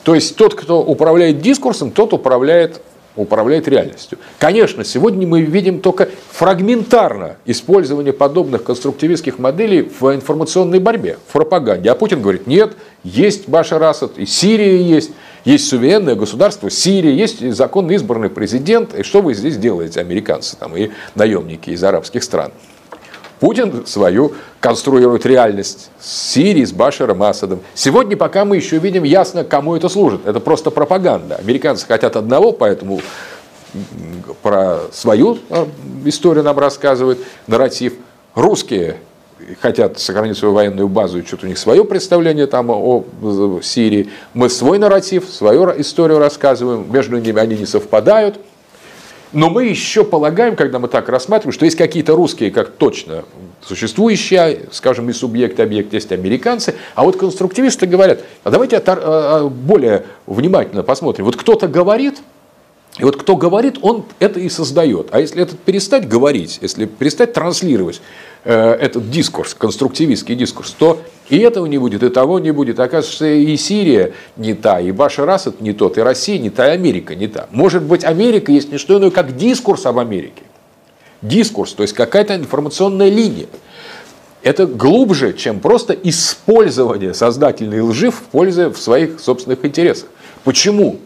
То 0.07 0.15
есть 0.15 0.37
тот, 0.37 0.55
кто 0.55 0.85
управляет 0.85 1.41
дискурсом, 1.41 1.91
тот 1.91 2.13
управляет, 2.13 2.81
управляет 3.17 3.67
реальностью. 3.67 4.19
Конечно, 4.39 4.85
сегодня 4.85 5.27
мы 5.27 5.43
видим 5.43 5.81
только 5.81 6.09
фрагментарно 6.31 7.39
использование 7.45 8.13
подобных 8.13 8.63
конструктивистских 8.63 9.41
моделей 9.41 9.91
в 9.99 10.15
информационной 10.15 10.79
борьбе, 10.79 11.19
в 11.27 11.33
пропаганде. 11.33 11.91
А 11.91 11.97
Путин 11.97 12.23
говорит, 12.23 12.47
нет, 12.47 12.75
есть 13.03 13.49
Башар 13.49 13.83
Асад, 13.83 14.17
и 14.17 14.27
Сирия 14.27 14.81
есть. 14.81 15.11
Есть 15.45 15.69
суверенное 15.69 16.15
государство 16.15 16.71
Сирия, 16.71 17.13
есть 17.13 17.41
законно 17.53 17.91
избранный 17.91 18.31
президент. 18.31 18.95
И 18.95 19.03
что 19.03 19.21
вы 19.23 19.35
здесь 19.35 19.57
делаете, 19.57 19.99
американцы 19.99 20.57
там, 20.57 20.77
и 20.77 20.91
наемники 21.17 21.71
из 21.71 21.83
арабских 21.83 22.23
стран? 22.23 22.53
Путин 23.41 23.87
свою 23.87 24.33
конструирует 24.61 25.27
реальность 25.27 25.91
с 26.01 26.33
Сирией, 26.33 26.65
с 26.65 26.73
Башаром 26.73 27.23
Асадом. 27.23 27.61
Сегодня 27.75 28.17
пока 28.17 28.45
мы 28.45 28.57
еще 28.57 28.79
видим 28.79 29.03
ясно, 29.05 29.45
кому 29.45 29.77
это 29.77 29.89
служит. 29.89 30.27
Это 30.27 30.41
просто 30.41 30.71
пропаганда. 30.71 31.37
Американцы 31.37 31.87
хотят 31.87 32.17
одного, 32.17 32.53
поэтому 32.53 33.01
про 34.43 34.81
свою 34.93 35.39
а, 35.51 35.69
историю 36.05 36.45
нам 36.45 36.59
рассказывают, 36.59 37.19
нарратив. 37.47 37.95
Русские 38.35 38.99
хотят 39.61 39.99
сохранить 39.99 40.37
свою 40.37 40.55
военную 40.55 40.89
базу, 40.89 41.19
и 41.19 41.25
что-то 41.25 41.47
у 41.47 41.49
них 41.49 41.59
свое 41.59 41.85
представление 41.85 42.47
там 42.47 42.71
о 42.71 43.05
Сирии. 43.63 44.11
Мы 44.35 44.49
свой 44.49 44.79
нарратив, 44.79 45.29
свою 45.29 45.71
историю 45.81 46.19
рассказываем, 46.19 46.87
между 46.91 47.19
ними 47.19 47.41
они 47.41 47.57
не 47.57 47.67
совпадают. 47.67 48.39
Но 49.33 49.51
мы 49.51 49.65
еще 49.65 50.05
полагаем, 50.05 50.57
когда 50.57 50.79
мы 50.79 50.89
так 50.89 51.09
рассматриваем, 51.09 51.53
что 51.53 51.65
есть 51.65 51.77
какие-то 51.77 52.15
русские, 52.15 52.51
как 52.51 52.71
точно 52.71 53.25
существующие, 53.61 54.67
скажем, 54.71 55.11
и 55.11 55.13
субъект, 55.13 55.59
и 55.59 55.63
объект, 55.63 55.93
есть 55.93 56.13
американцы. 56.13 56.75
А 56.95 57.03
вот 57.03 57.17
конструктивисты 57.17 57.87
говорят, 57.87 58.21
а 58.45 58.51
давайте 58.51 58.81
более 59.51 60.05
внимательно 60.27 60.83
посмотрим. 60.83 61.25
Вот 61.25 61.37
кто-то 61.37 61.67
говорит, 61.67 62.21
и 62.99 63.05
вот 63.05 63.17
кто 63.17 63.37
говорит, 63.37 63.79
он 63.83 64.05
это 64.21 64.41
и 64.41 64.49
создает. 64.49 65.09
А 65.11 65.21
если 65.21 65.43
этот 65.43 65.59
перестать 65.61 66.09
говорить, 66.09 66.59
если 66.63 66.87
перестать 66.87 67.35
транслировать 67.35 68.01
э, 68.45 68.73
этот 68.73 69.11
дискурс, 69.11 69.55
конструктивистский 69.55 70.35
дискурс, 70.35 70.75
то 70.79 71.03
и 71.29 71.39
этого 71.39 71.67
не 71.67 71.77
будет, 71.77 72.03
и 72.03 72.09
того 72.09 72.39
не 72.39 72.53
будет. 72.53 72.81
Оказывается, 72.81 73.27
и 73.27 73.55
Сирия 73.59 74.15
не 74.37 74.55
та, 74.55 74.81
и 74.81 74.93
Башар 74.93 75.29
Асад 75.29 75.61
не 75.61 75.75
тот, 75.75 75.99
и 75.99 76.01
Россия 76.01 76.39
не 76.39 76.49
та, 76.49 76.69
и 76.69 76.71
Америка 76.71 77.15
не 77.15 77.29
та. 77.29 77.49
Может 77.51 77.83
быть, 77.83 78.03
Америка 78.03 78.51
есть 78.51 78.73
не 78.73 78.79
что 78.79 78.97
иное, 78.97 79.11
как 79.11 79.37
дискурс 79.37 79.85
об 79.85 79.99
Америке. 79.99 80.43
Дискурс, 81.21 81.75
то 81.75 81.83
есть 81.83 81.95
какая-то 81.95 82.35
информационная 82.35 83.11
линия. 83.11 83.49
Это 84.43 84.67
глубже, 84.67 85.35
чем 85.35 85.61
просто 85.61 85.93
использование 85.93 87.13
создательной 87.13 87.81
лжи 87.81 88.11
в 88.11 88.23
пользу 88.23 88.71
в 88.71 88.79
своих 88.79 89.21
собственных 89.21 89.65
интересах. 89.65 90.09
Почему? 90.45 90.99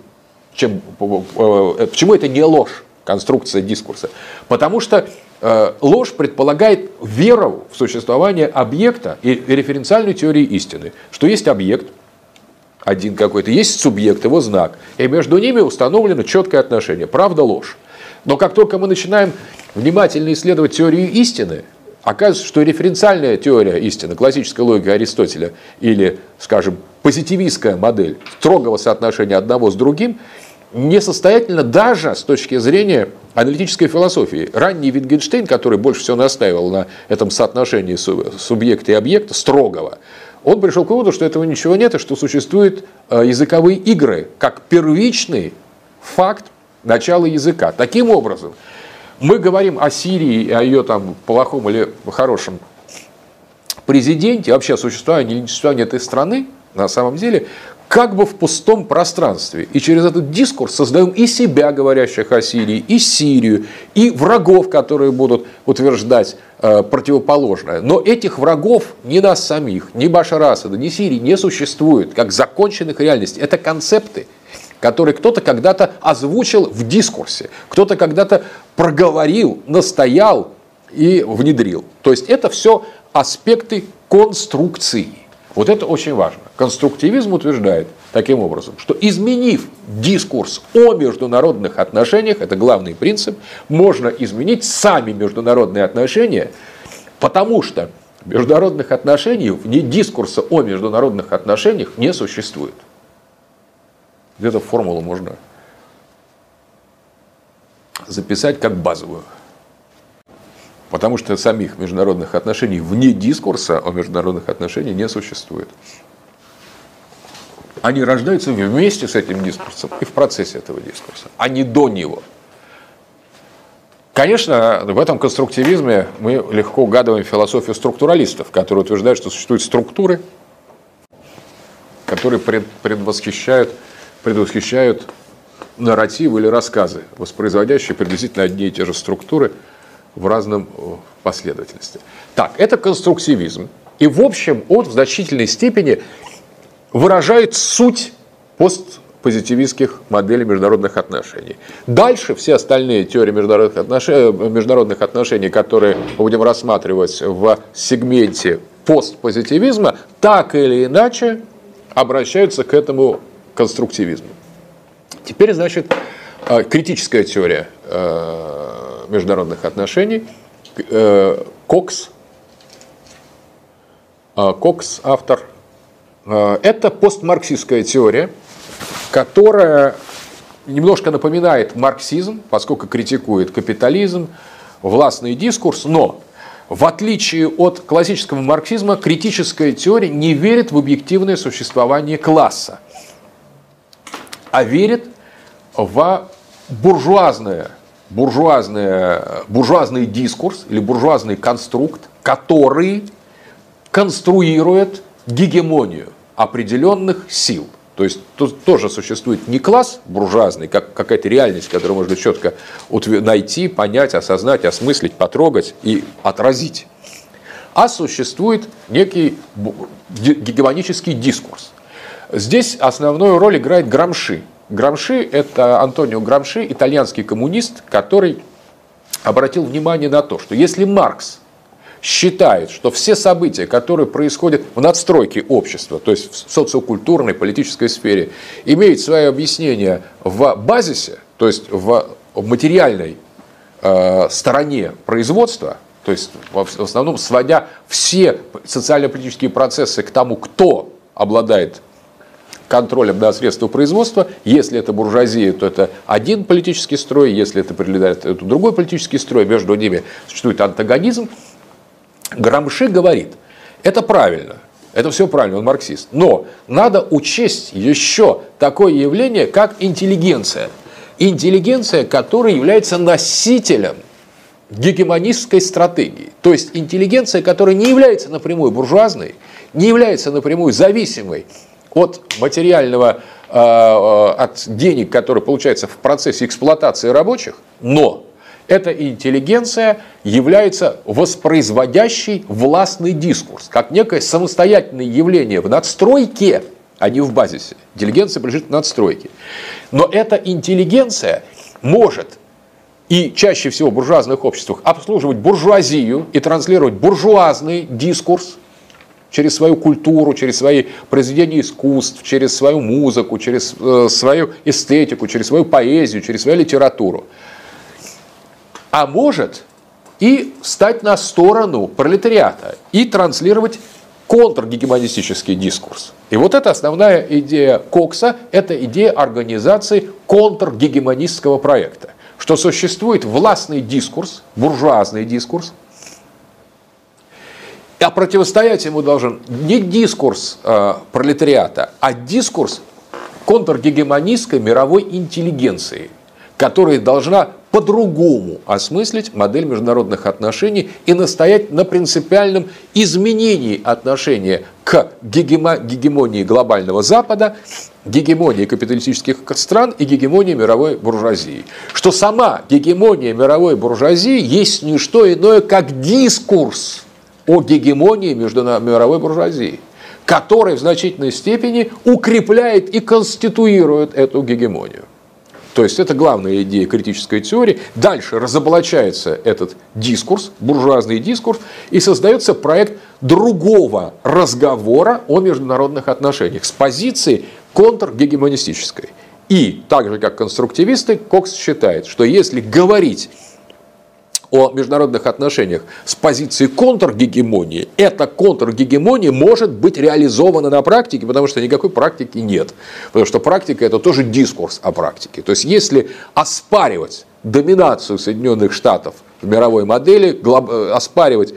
Чем, 0.54 0.80
э, 1.00 1.86
почему 1.86 2.14
это 2.14 2.28
не 2.28 2.42
ложь, 2.42 2.84
конструкция 3.04 3.62
дискурса? 3.62 4.10
Потому 4.48 4.80
что 4.80 5.08
э, 5.40 5.72
ложь 5.80 6.12
предполагает 6.12 6.90
веру 7.02 7.64
в 7.70 7.76
существование 7.76 8.46
объекта 8.46 9.18
и 9.22 9.42
референциальную 9.46 10.14
теорию 10.14 10.48
истины, 10.48 10.92
что 11.10 11.26
есть 11.26 11.48
объект, 11.48 11.86
один 12.84 13.14
какой-то, 13.14 13.50
есть 13.50 13.80
субъект, 13.80 14.24
его 14.24 14.40
знак, 14.40 14.78
и 14.98 15.06
между 15.06 15.38
ними 15.38 15.60
установлено 15.60 16.22
четкое 16.22 16.60
отношение, 16.60 17.06
правда, 17.06 17.42
ложь. 17.42 17.76
Но 18.24 18.36
как 18.36 18.54
только 18.54 18.78
мы 18.78 18.86
начинаем 18.86 19.32
внимательно 19.74 20.32
исследовать 20.32 20.72
теорию 20.76 21.10
истины, 21.10 21.64
оказывается, 22.02 22.46
что 22.46 22.62
референциальная 22.62 23.36
теория 23.36 23.78
истины, 23.78 24.14
классическая 24.14 24.62
логика 24.62 24.92
Аристотеля 24.92 25.52
или, 25.80 26.18
скажем, 26.38 26.78
позитивистская 27.02 27.76
модель 27.76 28.18
строгого 28.38 28.76
соотношения 28.76 29.36
одного 29.36 29.70
с 29.70 29.74
другим 29.74 30.18
несостоятельно 30.72 31.62
даже 31.62 32.14
с 32.14 32.22
точки 32.22 32.58
зрения 32.58 33.08
аналитической 33.34 33.88
философии. 33.88 34.48
Ранний 34.52 34.90
Витгенштейн, 34.90 35.46
который 35.46 35.78
больше 35.78 36.02
всего 36.02 36.16
настаивал 36.16 36.70
на 36.70 36.86
этом 37.08 37.30
соотношении 37.30 37.96
субъекта 37.96 38.92
и 38.92 38.94
объекта 38.94 39.34
строгого, 39.34 39.98
он 40.44 40.60
пришел 40.60 40.84
к 40.84 40.90
выводу, 40.90 41.12
что 41.12 41.24
этого 41.24 41.44
ничего 41.44 41.76
нет, 41.76 41.94
и 41.94 41.98
что 41.98 42.16
существуют 42.16 42.84
э, 43.10 43.22
языковые 43.26 43.76
игры 43.76 44.28
как 44.38 44.62
первичный 44.62 45.52
факт 46.00 46.46
начала 46.82 47.26
языка. 47.26 47.72
Таким 47.72 48.10
образом, 48.10 48.54
мы 49.18 49.38
говорим 49.38 49.78
о 49.78 49.90
Сирии, 49.90 50.50
о 50.50 50.62
ее 50.62 50.82
там 50.82 51.14
плохом 51.26 51.68
или 51.68 51.92
хорошем 52.10 52.58
президенте, 53.84 54.52
вообще 54.52 54.74
о 54.74 54.76
существовании 54.78 55.34
или 55.34 55.42
несуществовании 55.42 55.84
этой 55.84 56.00
страны, 56.00 56.46
на 56.74 56.88
самом 56.88 57.16
деле, 57.16 57.46
как 57.90 58.14
бы 58.14 58.24
в 58.24 58.36
пустом 58.36 58.84
пространстве. 58.84 59.66
И 59.72 59.80
через 59.80 60.04
этот 60.04 60.30
дискурс 60.30 60.76
создаем 60.76 61.08
и 61.08 61.26
себя, 61.26 61.72
говорящих 61.72 62.30
о 62.30 62.40
Сирии, 62.40 62.84
и 62.86 63.00
Сирию, 63.00 63.66
и 63.96 64.10
врагов, 64.10 64.70
которые 64.70 65.10
будут 65.10 65.48
утверждать 65.66 66.36
э, 66.60 66.84
противоположное. 66.84 67.80
Но 67.80 68.00
этих 68.00 68.38
врагов 68.38 68.94
ни 69.02 69.18
нас 69.18 69.44
самих, 69.44 69.88
ни 69.94 70.06
Башара 70.06 70.52
Асада, 70.52 70.78
ни 70.78 70.88
Сирии 70.88 71.18
не 71.18 71.36
существует, 71.36 72.14
как 72.14 72.30
законченных 72.30 73.00
реальностей. 73.00 73.40
Это 73.40 73.58
концепты, 73.58 74.28
которые 74.78 75.16
кто-то 75.16 75.40
когда-то 75.40 75.94
озвучил 76.00 76.70
в 76.70 76.86
дискурсе, 76.86 77.50
кто-то 77.68 77.96
когда-то 77.96 78.44
проговорил, 78.76 79.64
настоял, 79.66 80.52
и 80.92 81.24
внедрил. 81.26 81.84
То 82.02 82.12
есть 82.12 82.28
это 82.28 82.48
все 82.50 82.84
аспекты 83.12 83.84
конструкции. 84.08 85.08
Вот 85.54 85.68
это 85.68 85.84
очень 85.84 86.14
важно. 86.14 86.40
Конструктивизм 86.56 87.32
утверждает 87.32 87.88
таким 88.12 88.38
образом, 88.40 88.74
что 88.78 88.96
изменив 89.00 89.66
дискурс 89.88 90.62
о 90.74 90.94
международных 90.94 91.78
отношениях, 91.78 92.40
это 92.40 92.54
главный 92.54 92.94
принцип, 92.94 93.38
можно 93.68 94.08
изменить 94.08 94.64
сами 94.64 95.12
международные 95.12 95.82
отношения, 95.82 96.52
потому 97.18 97.62
что 97.62 97.90
международных 98.24 98.92
отношений, 98.92 99.50
вне 99.50 99.80
дискурса 99.80 100.40
о 100.40 100.62
международных 100.62 101.32
отношениях 101.32 101.98
не 101.98 102.12
существует. 102.12 102.74
Где-то 104.38 104.60
формулу 104.60 105.00
можно 105.00 105.36
записать 108.06 108.60
как 108.60 108.76
базовую. 108.76 109.22
Потому 110.90 111.16
что 111.16 111.36
самих 111.36 111.78
международных 111.78 112.34
отношений 112.34 112.80
вне 112.80 113.12
дискурса 113.12 113.78
о 113.78 113.92
международных 113.92 114.48
отношениях 114.48 114.96
не 114.96 115.08
существует. 115.08 115.68
Они 117.80 118.02
рождаются 118.02 118.52
вместе 118.52 119.08
с 119.08 119.14
этим 119.14 119.42
дискурсом 119.42 119.90
и 120.00 120.04
в 120.04 120.10
процессе 120.10 120.58
этого 120.58 120.80
дискурса, 120.80 121.28
а 121.38 121.48
не 121.48 121.64
до 121.64 121.88
него. 121.88 122.22
Конечно, 124.12 124.82
в 124.84 124.98
этом 124.98 125.18
конструктивизме 125.18 126.08
мы 126.18 126.44
легко 126.52 126.82
угадываем 126.82 127.24
философию 127.24 127.74
структуралистов, 127.74 128.50
которые 128.50 128.84
утверждают, 128.84 129.18
что 129.18 129.30
существуют 129.30 129.62
структуры, 129.62 130.20
которые 132.04 132.40
предвосхищают, 132.82 133.72
предвосхищают 134.24 135.08
нарративы 135.78 136.40
или 136.40 136.48
рассказы, 136.48 137.04
воспроизводящие 137.16 137.94
приблизительно 137.94 138.44
одни 138.44 138.66
и 138.66 138.70
те 138.70 138.84
же 138.84 138.92
структуры 138.92 139.52
в 140.16 140.26
разном 140.26 140.68
последовательности. 141.22 142.00
Так, 142.34 142.52
это 142.58 142.76
конструктивизм. 142.76 143.68
И, 143.98 144.06
в 144.06 144.20
общем, 144.22 144.64
он 144.68 144.84
в 144.84 144.92
значительной 144.92 145.46
степени 145.46 146.02
выражает 146.92 147.54
суть 147.54 148.12
постпозитивистских 148.56 150.00
моделей 150.08 150.44
международных 150.44 150.96
отношений. 150.96 151.56
Дальше 151.86 152.34
все 152.34 152.54
остальные 152.54 153.04
теории 153.04 153.32
международных 153.32 153.76
отношений, 153.76 154.32
международных 154.32 155.02
отношений, 155.02 155.50
которые 155.50 155.96
будем 156.16 156.42
рассматривать 156.42 157.20
в 157.20 157.58
сегменте 157.74 158.60
постпозитивизма, 158.86 159.98
так 160.20 160.54
или 160.54 160.86
иначе 160.86 161.42
обращаются 161.94 162.64
к 162.64 162.72
этому 162.72 163.20
конструктивизму. 163.54 164.28
Теперь, 165.24 165.52
значит, 165.52 165.92
э, 166.48 166.62
критическая 166.64 167.24
теория 167.24 167.68
э, 167.84 168.89
международных 169.10 169.64
отношений. 169.64 170.26
Э, 170.88 171.44
Кокс, 171.66 172.10
Кокс, 174.34 175.00
автор 175.04 175.44
Э, 176.26 176.58
это 176.62 176.90
постмарксистская 176.90 177.82
теория, 177.82 178.30
которая 179.10 179.96
немножко 180.66 181.10
напоминает 181.10 181.76
марксизм, 181.76 182.40
поскольку 182.50 182.86
критикует 182.86 183.50
капитализм, 183.50 184.28
властный 184.82 185.34
дискурс, 185.34 185.84
но 185.84 186.20
в 186.68 186.84
отличие 186.84 187.48
от 187.48 187.80
классического 187.80 188.40
марксизма, 188.40 188.96
критическая 188.96 189.72
теория 189.72 190.08
не 190.08 190.34
верит 190.34 190.70
в 190.70 190.78
объективное 190.78 191.36
существование 191.36 192.16
класса, 192.16 192.78
а 194.52 194.62
верит 194.62 195.06
в 195.76 196.28
буржуазное, 196.68 197.72
буржуазное, 198.10 199.44
буржуазный 199.48 200.06
дискурс 200.06 200.66
или 200.68 200.80
буржуазный 200.80 201.36
конструкт, 201.36 202.02
который 202.22 203.04
конструирует 203.90 205.02
гегемонию 205.26 206.12
определенных 206.36 207.26
сил. 207.28 207.68
То 207.96 208.04
есть 208.04 208.20
тут 208.36 208.64
тоже 208.64 208.88
существует 208.88 209.46
не 209.46 209.58
класс 209.58 210.00
буржуазный, 210.06 210.68
как 210.68 210.94
какая-то 210.94 211.28
реальность, 211.28 211.68
которую 211.68 211.96
можно 211.98 212.16
четко 212.16 212.54
найти, 212.88 213.68
понять, 213.68 214.14
осознать, 214.14 214.64
осмыслить, 214.64 215.12
потрогать 215.12 215.74
и 215.82 216.04
отразить. 216.22 216.86
А 217.74 217.88
существует 217.88 218.66
некий 218.88 219.38
гегемонический 220.08 221.12
дискурс. 221.12 221.72
Здесь 222.32 222.76
основную 222.76 223.38
роль 223.38 223.58
играет 223.58 223.88
Грамши. 223.88 224.42
Грамши– 224.70 225.28
это 225.32 225.80
Антонио 225.80 226.20
Грамши, 226.20 226.66
итальянский 226.66 227.24
коммунист, 227.24 227.82
который 227.90 228.42
обратил 229.24 229.64
внимание 229.64 230.08
на 230.08 230.22
то, 230.22 230.38
что 230.38 230.54
если 230.54 230.84
Маркс 230.84 231.40
считает, 232.00 232.70
что 232.70 232.90
все 232.90 233.14
события, 233.14 233.66
которые 233.66 234.06
происходят 234.06 234.62
в 234.74 234.80
надстройке 234.80 235.44
общества, 235.48 235.98
то 235.98 236.12
есть 236.12 236.46
в 236.46 236.50
социокультурной, 236.50 237.34
политической 237.34 237.88
сфере, 237.88 238.30
имеют 238.64 239.00
свое 239.00 239.28
объяснение 239.28 240.02
в 240.24 240.54
базисе, 240.56 241.18
то 241.36 241.46
есть 241.46 241.70
в 241.70 242.06
материальной 242.34 243.16
э, 243.82 244.28
стороне 244.30 244.92
производства, 245.04 245.76
то 246.04 246.12
есть 246.12 246.30
в 246.52 246.82
основном 246.82 247.18
сводя 247.18 247.66
все 247.86 248.38
социально-политические 248.64 249.50
процессы 249.50 250.02
к 250.02 250.10
тому, 250.10 250.36
кто 250.36 250.94
обладает 251.14 251.82
контролем 252.70 253.18
над 253.18 253.34
средства 253.34 253.66
производства. 253.66 254.28
Если 254.44 254.78
это 254.78 254.92
буржуазия, 254.92 255.52
то 255.52 255.66
это 255.66 255.90
один 256.06 256.44
политический 256.44 256.96
строй, 256.96 257.32
если 257.32 257.60
это 257.60 257.74
прилетает, 257.74 258.24
это 258.24 258.44
другой 258.44 258.72
политический 258.72 259.18
строй, 259.18 259.44
между 259.44 259.74
ними 259.74 260.04
существует 260.28 260.60
антагонизм. 260.60 261.28
Грамши 262.30 262.86
говорит, 262.86 263.32
это 263.82 264.02
правильно, 264.02 264.56
это 264.92 265.10
все 265.10 265.26
правильно, 265.26 265.58
он 265.58 265.64
марксист. 265.64 266.08
Но 266.12 266.46
надо 266.68 267.04
учесть 267.10 267.72
еще 267.72 268.42
такое 268.60 268.92
явление, 268.92 269.48
как 269.48 269.74
интеллигенция. 269.80 270.70
Интеллигенция, 271.18 272.04
которая 272.04 272.54
является 272.54 272.98
носителем 272.98 273.96
гегемонистской 274.70 275.60
стратегии. 275.60 276.30
То 276.40 276.52
есть 276.52 276.70
интеллигенция, 276.74 277.42
которая 277.42 277.74
не 277.74 277.88
является 277.88 278.28
напрямую 278.28 278.70
буржуазной, 278.70 279.34
не 279.74 279.88
является 279.88 280.30
напрямую 280.30 280.72
зависимой 280.72 281.46
от 281.94 282.20
материального, 282.40 283.22
э, 283.48 283.58
э, 283.58 284.30
от 284.32 284.64
денег, 284.66 285.10
которые 285.10 285.44
получаются 285.44 285.86
в 285.86 285.96
процессе 285.96 286.44
эксплуатации 286.44 287.08
рабочих, 287.08 287.56
но 287.80 288.24
эта 288.68 288.92
интеллигенция 288.92 289.98
является 290.22 291.00
воспроизводящей 291.04 292.44
властный 292.46 293.12
дискурс, 293.12 293.68
как 293.68 293.90
некое 293.90 294.20
самостоятельное 294.20 295.06
явление 295.06 295.60
в 295.60 295.68
надстройке, 295.68 296.62
а 297.00 297.10
не 297.10 297.20
в 297.20 297.32
базисе. 297.32 297.76
Интеллигенция 297.96 298.40
принадлежит 298.40 298.68
к 298.68 298.70
надстройке. 298.70 299.30
Но 299.90 300.08
эта 300.12 300.36
интеллигенция 300.36 301.42
может 301.82 302.38
и 303.08 303.32
чаще 303.34 303.70
всего 303.70 303.90
в 303.90 303.94
буржуазных 303.94 304.44
обществах 304.44 304.80
обслуживать 304.84 305.38
буржуазию 305.38 306.26
и 306.32 306.38
транслировать 306.38 306.94
буржуазный 306.94 307.82
дискурс 307.82 308.56
через 309.30 309.54
свою 309.54 309.76
культуру, 309.76 310.34
через 310.34 310.58
свои 310.58 310.84
произведения 311.08 311.60
искусств, 311.60 312.22
через 312.22 312.56
свою 312.56 312.80
музыку, 312.80 313.38
через 313.38 313.74
э, 313.78 314.08
свою 314.08 314.50
эстетику, 314.64 315.26
через 315.26 315.46
свою 315.46 315.64
поэзию, 315.64 316.22
через 316.22 316.42
свою 316.42 316.58
литературу 316.58 317.26
а 318.90 319.06
может 319.06 319.62
и 320.18 320.54
встать 320.62 321.02
на 321.02 321.16
сторону 321.16 321.86
пролетариата 321.86 322.76
и 322.92 323.04
транслировать 323.04 323.78
контргегемонистический 324.26 325.54
дискурс. 325.54 326.12
И 326.30 326.36
вот 326.36 326.54
это 326.54 326.70
основная 326.70 327.26
идея 327.28 327.78
Кокса, 327.78 328.36
это 328.52 328.84
идея 328.84 329.10
организации 329.10 330.10
контргегемонистского 330.26 331.58
проекта, 331.58 332.10
что 332.38 332.56
существует 332.56 333.24
властный 333.24 333.80
дискурс, 333.80 334.42
буржуазный 334.54 335.24
дискурс, 335.24 335.72
а 338.00 338.10
противостоять 338.10 338.84
ему 338.86 339.02
должен 339.02 339.40
не 339.48 339.80
дискурс 339.80 340.58
э, 340.64 340.94
пролетариата, 341.12 341.90
а 342.00 342.14
дискурс 342.14 342.80
контргегемонистской 343.44 344.58
мировой 344.58 345.02
интеллигенции, 345.02 346.10
которая 346.56 346.98
должна 346.98 347.50
по-другому 347.70 348.60
осмыслить 348.66 349.34
модель 349.34 349.64
международных 349.64 350.26
отношений 350.26 350.90
и 351.06 351.14
настоять 351.14 351.70
на 351.70 351.84
принципиальном 351.84 352.68
изменении 352.94 353.80
отношения 353.84 354.64
к 354.82 355.12
гегемонии 355.22 356.42
глобального 356.42 357.02
Запада, 357.02 357.56
гегемонии 358.04 358.64
капиталистических 358.64 359.36
стран 359.54 359.94
и 359.98 360.04
гегемонии 360.04 360.54
мировой 360.54 360.96
буржуазии. 360.96 361.64
Что 361.92 362.10
сама 362.10 362.62
гегемония 362.68 363.34
мировой 363.34 363.76
буржуазии 363.76 364.40
есть 364.40 364.82
не 364.82 364.98
что 364.98 365.32
иное, 365.32 365.60
как 365.60 366.00
дискурс 366.00 367.04
о 367.50 367.62
гегемонии 367.62 368.32
мировой 368.32 369.18
буржуазии, 369.18 369.80
который 370.24 370.76
в 370.76 370.78
значительной 370.78 371.32
степени 371.32 371.90
укрепляет 372.04 372.90
и 372.90 373.00
конституирует 373.00 374.14
эту 374.14 374.42
гегемонию. 374.42 375.06
То 375.74 375.82
есть 375.82 375.98
это 375.98 376.14
главная 376.14 376.62
идея 376.62 376.86
критической 376.86 377.40
теории. 377.40 377.80
Дальше 377.96 378.38
разоблачается 378.38 379.40
этот 379.42 379.74
дискурс, 379.96 380.52
буржуазный 380.60 381.18
дискурс, 381.18 381.58
и 381.90 381.98
создается 381.98 382.54
проект 382.54 383.00
другого 383.20 384.14
разговора 384.22 385.22
о 385.26 385.40
международных 385.40 386.06
отношениях 386.06 386.64
с 386.64 386.70
позиции 386.70 387.46
контргегемонистической. 387.72 389.08
И 389.48 389.82
так 389.88 390.08
же, 390.08 390.20
как 390.20 390.36
конструктивисты, 390.36 391.16
Кокс 391.16 391.52
считает, 391.52 392.06
что 392.06 392.22
если 392.22 392.60
говорить 392.60 393.28
о 394.50 394.72
международных 394.72 395.26
отношениях 395.26 395.82
с 396.04 396.14
позиции 396.14 396.66
контргегемонии, 396.66 397.88
эта 397.96 398.26
контргегемония 398.26 399.32
может 399.32 399.70
быть 399.70 399.96
реализована 399.96 400.70
на 400.70 400.82
практике, 400.82 401.26
потому 401.26 401.46
что 401.46 401.60
никакой 401.60 401.90
практики 401.90 402.38
нет. 402.38 402.74
Потому 403.06 403.26
что 403.26 403.40
практика– 403.40 403.84
это 403.86 403.98
тоже 403.98 404.24
дискурс 404.24 404.80
о 404.82 404.92
практике. 404.92 405.42
То 405.42 405.50
есть, 405.50 405.64
если 405.64 406.10
оспаривать 406.34 407.26
доминацию 407.42 408.18
Соединенных 408.18 408.72
Штатов 408.72 409.14
в 409.40 409.46
мировой 409.46 409.84
модели, 409.84 410.38
э, 410.42 410.92
оспаривать 410.92 411.54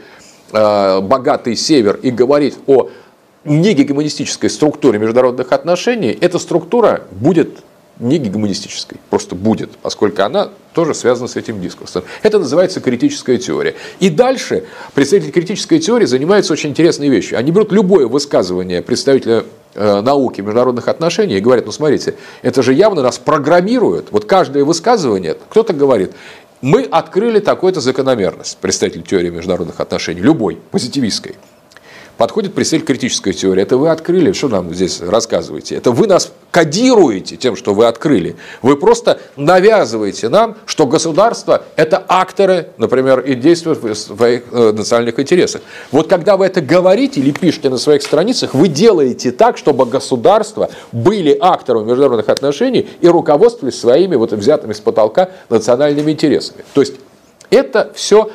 э, 0.52 1.00
богатый 1.00 1.56
север 1.56 1.98
и 2.02 2.10
говорить 2.10 2.56
о 2.66 2.88
негегемонистической 3.44 4.48
структуре 4.48 4.98
международных 4.98 5.52
отношений, 5.52 6.16
эта 6.18 6.38
структура 6.38 7.02
будет 7.10 7.58
не 7.98 8.18
гегемонистической, 8.18 8.98
просто 9.10 9.34
будет, 9.34 9.70
поскольку 9.82 10.22
она 10.22 10.50
тоже 10.72 10.94
связана 10.94 11.28
с 11.28 11.36
этим 11.36 11.60
дискурсом. 11.60 12.04
Это 12.22 12.38
называется 12.38 12.80
критическая 12.80 13.38
теория. 13.38 13.74
И 14.00 14.10
дальше 14.10 14.64
представители 14.94 15.30
критической 15.30 15.78
теории 15.78 16.06
занимаются 16.06 16.52
очень 16.52 16.70
интересной 16.70 17.08
вещью. 17.08 17.38
Они 17.38 17.52
берут 17.52 17.70
любое 17.70 18.08
высказывание 18.08 18.82
представителя 18.82 19.44
э, 19.74 20.00
науки 20.00 20.40
международных 20.40 20.88
отношений 20.88 21.36
и 21.36 21.40
говорят, 21.40 21.66
ну 21.66 21.72
смотрите, 21.72 22.16
это 22.42 22.62
же 22.62 22.74
явно 22.74 23.02
нас 23.02 23.18
программирует. 23.18 24.08
Вот 24.10 24.24
каждое 24.24 24.64
высказывание, 24.64 25.36
кто-то 25.48 25.72
говорит, 25.72 26.12
мы 26.60 26.82
открыли 26.82 27.38
такую-то 27.38 27.80
закономерность, 27.80 28.58
представитель 28.58 29.02
теории 29.02 29.30
международных 29.30 29.80
отношений, 29.80 30.20
любой, 30.20 30.58
позитивистской 30.70 31.36
подходит 32.24 32.54
представитель 32.54 32.86
критической 32.86 33.34
теории. 33.34 33.62
Это 33.62 33.76
вы 33.76 33.90
открыли, 33.90 34.32
что 34.32 34.48
нам 34.48 34.72
здесь 34.72 35.02
рассказываете? 35.02 35.74
Это 35.74 35.90
вы 35.90 36.06
нас 36.06 36.32
кодируете 36.50 37.36
тем, 37.36 37.54
что 37.54 37.74
вы 37.74 37.84
открыли. 37.84 38.36
Вы 38.62 38.78
просто 38.78 39.20
навязываете 39.36 40.30
нам, 40.30 40.56
что 40.64 40.86
государство– 40.86 41.64
это 41.76 42.02
акторы, 42.08 42.68
например, 42.78 43.20
и 43.20 43.34
действуют 43.34 43.82
в 43.82 43.94
своих 43.94 44.44
э, 44.52 44.72
национальных 44.72 45.18
интересах. 45.18 45.60
Вот 45.92 46.08
когда 46.08 46.38
вы 46.38 46.46
это 46.46 46.62
говорите 46.62 47.20
или 47.20 47.30
пишете 47.30 47.68
на 47.68 47.76
своих 47.76 48.00
страницах, 48.00 48.54
вы 48.54 48.68
делаете 48.68 49.30
так, 49.30 49.58
чтобы 49.58 49.84
государства 49.84 50.70
были 50.92 51.36
акторами 51.38 51.84
международных 51.84 52.30
отношений 52.30 52.88
и 53.02 53.06
руководствовались 53.06 53.78
своими 53.78 54.16
вот 54.16 54.32
взятыми 54.32 54.72
с 54.72 54.80
потолка 54.80 55.28
национальными 55.50 56.12
интересами. 56.12 56.64
То 56.72 56.80
есть 56.80 56.94
это 57.50 57.92
все 57.94 58.30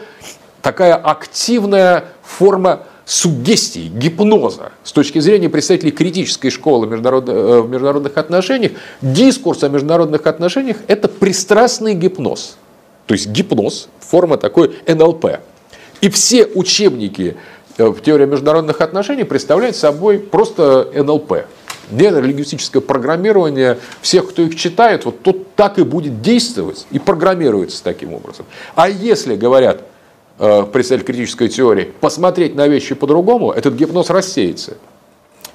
такая 0.61 0.95
активная 0.95 2.05
форма 2.21 2.83
суггестии, 3.09 3.87
гипноза 3.87 4.71
с 4.83 4.91
точки 4.91 5.17
зрения 5.17 5.49
представителей 5.49 5.91
критической 5.91 6.51
школы 6.51 6.85
э, 6.85 7.59
в 7.59 7.67
международных 7.67 8.15
отношениях, 8.17 8.73
дискурс 9.01 9.63
о 9.63 9.69
международных 9.69 10.27
отношениях– 10.27 10.77
это 10.87 11.07
пристрастный 11.07 11.95
гипноз. 11.95 12.57
То 13.07 13.15
есть 13.15 13.29
гипноз, 13.29 13.89
форма 13.99 14.37
такой 14.37 14.75
НЛП. 14.85 15.39
И 16.01 16.09
все 16.09 16.45
учебники 16.45 17.35
э, 17.79 17.87
в 17.87 17.99
теории 18.01 18.27
международных 18.27 18.79
отношений 18.79 19.23
представляют 19.23 19.75
собой 19.75 20.19
просто 20.19 20.87
НЛП. 20.93 21.45
Нейролингвистическое 21.89 22.79
программирование 22.79 23.79
всех, 24.03 24.29
кто 24.29 24.43
их 24.43 24.55
читает, 24.55 25.05
вот 25.05 25.23
тот 25.23 25.55
так 25.55 25.79
и 25.79 25.83
будет 25.83 26.21
действовать 26.21 26.85
и 26.91 26.99
программируется 26.99 27.83
таким 27.83 28.13
образом. 28.13 28.45
А 28.75 28.87
если 28.87 29.35
говорят, 29.35 29.81
представитель 30.39 31.05
критической 31.05 31.49
теории, 31.49 31.91
посмотреть 31.99 32.55
на 32.55 32.67
вещи 32.67 32.95
по-другому, 32.95 33.51
этот 33.51 33.73
гипноз 33.75 34.09
рассеется. 34.09 34.77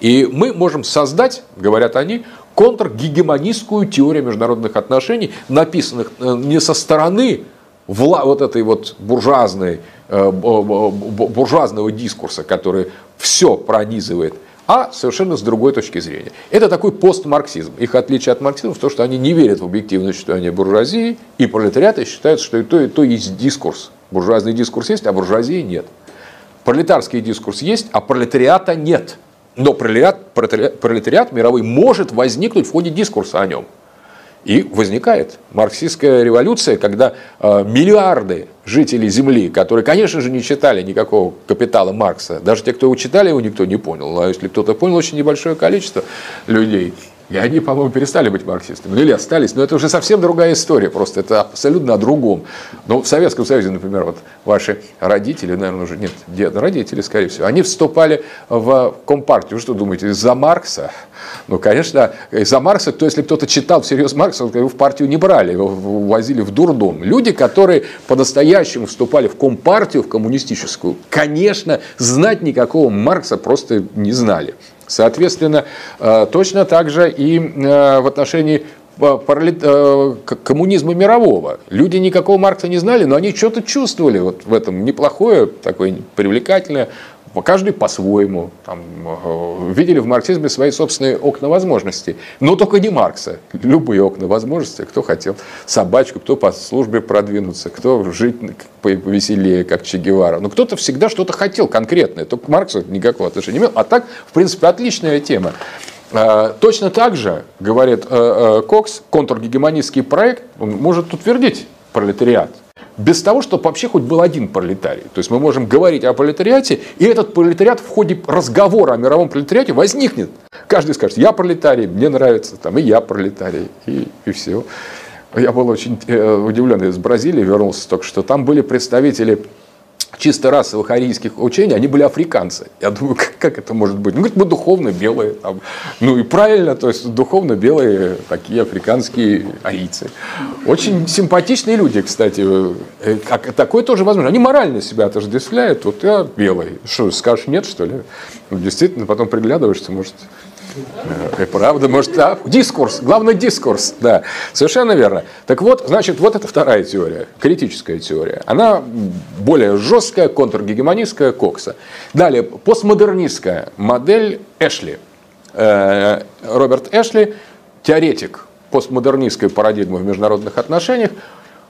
И 0.01 0.29
мы 0.31 0.53
можем 0.53 0.85
создать, 0.85 1.43
говорят 1.57 1.97
они, 1.97 2.25
контргегемонистскую 2.55 3.87
теорию 3.87 4.25
международных 4.25 4.77
отношений, 4.77 5.33
написанных 5.49 6.13
э, 6.19 6.37
не 6.37 6.61
со 6.61 6.75
стороны 6.75 7.45
вла- 7.89 8.25
вот 8.25 8.43
этой 8.43 8.63
вот 8.63 8.97
буржуазной, 8.99 9.81
э, 10.09 10.31
буржуазного 10.31 11.91
дискурса, 11.91 12.45
который 12.45 12.89
все 13.17 13.57
пронизывает, 13.57 14.35
а 14.67 14.93
совершенно 14.93 15.37
с 15.37 15.43
другой 15.43 15.73
точки 15.73 16.01
зрения. 16.01 16.33
Это 16.51 16.69
такой 16.69 16.93
постмарксизм. 16.93 17.73
Их 17.79 17.95
отличие 17.95 18.33
от 18.33 18.41
марксизма 18.41 18.75
в 18.75 18.79
том, 18.79 18.91
что 18.91 19.03
они 19.03 19.19
не 19.19 19.33
верят 19.33 19.61
в 19.61 19.65
объективное 19.65 20.13
существование 20.13 20.53
буржуазии 20.53 21.19
и 21.39 21.47
пролетариата 21.47 22.05
считают, 22.05 22.41
что 22.41 22.59
и 22.59 22.63
то, 22.63 22.81
и 22.81 22.89
то 22.89 23.03
есть 23.03 23.37
дискурс 23.37 23.91
Буржуазный 24.15 24.53
дискурс 24.53 24.91
есть, 24.91 25.07
а 25.07 25.13
буржуазии 25.13 25.61
нет. 25.61 25.87
Пролетарский 26.63 27.21
дискурс 27.21 27.63
есть, 27.63 27.89
а 27.91 28.01
пролетариата 28.01 28.77
нет. 28.77 29.19
Но 29.57 29.75
пролетариат, 29.75 30.79
пролетариат 30.81 31.33
мировой 31.33 31.63
может 31.63 32.13
возникнуть 32.13 32.69
в 32.69 32.71
ходе 32.71 32.91
дискурса 32.91 33.41
о 33.41 33.47
нем. 33.49 33.67
И 34.45 34.63
возникает 34.63 35.41
марксистская 35.53 36.23
революция, 36.23 36.77
когда 36.77 37.15
э, 37.41 37.65
миллиарды 37.65 38.47
жителей 38.65 39.09
Земли, 39.09 39.49
которые, 39.49 39.85
конечно 39.85 40.21
же, 40.21 40.31
не 40.31 40.43
читали 40.43 40.83
никакого 40.83 41.35
капитала 41.49 41.91
Маркса, 41.93 42.39
даже 42.39 42.63
те, 42.63 42.73
кто 42.73 42.87
его 42.87 42.95
читали, 42.95 43.31
его 43.31 43.41
никто 43.41 43.65
не 43.65 43.79
понял. 43.79 44.21
А 44.21 44.29
если 44.29 44.47
кто-то 44.47 44.75
понял, 44.75 44.95
очень 44.95 45.19
небольшое 45.19 45.57
количество 45.57 46.05
людей, 46.47 46.95
и 47.31 47.37
они, 47.37 47.61
по-моему, 47.61 47.91
перестали 47.91 48.29
быть 48.29 48.45
марксистами. 48.45 48.95
Ну 48.95 49.01
или 49.01 49.13
остались. 49.13 49.55
Но 49.55 49.63
это 49.63 49.75
уже 49.75 49.89
совсем 49.89 50.21
другая 50.21 50.53
история. 50.53 50.91
Просто 50.91 51.21
это 51.21 51.41
абсолютно 51.41 51.95
о 51.95 51.99
другом. 51.99 52.45
Но 52.87 53.01
в 53.01 53.07
Советском 53.07 53.47
Союзе, 53.47 53.71
например, 53.71 54.05
вот 54.05 54.19
ваши 54.45 54.83
родители, 55.01 55.55
наверное, 55.55 55.85
уже 55.85 55.97
нет, 55.97 56.13
дед, 56.29 56.55
родители, 56.57 57.01
скорее 57.01 57.29
всего, 57.29 57.47
они 57.47 57.63
вступали 57.63 58.23
в 58.49 58.95
Компартию. 59.07 59.57
Вы 59.57 59.61
что 59.61 59.75
думаете, 59.75 60.09
из-за 60.09 60.35
Маркса? 60.35 60.91
Ну, 61.49 61.59
конечно, 61.59 62.13
из-за 62.31 62.61
Маркса, 62.61 62.93
то 62.93 63.07
если 63.07 63.23
кто-то 63.23 63.47
читал 63.47 63.81
всерьез 63.81 64.13
Маркса, 64.13 64.45
его 64.45 64.69
в 64.69 64.75
партию 64.75 65.09
не 65.09 65.17
брали, 65.17 65.53
его 65.53 65.69
возили 65.69 66.43
в 66.43 66.51
дурдом. 66.51 67.03
Люди, 67.03 67.33
которые 67.33 67.85
по-настоящему 68.07 68.87
вступали 68.87 69.29
в 69.29 69.37
Компартию, 69.37 70.03
в 70.03 70.09
коммунистическую, 70.09 70.97
конечно, 71.09 71.81
знать 71.97 72.43
никакого 72.43 72.91
Маркса 72.91 73.37
просто 73.37 73.85
не 73.95 74.13
знали. 74.13 74.55
Соответственно, 74.87 75.65
э, 75.99 76.27
точно 76.31 76.65
так 76.65 76.91
же 76.91 77.11
и 77.11 77.39
э, 77.39 78.01
в 78.01 78.07
отношении 78.07 78.67
э, 78.99 80.15
коммунизма 80.43 80.95
мирового. 80.95 81.59
Люди 81.71 81.97
никакого 81.97 82.39
Маркса 82.39 82.69
не 82.69 82.79
знали, 82.79 83.05
но 83.05 83.17
они 83.17 83.35
что-то 83.35 83.63
чувствовали 83.63 84.19
вот 84.19 84.43
в 84.45 84.53
этом 84.53 84.85
неплохое, 84.85 85.47
такое 85.47 85.97
привлекательное 86.17 86.89
каждый 87.43 87.73
по-своему. 87.73 88.51
Там, 88.65 88.81
э, 89.05 89.73
видели 89.73 89.99
в 89.99 90.07
марксизме 90.07 90.49
свои 90.49 90.71
собственные 90.71 91.17
окна 91.17 91.49
возможностей. 91.49 92.17
Но 92.41 92.57
только 92.57 92.81
не 92.81 92.91
Маркса. 92.91 93.39
Любые 93.53 94.03
окна 94.03 94.27
возможностей. 94.27 94.85
Кто 94.85 95.03
хотел 95.03 95.37
собачку, 95.67 96.21
кто 96.21 96.37
по 96.37 96.53
службе 96.53 97.01
продвинуться, 97.01 97.71
кто 97.71 98.05
жить 98.13 98.37
повеселее, 98.83 99.65
как 99.65 99.83
Че 99.83 99.99
Гевара. 99.99 100.41
Но 100.41 100.49
кто-то 100.49 100.77
всегда 100.77 101.09
что-то 101.09 101.33
хотел 101.33 101.67
конкретное. 101.69 102.25
Только 102.25 102.51
Марксу 102.51 102.85
никакого 102.87 103.29
отношения 103.29 103.59
не 103.59 103.65
имел. 103.65 103.73
А 103.75 103.85
так, 103.85 104.07
в 104.27 104.33
принципе, 104.33 104.67
отличная 104.67 105.21
тема. 105.21 105.53
Э, 106.13 106.53
точно 106.61 106.91
так 106.91 107.17
же, 107.17 107.45
говорит 107.61 108.07
э, 108.09 108.63
Кокс, 108.67 109.03
контргегемонистский 109.11 110.03
проект, 110.03 110.43
он 110.61 110.71
может 110.71 111.13
утвердить 111.13 111.67
пролетариат 111.93 112.51
без 112.97 113.23
того, 113.23 113.43
чтобы 113.43 113.65
вообще 113.65 113.89
хоть 113.89 114.03
был 114.03 114.21
один 114.21 114.49
пролетарий. 114.49 115.03
То 115.03 115.19
есть 115.19 115.31
мы 115.31 115.39
можем 115.39 115.67
говорить 115.67 116.05
о 116.05 116.13
пролетариате, 116.13 116.81
и 116.99 117.05
этот 117.05 117.33
пролетариат 117.35 117.81
в 117.81 117.89
ходе 117.89 118.21
разговора 118.27 118.95
о 118.95 118.97
мировом 118.97 119.29
пролетариате 119.29 119.73
возникнет. 119.73 120.31
Каждый 120.67 120.95
скажет, 120.95 121.19
я 121.19 121.33
пролетарий, 121.33 121.87
мне 121.87 122.09
нравится, 122.09 122.57
там, 122.57 122.79
и 122.79 122.83
я 122.83 123.01
пролетарий, 123.01 123.69
и, 123.87 124.09
и 124.25 124.33
все. 124.33 124.65
Я 125.37 125.53
был 125.53 125.69
очень 125.69 125.99
э, 126.07 126.35
удивлен 126.35 126.83
из 126.85 126.97
Бразилии, 126.97 127.43
вернулся 127.43 127.89
только 127.89 128.05
что. 128.05 128.23
Там 128.23 128.45
были 128.45 128.61
представители 128.61 129.45
чисто 130.19 130.51
расовых 130.51 130.91
арийских 130.91 131.39
учений, 131.39 131.75
они 131.75 131.87
были 131.87 132.03
африканцы. 132.03 132.69
Я 132.81 132.91
думаю, 132.91 133.15
как, 133.17 133.39
как 133.39 133.59
это 133.59 133.75
может 133.75 133.99
быть? 133.99 134.15
Ну, 134.15 134.21
говорит, 134.21 134.37
мы 134.37 134.45
духовно 134.45 134.93
белые. 134.93 135.33
Там. 135.33 135.61
Ну 136.01 136.19
и 136.19 136.23
правильно, 136.23 136.75
то 136.77 136.89
есть 136.89 137.15
духовно 137.15 137.55
белые 137.55 138.17
такие 138.29 138.63
африканские 138.63 139.47
арийцы. 139.63 140.11
Очень 140.67 141.07
симпатичные 141.09 141.77
люди, 141.77 142.03
кстати. 142.03 142.45
Э, 143.01 143.17
как, 143.27 143.53
такое 143.53 143.83
тоже 143.83 144.05
возможно. 144.05 144.29
Они 144.29 144.39
морально 144.39 144.81
себя 144.81 145.07
отождествляют. 145.07 145.85
Вот 145.85 146.03
я 146.03 146.27
белый. 146.37 146.79
Что, 146.85 147.11
скажешь 147.11 147.47
нет, 147.47 147.67
что 147.67 147.85
ли? 147.85 148.03
Ну, 148.51 148.59
действительно, 148.59 149.07
потом 149.07 149.29
приглядываешься, 149.29 149.93
может, 149.93 150.15
и 150.77 151.43
э, 151.43 151.47
правда, 151.47 151.89
может, 151.89 152.15
да, 152.15 152.39
дискурс, 152.45 153.01
главный 153.01 153.35
дискурс, 153.35 153.95
да, 154.01 154.23
совершенно 154.53 154.93
верно. 154.93 155.25
Так 155.47 155.63
вот, 155.63 155.85
значит, 155.87 156.19
вот 156.21 156.35
это 156.37 156.49
вторая 156.49 156.83
теория, 156.83 157.29
критическая 157.39 157.99
теория. 157.99 158.43
Она 158.47 158.83
более 159.39 159.77
жесткая, 159.77 160.29
контргегемонистская, 160.29 161.33
Кокса. 161.33 161.77
Далее, 162.13 162.43
постмодернистская 162.43 163.69
модель 163.77 164.41
Эшли. 164.59 164.99
Э, 165.53 166.23
Роберт 166.43 166.93
Эшли, 166.93 167.35
теоретик 167.83 168.47
постмодернистская 168.71 169.51
парадигма 169.51 169.99
в 169.99 170.05
международных 170.05 170.59
отношениях, 170.59 171.11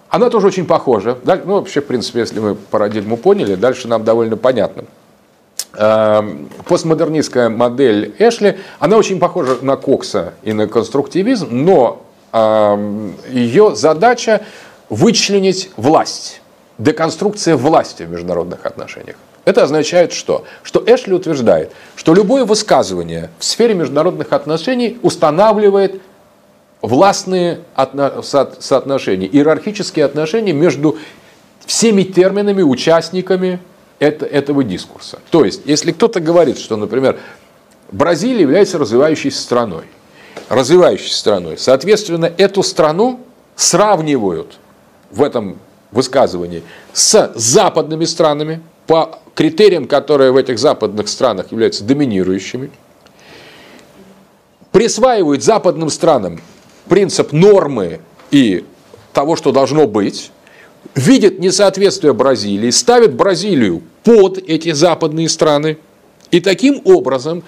она 0.08 0.30
тоже 0.30 0.46
очень 0.46 0.64
похожа. 0.64 1.18
Ну, 1.24 1.54
вообще, 1.56 1.80
в 1.80 1.86
принципе, 1.86 2.20
если 2.20 2.38
мы 2.40 2.54
парадигму 2.54 3.16
поняли, 3.18 3.56
дальше 3.56 3.88
нам 3.88 4.04
довольно 4.04 4.36
понятно. 4.38 4.84
Эм, 5.76 6.48
постмодернистская 6.66 7.48
модель 7.48 8.14
Эшли, 8.18 8.58
она 8.78 8.96
очень 8.96 9.18
похожа 9.18 9.56
на 9.60 9.76
Кокса 9.76 10.34
и 10.42 10.52
на 10.52 10.68
конструктивизм, 10.68 11.48
но 11.50 12.04
эм, 12.32 13.14
ее 13.28 13.74
задача 13.74 14.42
вычленить 14.88 15.70
власть, 15.76 16.40
деконструкция 16.78 17.56
власти 17.56 18.04
в 18.04 18.10
международных 18.10 18.64
отношениях. 18.66 19.16
Это 19.44 19.64
означает 19.64 20.12
что? 20.12 20.44
Что 20.62 20.82
Эшли 20.86 21.12
утверждает, 21.12 21.72
что 21.96 22.14
любое 22.14 22.44
высказывание 22.44 23.30
в 23.38 23.44
сфере 23.44 23.74
международных 23.74 24.32
отношений 24.32 24.98
устанавливает 25.02 26.00
властные 26.82 27.60
соотношения, 28.60 29.26
иерархические 29.26 30.04
отношения 30.04 30.52
между 30.52 30.98
всеми 31.66 32.02
терминами, 32.02 32.62
участниками 32.62 33.58
этого 33.98 34.64
дискурса. 34.64 35.20
То 35.30 35.44
есть, 35.44 35.62
если 35.64 35.92
кто-то 35.92 36.20
говорит, 36.20 36.58
что, 36.58 36.76
например, 36.76 37.18
Бразилия 37.90 38.40
является 38.40 38.78
развивающейся 38.78 39.40
страной, 39.40 39.84
развивающейся 40.48 41.16
страной, 41.16 41.58
соответственно, 41.58 42.32
эту 42.36 42.62
страну 42.62 43.20
сравнивают 43.56 44.58
в 45.10 45.22
этом 45.22 45.58
высказывании 45.90 46.62
с 46.92 47.32
западными 47.34 48.04
странами 48.04 48.62
по 48.86 49.20
критериям, 49.34 49.86
которые 49.86 50.32
в 50.32 50.36
этих 50.36 50.58
западных 50.58 51.08
странах 51.08 51.52
являются 51.52 51.84
доминирующими, 51.84 52.70
присваивают 54.72 55.42
западным 55.42 55.88
странам 55.88 56.40
принцип 56.88 57.32
нормы 57.32 58.00
и 58.30 58.64
того, 59.12 59.36
что 59.36 59.52
должно 59.52 59.86
быть, 59.86 60.32
видит 60.94 61.38
несоответствие 61.38 62.12
Бразилии, 62.12 62.70
ставит 62.70 63.14
Бразилию 63.14 63.82
под 64.02 64.38
эти 64.38 64.72
западные 64.72 65.28
страны, 65.28 65.78
и 66.30 66.40
таким 66.40 66.82
образом 66.84 67.42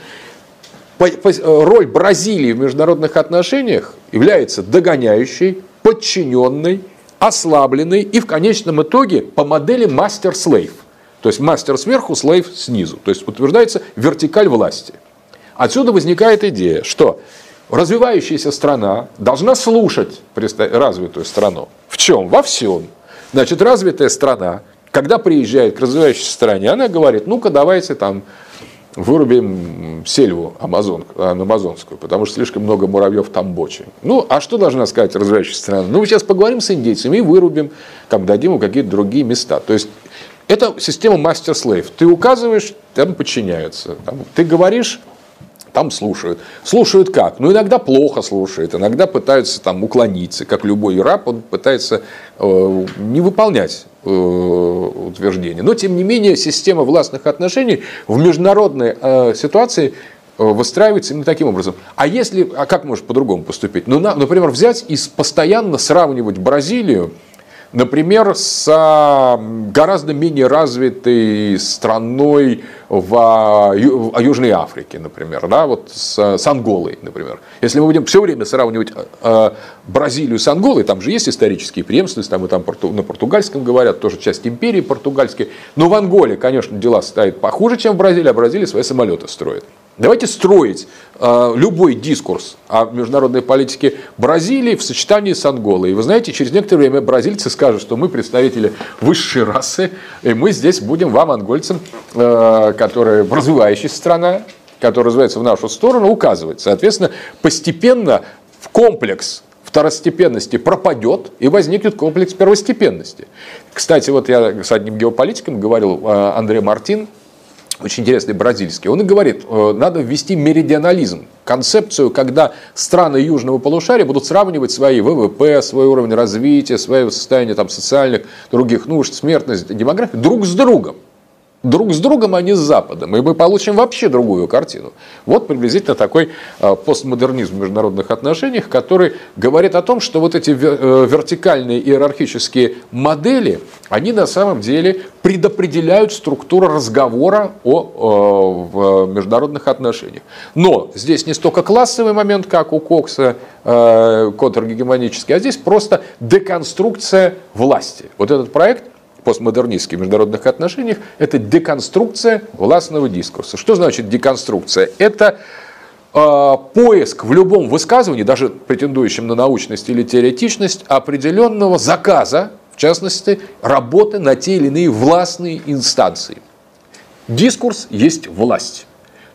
роль 0.99 1.87
Бразилии 1.87 2.53
в 2.53 2.59
международных 2.59 3.17
отношениях 3.17 3.95
является 4.13 4.63
догоняющей, 4.63 5.63
подчиненной, 5.83 6.81
ослабленной 7.19 8.03
и 8.03 8.21
в 8.21 8.27
конечном 8.27 8.83
итоге 8.83 9.23
по 9.23 9.45
модели 9.45 9.87
мастер-слейв. 9.87 10.73
То 11.23 11.29
есть 11.29 11.41
мастер 11.41 11.77
сверху, 11.79 12.15
слейв 12.15 12.49
снизу. 12.55 12.99
То 12.99 13.11
есть 13.11 13.27
утверждается 13.27 13.83
вертикаль 13.97 14.49
власти. 14.49 14.95
Отсюда 15.55 15.93
возникает 15.93 16.45
идея, 16.45 16.83
что 16.83 17.21
развивающаяся 17.71 18.53
страна 18.53 19.09
должна 19.19 19.55
слушать 19.55 20.21
развитую 20.35 21.25
страну. 21.25 21.69
В 21.89 21.97
чем? 21.97 22.29
Во 22.29 22.43
всем. 22.43 22.87
Значит, 23.33 23.61
развитая 23.63 24.09
страна, 24.09 24.63
когда 24.91 25.19
приезжает 25.19 25.77
к 25.77 25.81
развивающейся 25.81 26.33
стране, 26.33 26.71
она 26.71 26.89
говорит, 26.89 27.27
ну-ка 27.27 27.51
давайте 27.51 27.95
там 27.95 28.23
вырубим 28.95 30.05
сельву 30.07 30.55
Амазон, 30.59 31.05
амазонскую, 31.17 31.99
потому 31.99 32.25
что 32.25 32.37
слишком 32.37 32.63
много 32.63 32.87
муравьев 32.87 33.29
там 33.29 33.53
бочи. 33.53 33.85
Ну, 34.03 34.25
а 34.29 34.41
что 34.41 34.57
должна 34.57 34.87
сказать 34.87 35.15
развивающаяся 35.15 35.61
страна? 35.61 35.83
Ну, 35.87 36.05
сейчас 36.07 36.23
поговорим 36.23 36.61
с 36.61 36.71
индейцами 36.71 37.19
и 37.19 37.21
вырубим, 37.21 37.71
как 38.09 38.25
дадим 38.25 38.55
им 38.55 38.59
какие-то 38.59 38.89
другие 38.89 39.23
места. 39.23 39.61
То 39.61 39.75
есть, 39.75 39.89
это 40.49 40.75
система 40.79 41.17
мастер-слейв. 41.17 41.91
Ты 41.91 42.07
указываешь, 42.07 42.73
там 42.95 43.15
подчиняются. 43.15 43.97
Там, 44.07 44.21
ты 44.35 44.45
говоришь, 44.45 45.01
там 45.77 45.91
слушают. 45.91 46.39
Слушают 46.65 47.11
как? 47.11 47.39
Ну, 47.39 47.53
иногда 47.53 47.79
плохо 47.79 48.23
слушают, 48.23 48.75
иногда 48.75 49.07
пытаются 49.07 49.61
там 49.61 49.85
уклониться, 49.85 50.47
как 50.47 50.65
любой 50.65 50.99
раб, 51.03 51.29
он 51.29 51.43
пытается 51.43 52.01
э, 52.39 52.87
не 52.97 53.21
выполнять 53.21 53.85
э, 54.03 54.09
утверждения. 54.09 55.63
Но, 55.63 55.75
тем 55.75 55.95
не 55.95 56.03
менее, 56.03 56.35
система 56.39 56.83
властных 56.83 57.27
отношений 57.27 57.83
в 58.09 58.17
международной 58.17 58.97
э, 58.99 59.35
ситуации 59.35 59.93
э, 60.39 60.43
выстраивается 60.43 61.13
именно 61.13 61.27
таким 61.27 61.49
образом. 61.49 61.75
А 61.95 62.07
если, 62.07 62.51
а 62.57 62.65
как 62.65 62.85
может 62.85 63.07
по-другому 63.07 63.43
поступить? 63.43 63.87
Ну, 63.87 64.01
на, 64.01 64.15
например, 64.15 64.49
взять 64.49 64.83
и 64.89 64.97
постоянно 65.15 65.77
сравнивать 65.77 66.39
Бразилию 66.39 67.13
Например, 67.77 68.35
с 68.35 69.39
гораздо 69.71 70.15
менее 70.15 70.47
развитой 70.47 71.59
страной 71.59 72.65
в 72.89 73.75
Южной 74.19 74.51
Африке, 74.53 74.99
например, 74.99 75.47
да, 75.47 75.67
вот 75.67 75.91
с, 75.93 76.39
с 76.39 76.47
Анголой, 76.47 76.99
например. 77.03 77.39
Если 77.61 77.79
мы 77.79 77.85
будем 77.85 78.07
все 78.07 78.23
время 78.23 78.47
сравнивать 78.47 78.95
э, 79.21 79.51
Бразилию 79.87 80.39
с 80.39 80.49
Анголой, 80.49 80.85
там 80.85 81.03
же 81.03 81.11
есть 81.11 81.29
исторические 81.29 81.85
преемственности, 81.85 82.31
там 82.31 82.47
и 82.47 82.49
там 82.49 82.65
на 82.95 83.03
португальском 83.03 83.63
говорят, 83.63 84.01
тоже 84.01 84.17
часть 84.17 84.47
империи 84.47 84.81
португальской, 84.81 85.51
но 85.75 85.91
в 85.91 85.95
Анголе, 85.95 86.39
конечно, 86.39 86.79
дела 86.79 87.03
стоят 87.03 87.43
похуже, 87.43 87.77
чем 87.77 87.93
в 87.93 87.97
Бразилии, 87.99 88.31
а 88.31 88.33
Бразилия 88.33 88.67
свои 88.67 88.85
самолеты 88.85 89.29
строит. 89.29 89.67
Давайте 89.99 90.27
строить 90.27 90.87
э, 91.19 91.53
любой 91.57 91.95
дискурс 91.95 92.59
о 92.69 92.85
международной 92.85 93.41
политике 93.41 93.95
Бразилии 94.19 94.75
в 94.75 94.83
сочетании 94.83 95.33
с 95.33 95.43
Анголой. 95.47 95.93
И 95.93 95.95
вы 95.95 96.03
знаете, 96.03 96.35
через 96.35 96.53
некоторое 96.53 96.83
время 96.83 97.01
бразильцы 97.01 97.49
скажут, 97.49 97.81
что 97.81 97.97
мы 97.97 98.11
представители 98.11 98.75
высшей 99.01 99.45
расы, 99.45 99.91
и 100.23 100.35
мы 100.35 100.53
здесь 100.53 100.81
будем 100.81 101.09
вам, 101.09 101.31
ангольцам, 101.31 101.81
э, 102.15 102.75
которая 102.77 103.27
развивающаяся 103.27 103.97
страна, 103.97 104.43
которая 104.81 105.07
развивается 105.07 105.39
в 105.41 105.43
нашу 105.43 105.71
сторону, 105.71 106.09
указывать. 106.09 106.61
Соответственно, 106.61 107.11
постепенно 107.41 108.21
в 108.61 108.69
комплекс 108.69 109.45
второстепенности 109.65 110.59
пропадет 110.59 111.33
и 111.39 111.49
возникнет 111.49 111.97
комплекс 111.97 112.35
первостепенности. 112.35 113.29
Кстати, 113.73 114.11
вот 114.11 114.29
я 114.29 114.63
с 114.63 114.73
одним 114.73 114.99
геополитиком 114.99 115.59
говорил, 115.59 116.03
э, 116.05 116.33
Андрей 116.37 116.61
Мартин, 116.61 117.09
очень 117.81 118.03
интересный 118.03 118.35
бразильский, 118.35 118.89
он 118.91 119.01
и 119.01 119.05
говорит, 119.05 119.45
э, 119.49 119.73
надо 119.77 120.01
ввести 120.01 120.37
меридионализм, 120.37 121.27
концепцию, 121.45 122.11
когда 122.11 122.53
страны 122.75 123.19
южного 123.19 123.59
полушария 123.59 124.05
будут 124.05 124.25
сравнивать 124.25 124.71
свои 124.71 125.01
ВВП, 125.01 125.61
свой 125.63 125.87
уровень 125.87 126.15
развития, 126.15 126.79
свое 126.79 127.11
состояние 127.11 127.55
там, 127.55 127.69
социальных, 127.69 128.23
других 128.51 128.87
нужд, 128.87 129.15
смертность, 129.15 129.75
демографию 129.75 130.21
друг 130.21 130.47
с 130.47 130.55
другом 130.55 130.97
друг 131.71 131.93
с 131.93 131.99
другом, 131.99 132.35
а 132.35 132.43
не 132.43 132.55
с 132.55 132.59
Западом. 132.59 133.17
И 133.17 133.21
мы 133.21 133.35
получим 133.35 133.77
вообще 133.77 134.09
другую 134.09 134.49
картину. 134.49 134.93
Вот 135.27 135.49
приблизительно 135.49 135.95
такой 135.95 136.31
а, 136.61 136.75
постмодернизм 136.77 137.57
в 137.57 137.61
международных 137.61 138.11
отношениях, 138.11 138.69
который 138.69 139.15
говорит 139.37 139.75
о 139.75 139.83
том, 139.83 140.01
что 140.01 140.21
вот 140.21 140.35
эти 140.35 140.51
э, 140.51 141.07
вертикальные 141.11 141.81
иерархические 141.81 142.75
модели, 142.91 143.61
они 143.89 144.13
на 144.13 144.27
самом 144.27 144.61
деле 144.61 145.03
предопределяют 145.23 146.13
структуру 146.13 146.69
разговора 146.69 147.53
о, 147.65 148.69
в 148.73 149.07
международных 149.13 149.67
отношениях. 149.67 150.23
Но 150.55 150.91
здесь 150.95 151.27
не 151.27 151.35
столько 151.35 151.63
классовый 151.63 152.13
момент, 152.13 152.47
как 152.47 152.73
у 152.73 152.79
Кокса, 152.79 153.37
э, 153.65 154.33
контргегемонический, 154.37 155.35
а 155.35 155.39
здесь 155.39 155.57
просто 155.57 156.03
деконструкция 156.21 157.35
власти. 157.55 158.07
Вот 158.19 158.31
этот 158.31 158.53
проект 158.53 158.85
постмодернистских 159.27 159.99
международных 159.99 160.47
отношениях, 160.47 160.99
это 161.19 161.39
деконструкция 161.39 162.43
властного 162.53 163.09
дискурса. 163.09 163.57
Что 163.57 163.75
значит 163.75 164.09
деконструкция? 164.09 164.89
Это 164.99 165.41
э, 166.15 166.53
поиск 166.75 167.25
в 167.25 167.33
любом 167.33 167.69
высказывании, 167.69 168.23
даже 168.23 168.51
претендующем 168.51 169.27
на 169.27 169.35
научность 169.35 169.89
или 169.89 170.05
теоретичность, 170.05 170.85
определенного 170.87 171.77
заказа, 171.77 172.53
в 172.71 172.77
частности, 172.77 173.41
работы 173.63 174.21
на 174.21 174.37
те 174.37 174.55
или 174.59 174.69
иные 174.69 174.91
властные 174.91 175.61
инстанции. 175.67 176.39
Дискурс 177.27 177.89
есть 177.91 178.29
власть. 178.29 178.87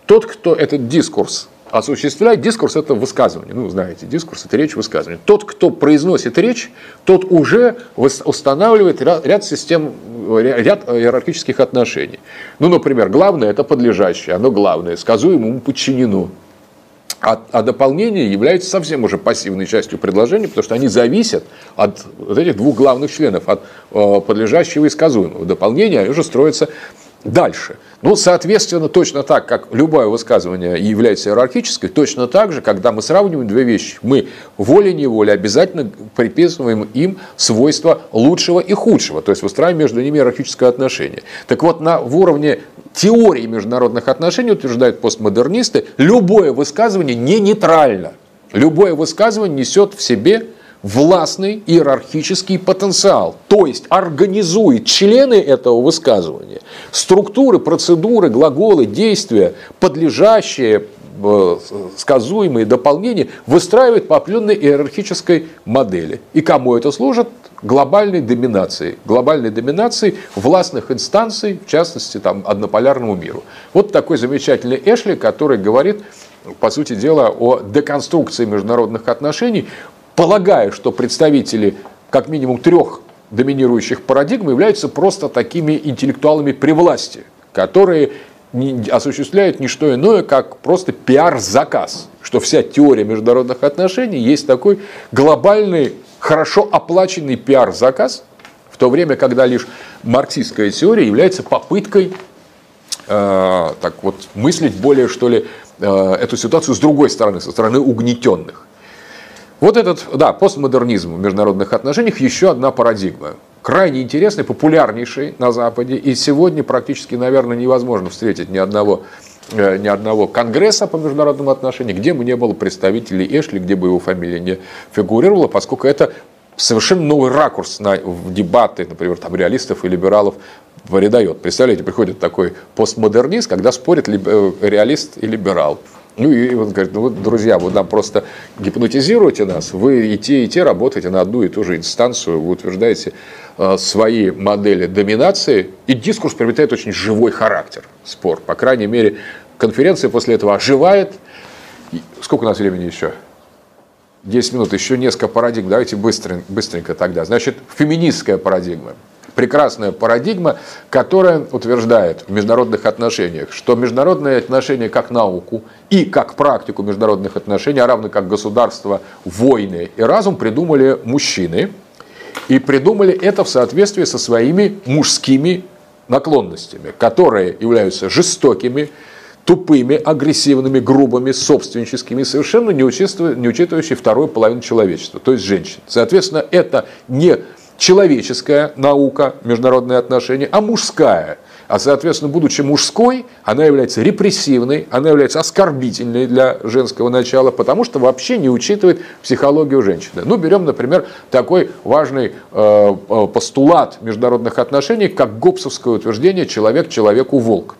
Тот, 0.05 0.25
кто 0.25 0.55
этот 0.55 0.87
дискурс 0.87 1.49
осуществлять. 1.71 2.41
Дискурс– 2.41 2.75
это 2.77 2.93
высказывание. 2.93 3.53
Ну, 3.53 3.69
знаете, 3.69 4.05
дискурс– 4.05 4.45
это 4.45 4.57
речь 4.57 4.75
высказывания. 4.75 5.19
Тот, 5.25 5.45
кто 5.45 5.69
произносит 5.69 6.37
речь, 6.37 6.71
тот 7.05 7.25
уже 7.29 7.77
устанавливает 7.95 9.01
ряд, 9.01 9.43
систем, 9.43 9.93
ряд 10.37 10.87
иерархических 10.89 11.59
отношений. 11.59 12.19
Ну, 12.59 12.69
например, 12.69 13.09
главное– 13.09 13.49
это 13.51 13.63
подлежащее, 13.63 14.35
оно 14.35 14.51
главное, 14.51 14.97
сказуемому 14.97 15.59
подчинено. 15.61 16.29
А, 17.23 17.39
а 17.51 17.61
дополнение 17.61 18.31
является 18.31 18.67
совсем 18.67 19.03
уже 19.03 19.19
пассивной 19.19 19.67
частью 19.67 19.99
предложения, 19.99 20.47
потому 20.47 20.63
что 20.63 20.73
они 20.73 20.87
зависят 20.87 21.43
от 21.75 22.03
вот 22.17 22.35
этих 22.35 22.57
двух 22.57 22.75
главных 22.75 23.11
членов, 23.11 23.47
от 23.47 23.61
э, 23.91 24.21
подлежащего 24.25 24.85
и 24.85 24.89
сказуемого. 24.89 25.45
Дополнение 25.45 26.09
уже 26.09 26.23
строятся 26.23 26.69
дальше. 27.23 27.77
Ну, 28.01 28.15
соответственно, 28.15 28.89
точно 28.89 29.21
так, 29.23 29.45
как 29.45 29.67
любое 29.73 30.07
высказывание 30.07 30.79
является 30.79 31.29
иерархической, 31.29 31.89
точно 31.89 32.27
так 32.27 32.51
же, 32.51 32.61
когда 32.61 32.91
мы 32.91 33.01
сравниваем 33.01 33.47
две 33.47 33.63
вещи, 33.63 33.97
мы 34.01 34.27
волей-неволей 34.57 35.31
обязательно 35.31 35.91
приписываем 36.15 36.89
им 36.93 37.19
свойства 37.35 38.01
лучшего 38.11 38.59
и 38.59 38.73
худшего, 38.73 39.21
то 39.21 39.31
есть 39.31 39.43
выстраиваем 39.43 39.77
между 39.77 40.01
ними 40.01 40.17
иерархическое 40.17 40.69
отношение. 40.69 41.23
Так 41.47 41.61
вот, 41.61 41.79
на, 41.79 41.99
уровне 41.99 42.59
теории 42.93 43.45
международных 43.45 44.07
отношений, 44.07 44.51
утверждают 44.51 44.99
постмодернисты, 44.99 45.85
любое 45.97 46.51
высказывание 46.51 47.15
не 47.15 47.39
нейтрально. 47.39 48.13
Любое 48.53 48.95
высказывание 48.95 49.59
несет 49.59 49.93
в 49.93 50.01
себе 50.01 50.47
властный 50.83 51.61
иерархический 51.65 52.57
потенциал, 52.57 53.35
то 53.47 53.65
есть 53.65 53.85
организует 53.89 54.85
члены 54.85 55.35
этого 55.35 55.81
высказывания, 55.81 56.61
структуры, 56.91 57.59
процедуры, 57.59 58.29
глаголы, 58.29 58.85
действия, 58.85 59.53
подлежащие 59.79 60.85
э, 61.23 61.57
сказуемые 61.97 62.65
дополнения 62.65 63.27
выстраивает 63.45 64.07
по 64.07 64.17
определенной 64.17 64.55
иерархической 64.55 65.47
модели. 65.65 66.19
И 66.33 66.41
кому 66.41 66.75
это 66.75 66.91
служит? 66.91 67.27
Глобальной 67.61 68.21
доминации. 68.21 68.97
Глобальной 69.05 69.51
доминации 69.51 70.15
властных 70.35 70.89
инстанций, 70.89 71.59
в 71.63 71.69
частности, 71.69 72.17
там, 72.17 72.43
однополярному 72.47 73.15
миру. 73.15 73.43
Вот 73.73 73.91
такой 73.91 74.17
замечательный 74.17 74.81
Эшли, 74.83 75.15
который 75.15 75.59
говорит, 75.59 76.01
по 76.59 76.71
сути 76.71 76.95
дела, 76.95 77.29
о 77.29 77.59
деконструкции 77.59 78.45
международных 78.45 79.07
отношений, 79.07 79.67
полагаю, 80.15 80.71
что 80.71 80.91
представители 80.91 81.75
как 82.09 82.27
минимум 82.27 82.59
трех 82.59 83.01
доминирующих 83.31 84.01
парадигм 84.03 84.49
являются 84.49 84.89
просто 84.89 85.29
такими 85.29 85.79
интеллектуалами 85.83 86.51
при 86.51 86.71
власти, 86.71 87.23
которые 87.53 88.11
не, 88.53 88.89
осуществляют 88.89 89.59
не 89.59 89.67
что 89.67 89.93
иное, 89.93 90.23
как 90.23 90.57
просто 90.57 90.91
пиар-заказ, 90.91 92.09
что 92.21 92.39
вся 92.39 92.63
теория 92.63 93.03
международных 93.03 93.63
отношений 93.63 94.19
есть 94.19 94.45
такой 94.45 94.79
глобальный, 95.11 95.93
хорошо 96.19 96.67
оплаченный 96.71 97.37
пиар-заказ, 97.37 98.23
в 98.69 98.77
то 98.77 98.89
время, 98.89 99.15
когда 99.15 99.45
лишь 99.45 99.67
марксистская 100.03 100.71
теория 100.71 101.05
является 101.05 101.43
попыткой 101.43 102.13
э, 103.07 103.69
так 103.79 103.93
вот, 104.01 104.15
мыслить 104.35 104.75
более, 104.75 105.07
что 105.07 105.29
ли, 105.29 105.45
э, 105.79 106.13
эту 106.15 106.35
ситуацию 106.35 106.75
с 106.75 106.79
другой 106.79 107.09
стороны, 107.09 107.39
со 107.39 107.51
стороны 107.51 107.79
угнетенных. 107.79 108.65
Вот 109.61 109.77
этот, 109.77 110.07
да, 110.15 110.33
постмодернизм 110.33 111.13
в 111.13 111.19
международных 111.19 111.71
отношениях 111.73 112.19
еще 112.19 112.49
одна 112.49 112.71
парадигма. 112.71 113.35
Крайне 113.61 114.01
интересный, 114.01 114.43
популярнейший 114.43 115.35
на 115.37 115.51
Западе. 115.51 115.97
И 115.97 116.15
сегодня 116.15 116.63
практически, 116.63 117.13
наверное, 117.13 117.55
невозможно 117.55 118.09
встретить 118.09 118.49
ни 118.49 118.57
одного 118.57 119.03
э, 119.51 119.77
ни 119.77 119.87
одного 119.87 120.25
конгресса 120.27 120.87
по 120.87 120.97
международным 120.97 121.47
отношениям, 121.49 121.99
где 121.99 122.15
бы 122.15 122.25
не 122.25 122.35
было 122.35 122.53
представителей 122.53 123.27
Эшли, 123.39 123.59
где 123.59 123.75
бы 123.75 123.89
его 123.89 123.99
фамилия 123.99 124.39
не 124.39 124.57
фигурировала, 124.93 125.47
поскольку 125.47 125.85
это 125.85 126.11
совершенно 126.55 127.03
новый 127.03 127.29
ракурс 127.29 127.79
на 127.79 127.97
в 127.97 128.33
дебаты, 128.33 128.87
например, 128.89 129.17
там, 129.17 129.35
реалистов 129.35 129.85
и 129.85 129.87
либералов 129.87 130.35
придает. 130.89 131.39
Представляете, 131.39 131.83
приходит 131.83 132.17
такой 132.17 132.55
постмодернист, 132.73 133.47
когда 133.47 133.71
спорят 133.71 134.09
э, 134.09 134.51
реалист 134.61 135.19
и 135.21 135.27
либерал. 135.27 135.79
Ну 136.17 136.31
и 136.31 136.53
он 136.53 136.71
говорит, 136.71 136.93
ну 136.93 137.01
вот, 137.01 137.21
друзья, 137.21 137.57
вы 137.57 137.71
нам 137.71 137.87
просто 137.87 138.25
гипнотизируете 138.59 139.45
нас, 139.45 139.71
вы 139.71 140.13
и 140.13 140.17
те, 140.17 140.43
и 140.43 140.47
те 140.47 140.63
работаете 140.63 141.09
на 141.09 141.21
одну 141.21 141.43
и 141.43 141.47
ту 141.47 141.63
же 141.63 141.77
инстанцию, 141.77 142.41
вы 142.41 142.51
утверждаете 142.51 143.13
э, 143.57 143.77
свои 143.77 144.29
модели 144.29 144.87
доминации, 144.87 145.69
и 145.87 145.93
дискурс 145.93 146.33
приобретает 146.33 146.73
очень 146.73 146.91
живой 146.91 147.31
характер, 147.31 147.83
спор. 148.03 148.41
По 148.41 148.55
крайней 148.55 148.87
мере, 148.87 149.17
конференция 149.57 150.09
после 150.09 150.35
этого 150.35 150.55
оживает. 150.55 151.13
Сколько 152.21 152.43
у 152.43 152.47
нас 152.47 152.59
времени 152.59 152.83
еще? 152.83 153.13
10 154.23 154.53
минут, 154.53 154.73
еще 154.73 154.97
несколько 154.97 155.27
парадигм, 155.27 155.69
давайте 155.69 155.95
быстренько, 155.95 156.43
быстренько 156.49 156.93
тогда. 156.93 157.25
Значит, 157.25 157.57
феминистская 157.75 158.37
парадигма 158.37 158.93
прекрасная 159.35 159.91
парадигма, 159.91 160.57
которая 160.89 161.43
утверждает 161.51 162.25
в 162.27 162.31
международных 162.31 162.85
отношениях, 162.85 163.51
что 163.51 163.75
международные 163.75 164.37
отношения 164.37 164.89
как 164.89 165.11
науку 165.11 165.63
и 165.89 166.05
как 166.05 166.35
практику 166.35 166.83
международных 166.83 167.35
отношений, 167.35 167.79
а 167.79 167.87
равно 167.87 168.09
как 168.09 168.27
государство, 168.27 169.01
войны 169.25 169.91
и 169.95 170.01
разум 170.01 170.35
придумали 170.35 170.99
мужчины. 171.03 171.71
И 172.47 172.59
придумали 172.59 173.13
это 173.13 173.43
в 173.43 173.49
соответствии 173.49 174.03
со 174.03 174.17
своими 174.17 174.79
мужскими 174.85 175.63
наклонностями, 176.07 176.93
которые 176.97 177.55
являются 177.59 178.09
жестокими, 178.09 178.89
тупыми, 179.45 179.95
агрессивными, 179.95 180.79
грубыми, 180.79 181.31
собственническими, 181.31 182.23
совершенно 182.23 182.71
не, 182.71 182.83
учитывая, 182.83 183.35
не 183.35 183.47
учитывающие 183.47 183.95
вторую 183.95 184.27
половину 184.27 184.61
человечества, 184.61 185.19
то 185.19 185.33
есть 185.33 185.43
женщин. 185.43 185.79
Соответственно, 185.87 186.45
это 186.51 186.85
не 187.07 187.37
человеческая 187.81 188.73
наука, 188.75 189.33
международные 189.43 189.97
отношения, 189.97 190.47
а 190.51 190.61
мужская. 190.61 191.39
А, 191.67 191.79
соответственно, 191.79 192.31
будучи 192.31 192.61
мужской, 192.61 193.25
она 193.43 193.65
является 193.65 194.03
репрессивной, 194.03 194.87
она 194.91 195.09
является 195.09 195.39
оскорбительной 195.39 196.27
для 196.27 196.59
женского 196.61 197.09
начала, 197.09 197.49
потому 197.49 197.83
что 197.83 197.97
вообще 197.97 198.37
не 198.37 198.51
учитывает 198.51 199.01
психологию 199.23 199.81
женщины. 199.81 200.21
Ну, 200.23 200.37
берем, 200.37 200.63
например, 200.63 201.07
такой 201.31 201.71
важный 201.83 202.33
э, 202.51 202.95
э 203.09 203.27
постулат 203.33 203.97
международных 204.01 204.59
отношений, 204.59 205.07
как 205.07 205.39
гоббсовское 205.39 205.95
утверждение 205.95 206.45
«человек 206.45 206.87
человеку 206.87 207.39
волк». 207.39 207.77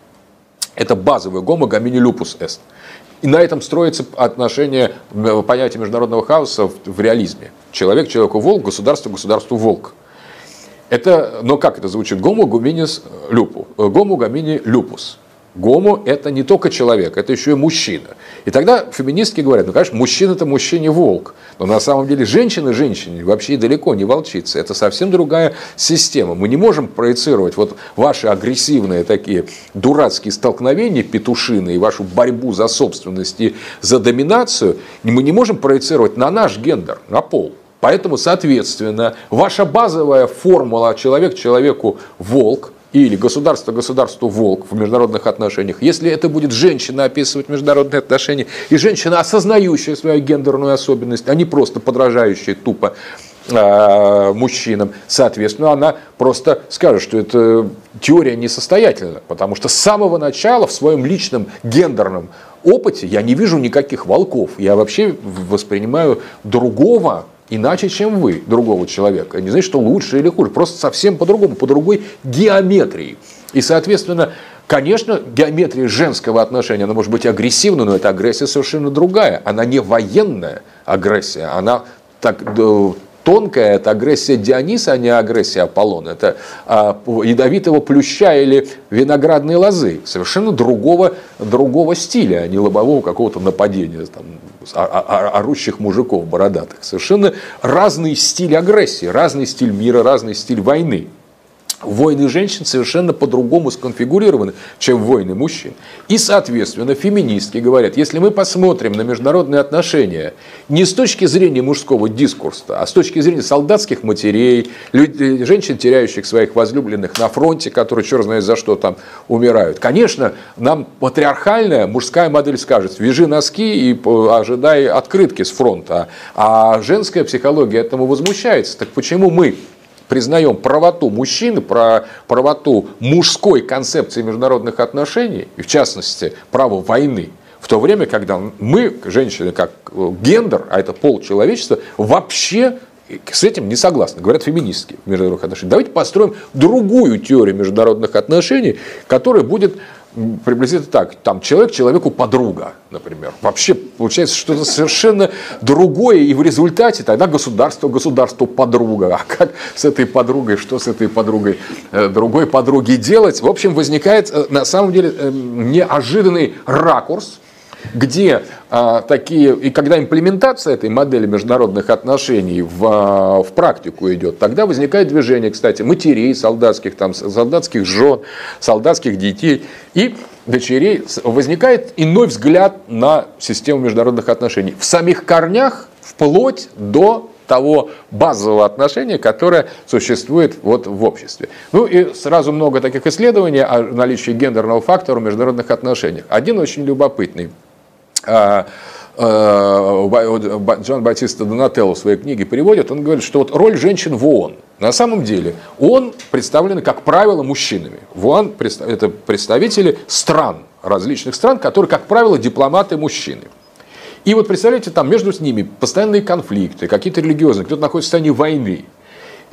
Это 0.74 0.96
базовый 0.96 1.42
гомо 1.42 1.68
гомини 1.68 2.00
эст. 2.40 2.60
И 3.22 3.28
на 3.28 3.40
этом 3.40 3.62
строится 3.62 4.04
отношение, 4.16 4.92
э, 5.14 5.42
понятия 5.46 5.78
международного 5.78 6.24
хаоса 6.26 6.66
в, 6.66 6.74
в 6.84 7.00
реализме. 7.00 7.52
Человек 7.70 8.08
человеку 8.08 8.40
волк, 8.40 8.64
государство 8.64 9.10
государству 9.10 9.56
волк. 9.56 9.94
Это, 10.90 11.38
но 11.42 11.56
как 11.56 11.78
это 11.78 11.88
звучит? 11.88 12.20
Гомо 12.20 12.46
гуминис 12.46 13.02
люпу. 13.30 13.68
Э, 13.78 13.86
гомо 13.86 14.16
гомини 14.16 14.60
люпус. 14.64 15.18
Гомо– 15.54 16.02
это 16.06 16.30
не 16.30 16.44
только 16.44 16.70
человек, 16.70 17.18
это 17.18 17.32
еще 17.32 17.50
и 17.50 17.54
мужчина. 17.54 18.16
И 18.46 18.50
тогда 18.50 18.86
феминистки 18.90 19.42
говорят, 19.42 19.66
ну, 19.66 19.72
конечно, 19.74 19.96
мужчина– 19.96 20.32
это 20.32 20.46
мужчине 20.46 20.90
волк. 20.90 21.34
Но 21.58 21.66
на 21.66 21.78
самом 21.78 22.08
деле 22.08 22.24
женщина 22.24 22.72
женщине 22.72 23.22
вообще 23.22 23.58
далеко 23.58 23.94
не 23.94 24.04
волчица. 24.04 24.58
Это 24.58 24.72
совсем 24.72 25.10
другая 25.10 25.52
система. 25.76 26.34
Мы 26.34 26.48
не 26.48 26.56
можем 26.56 26.88
проецировать 26.88 27.58
вот 27.58 27.76
ваши 27.96 28.28
агрессивные 28.28 29.04
такие 29.04 29.44
дурацкие 29.74 30.32
столкновения 30.32 31.02
петушины 31.02 31.74
и 31.74 31.78
вашу 31.78 32.02
борьбу 32.02 32.54
за 32.54 32.66
собственность 32.66 33.38
и 33.40 33.54
за 33.82 33.98
доминацию. 33.98 34.78
Мы 35.02 35.22
не 35.22 35.32
можем 35.32 35.58
проецировать 35.58 36.16
на 36.16 36.30
наш 36.30 36.56
гендер, 36.56 36.98
на 37.10 37.20
пол. 37.20 37.52
Поэтому, 37.80 38.16
соответственно, 38.16 39.16
ваша 39.28 39.66
базовая 39.66 40.26
формула 40.28 40.94
человек 40.94 41.34
человеку 41.34 41.98
волк– 42.18 42.72
или 42.92 43.16
государство 43.16 43.72
государству 43.72 44.28
волк 44.28 44.66
в 44.70 44.74
международных 44.74 45.26
отношениях, 45.26 45.78
если 45.80 46.10
это 46.10 46.28
будет 46.28 46.52
женщина 46.52 47.04
описывать 47.04 47.48
международные 47.48 47.98
отношения, 47.98 48.46
и 48.70 48.76
женщина, 48.76 49.20
осознающая 49.20 49.96
свою 49.96 50.20
гендерную 50.20 50.74
особенность, 50.74 51.28
а 51.28 51.34
не 51.34 51.44
просто 51.44 51.80
подражающая 51.80 52.54
тупо 52.54 52.94
э, 53.48 54.32
мужчинам, 54.34 54.92
соответственно, 55.06 55.72
она 55.72 55.96
просто 56.18 56.62
скажет, 56.68 57.02
что 57.02 57.18
эта 57.18 57.68
теория 58.00 58.36
несостоятельна, 58.36 59.20
потому 59.26 59.54
что 59.54 59.68
с 59.68 59.74
самого 59.74 60.18
начала 60.18 60.66
в 60.66 60.72
своем 60.72 61.06
личном 61.06 61.46
гендерном 61.62 62.28
опыте 62.62 63.06
я 63.06 63.22
не 63.22 63.34
вижу 63.34 63.58
никаких 63.58 64.06
волков. 64.06 64.50
Я 64.58 64.76
вообще 64.76 65.16
воспринимаю 65.22 66.20
другого 66.44 67.26
иначе, 67.54 67.88
чем 67.88 68.20
вы, 68.20 68.42
другого 68.46 68.86
человека. 68.86 69.40
Не 69.40 69.50
значит, 69.50 69.66
что 69.66 69.78
лучше 69.78 70.18
или 70.18 70.28
хуже, 70.28 70.50
просто 70.50 70.78
совсем 70.78 71.18
по-другому, 71.18 71.54
по 71.54 71.66
другой 71.66 72.02
геометрии. 72.24 73.18
И, 73.52 73.60
соответственно, 73.60 74.32
конечно, 74.66 75.20
геометрия 75.20 75.86
женского 75.86 76.40
отношения, 76.40 76.84
она 76.84 76.94
может 76.94 77.10
быть 77.10 77.26
агрессивной, 77.26 77.84
но 77.84 77.94
эта 77.94 78.08
агрессия 78.08 78.46
совершенно 78.46 78.90
другая. 78.90 79.42
Она 79.44 79.66
не 79.66 79.80
военная 79.80 80.62
агрессия, 80.86 81.44
она 81.46 81.84
так, 82.20 82.54
тонкая, 83.24 83.74
это 83.76 83.90
агрессия 83.90 84.36
Диониса, 84.36 84.92
а 84.92 84.96
не 84.96 85.08
агрессия 85.08 85.62
Аполлона. 85.62 86.10
Это 86.10 86.36
а, 86.66 87.00
ядовитого 87.24 87.80
плюща 87.80 88.34
или 88.34 88.68
виноградной 88.90 89.56
лозы. 89.56 90.00
Совершенно 90.04 90.52
другого, 90.52 91.14
другого 91.38 91.94
стиля, 91.94 92.42
а 92.42 92.48
не 92.48 92.58
лобового 92.58 93.02
какого-то 93.02 93.40
нападения 93.40 94.06
там, 94.06 94.24
орущих 94.74 95.78
мужиков 95.78 96.26
бородатых. 96.26 96.78
Совершенно 96.82 97.32
разный 97.62 98.16
стиль 98.16 98.56
агрессии, 98.56 99.06
разный 99.06 99.46
стиль 99.46 99.72
мира, 99.72 100.02
разный 100.02 100.34
стиль 100.34 100.60
войны. 100.60 101.08
Войны 101.82 102.28
женщин 102.28 102.64
совершенно 102.64 103.12
по-другому 103.12 103.70
сконфигурированы, 103.70 104.52
чем 104.78 105.02
войны 105.02 105.34
мужчин. 105.34 105.72
И, 106.08 106.18
соответственно, 106.18 106.94
феминистки 106.94 107.58
говорят, 107.58 107.96
если 107.96 108.18
мы 108.18 108.30
посмотрим 108.30 108.92
на 108.92 109.02
международные 109.02 109.60
отношения 109.60 110.34
не 110.68 110.84
с 110.84 110.94
точки 110.94 111.24
зрения 111.24 111.62
мужского 111.62 112.08
дискурса, 112.08 112.80
а 112.80 112.86
с 112.86 112.92
точки 112.92 113.20
зрения 113.20 113.42
солдатских 113.42 114.02
матерей, 114.02 114.70
людей, 114.92 115.44
женщин, 115.44 115.76
теряющих 115.76 116.26
своих 116.26 116.54
возлюбленных 116.54 117.18
на 117.18 117.28
фронте, 117.28 117.70
которые 117.70 118.04
черт 118.04 118.24
знает 118.24 118.44
за 118.44 118.56
что 118.56 118.76
там 118.76 118.96
умирают. 119.28 119.78
Конечно, 119.78 120.32
нам 120.56 120.86
патриархальная 121.00 121.86
мужская 121.86 122.30
модель 122.30 122.58
скажет, 122.58 122.98
вяжи 122.98 123.26
носки 123.26 123.90
и 123.90 124.00
ожидай 124.06 124.86
открытки 124.86 125.42
с 125.42 125.50
фронта. 125.50 126.08
А 126.34 126.80
женская 126.82 127.24
психология 127.24 127.78
этому 127.78 128.06
возмущается. 128.06 128.78
Так 128.78 128.88
почему 128.88 129.30
мы 129.30 129.56
признаем 130.12 130.56
правоту 130.56 131.08
мужчины, 131.08 131.62
про 131.62 132.04
правоту 132.28 132.86
мужской 133.00 133.62
концепции 133.62 134.20
международных 134.20 134.78
отношений, 134.78 135.48
и 135.56 135.62
в 135.62 135.66
частности 135.66 136.34
право 136.50 136.82
войны, 136.82 137.30
В 137.62 137.68
то 137.68 137.78
время, 137.78 138.06
когда 138.06 138.40
мы, 138.58 138.96
женщины, 139.04 139.52
как 139.52 139.70
гендер, 140.20 140.66
а 140.68 140.80
это 140.80 140.92
пол 140.92 141.20
человечества, 141.20 141.78
вообще 141.96 142.78
с 143.30 143.44
этим 143.44 143.68
не 143.68 143.76
согласны, 143.76 144.20
говорят 144.20 144.42
феминистки 144.42 144.96
международных 145.06 145.44
отношениях. 145.44 145.70
Давайте 145.70 145.90
построим 145.92 146.34
другую 146.54 147.20
теорию 147.20 147.54
международных 147.54 148.16
отношений, 148.16 148.80
которая 149.06 149.44
будет 149.44 149.76
приблизительно 150.44 150.90
так. 150.90 151.14
Там 151.16 151.40
человек 151.40 151.72
человеку 151.72 152.10
подруга, 152.10 152.72
например. 152.90 153.32
Вообще 153.40 153.74
получается 153.74 154.36
что-то 154.36 154.64
совершенно 154.64 155.30
другое, 155.60 156.18
и 156.18 156.34
в 156.34 156.42
результате 156.42 157.02
тогда 157.02 157.26
государство 157.26 157.88
государству 157.88 158.46
подруга. 158.46 159.14
А 159.14 159.20
как 159.26 159.52
с 159.74 159.84
этой 159.84 160.06
подругой, 160.06 160.56
что 160.56 160.78
с 160.78 160.86
этой 160.86 161.08
подругой 161.08 161.58
э, 161.92 162.08
другой 162.08 162.46
подруги 162.46 162.96
делать? 162.96 163.40
В 163.40 163.46
общем, 163.46 163.74
возникает 163.74 164.30
э, 164.30 164.46
на 164.50 164.64
самом 164.64 164.92
деле 164.92 165.14
э, 165.16 165.30
неожиданный 165.30 166.54
ракурс, 166.66 167.38
где 167.94 168.42
а, 168.70 169.02
такие, 169.02 169.54
и 169.56 169.70
когда 169.70 169.98
имплементация 169.98 170.74
этой 170.74 170.90
модели 170.90 171.26
международных 171.26 171.90
отношений 171.90 172.62
в, 172.62 172.84
а, 172.84 173.42
в 173.42 173.52
практику 173.52 174.12
идет, 174.12 174.38
тогда 174.38 174.66
возникает 174.66 175.08
движение, 175.08 175.50
кстати, 175.50 175.82
матерей 175.82 176.34
солдатских, 176.34 176.96
там, 176.96 177.14
солдатских 177.14 177.84
жен, 177.84 178.20
солдатских 178.60 179.18
детей 179.18 179.64
и 179.94 180.14
дочерей. 180.46 181.04
Возникает 181.24 181.92
иной 181.96 182.28
взгляд 182.28 182.88
на 182.88 183.26
систему 183.38 183.80
международных 183.80 184.28
отношений. 184.28 184.74
В 184.78 184.84
самих 184.84 185.24
корнях 185.24 185.88
вплоть 186.00 186.68
до 186.76 187.30
того 187.46 187.90
базового 188.10 188.64
отношения, 188.64 189.18
которое 189.18 189.68
существует 189.86 190.56
вот 190.62 190.86
в 190.86 191.04
обществе. 191.04 191.48
Ну 191.72 191.84
и 191.84 192.14
сразу 192.14 192.52
много 192.52 192.80
таких 192.80 193.06
исследований 193.06 193.60
о 193.60 193.82
наличии 193.82 194.30
гендерного 194.30 194.80
фактора 194.80 195.20
в 195.20 195.22
международных 195.22 195.70
отношениях. 195.70 196.24
Один 196.28 196.58
очень 196.58 196.84
любопытный– 196.84 197.50
Джон 199.16 201.02
Батиста 201.02 201.44
Донателло 201.44 201.94
в 201.94 201.98
своей 201.98 202.16
книге 202.16 202.44
переводит, 202.44 202.90
он 202.90 203.02
говорит, 203.02 203.22
что 203.22 203.40
вот 203.40 203.50
роль 203.54 203.76
женщин 203.76 204.16
в 204.16 204.26
ООН, 204.26 204.56
на 204.78 204.90
самом 204.90 205.22
деле, 205.22 205.54
ООН 205.78 206.14
представлены, 206.30 206.80
как 206.80 207.02
правило, 207.02 207.42
мужчинами. 207.42 207.98
В 208.14 208.26
ООН 208.26 208.54
это 208.80 209.08
представители 209.10 209.98
стран, 210.06 210.64
различных 210.82 211.34
стран, 211.34 211.58
которые, 211.58 211.88
как 211.90 212.06
правило, 212.06 212.38
дипломаты 212.38 212.96
мужчины. 212.96 213.42
И 214.24 214.34
вот 214.34 214.48
представляете, 214.48 214.90
там 214.90 215.10
между 215.10 215.32
ними 215.42 215.68
постоянные 215.78 216.22
конфликты, 216.22 216.86
какие-то 216.86 217.20
религиозные, 217.20 217.66
кто-то 217.66 217.82
находится 217.82 218.08
в 218.08 218.10
состоянии 218.12 218.30
войны. 218.30 218.84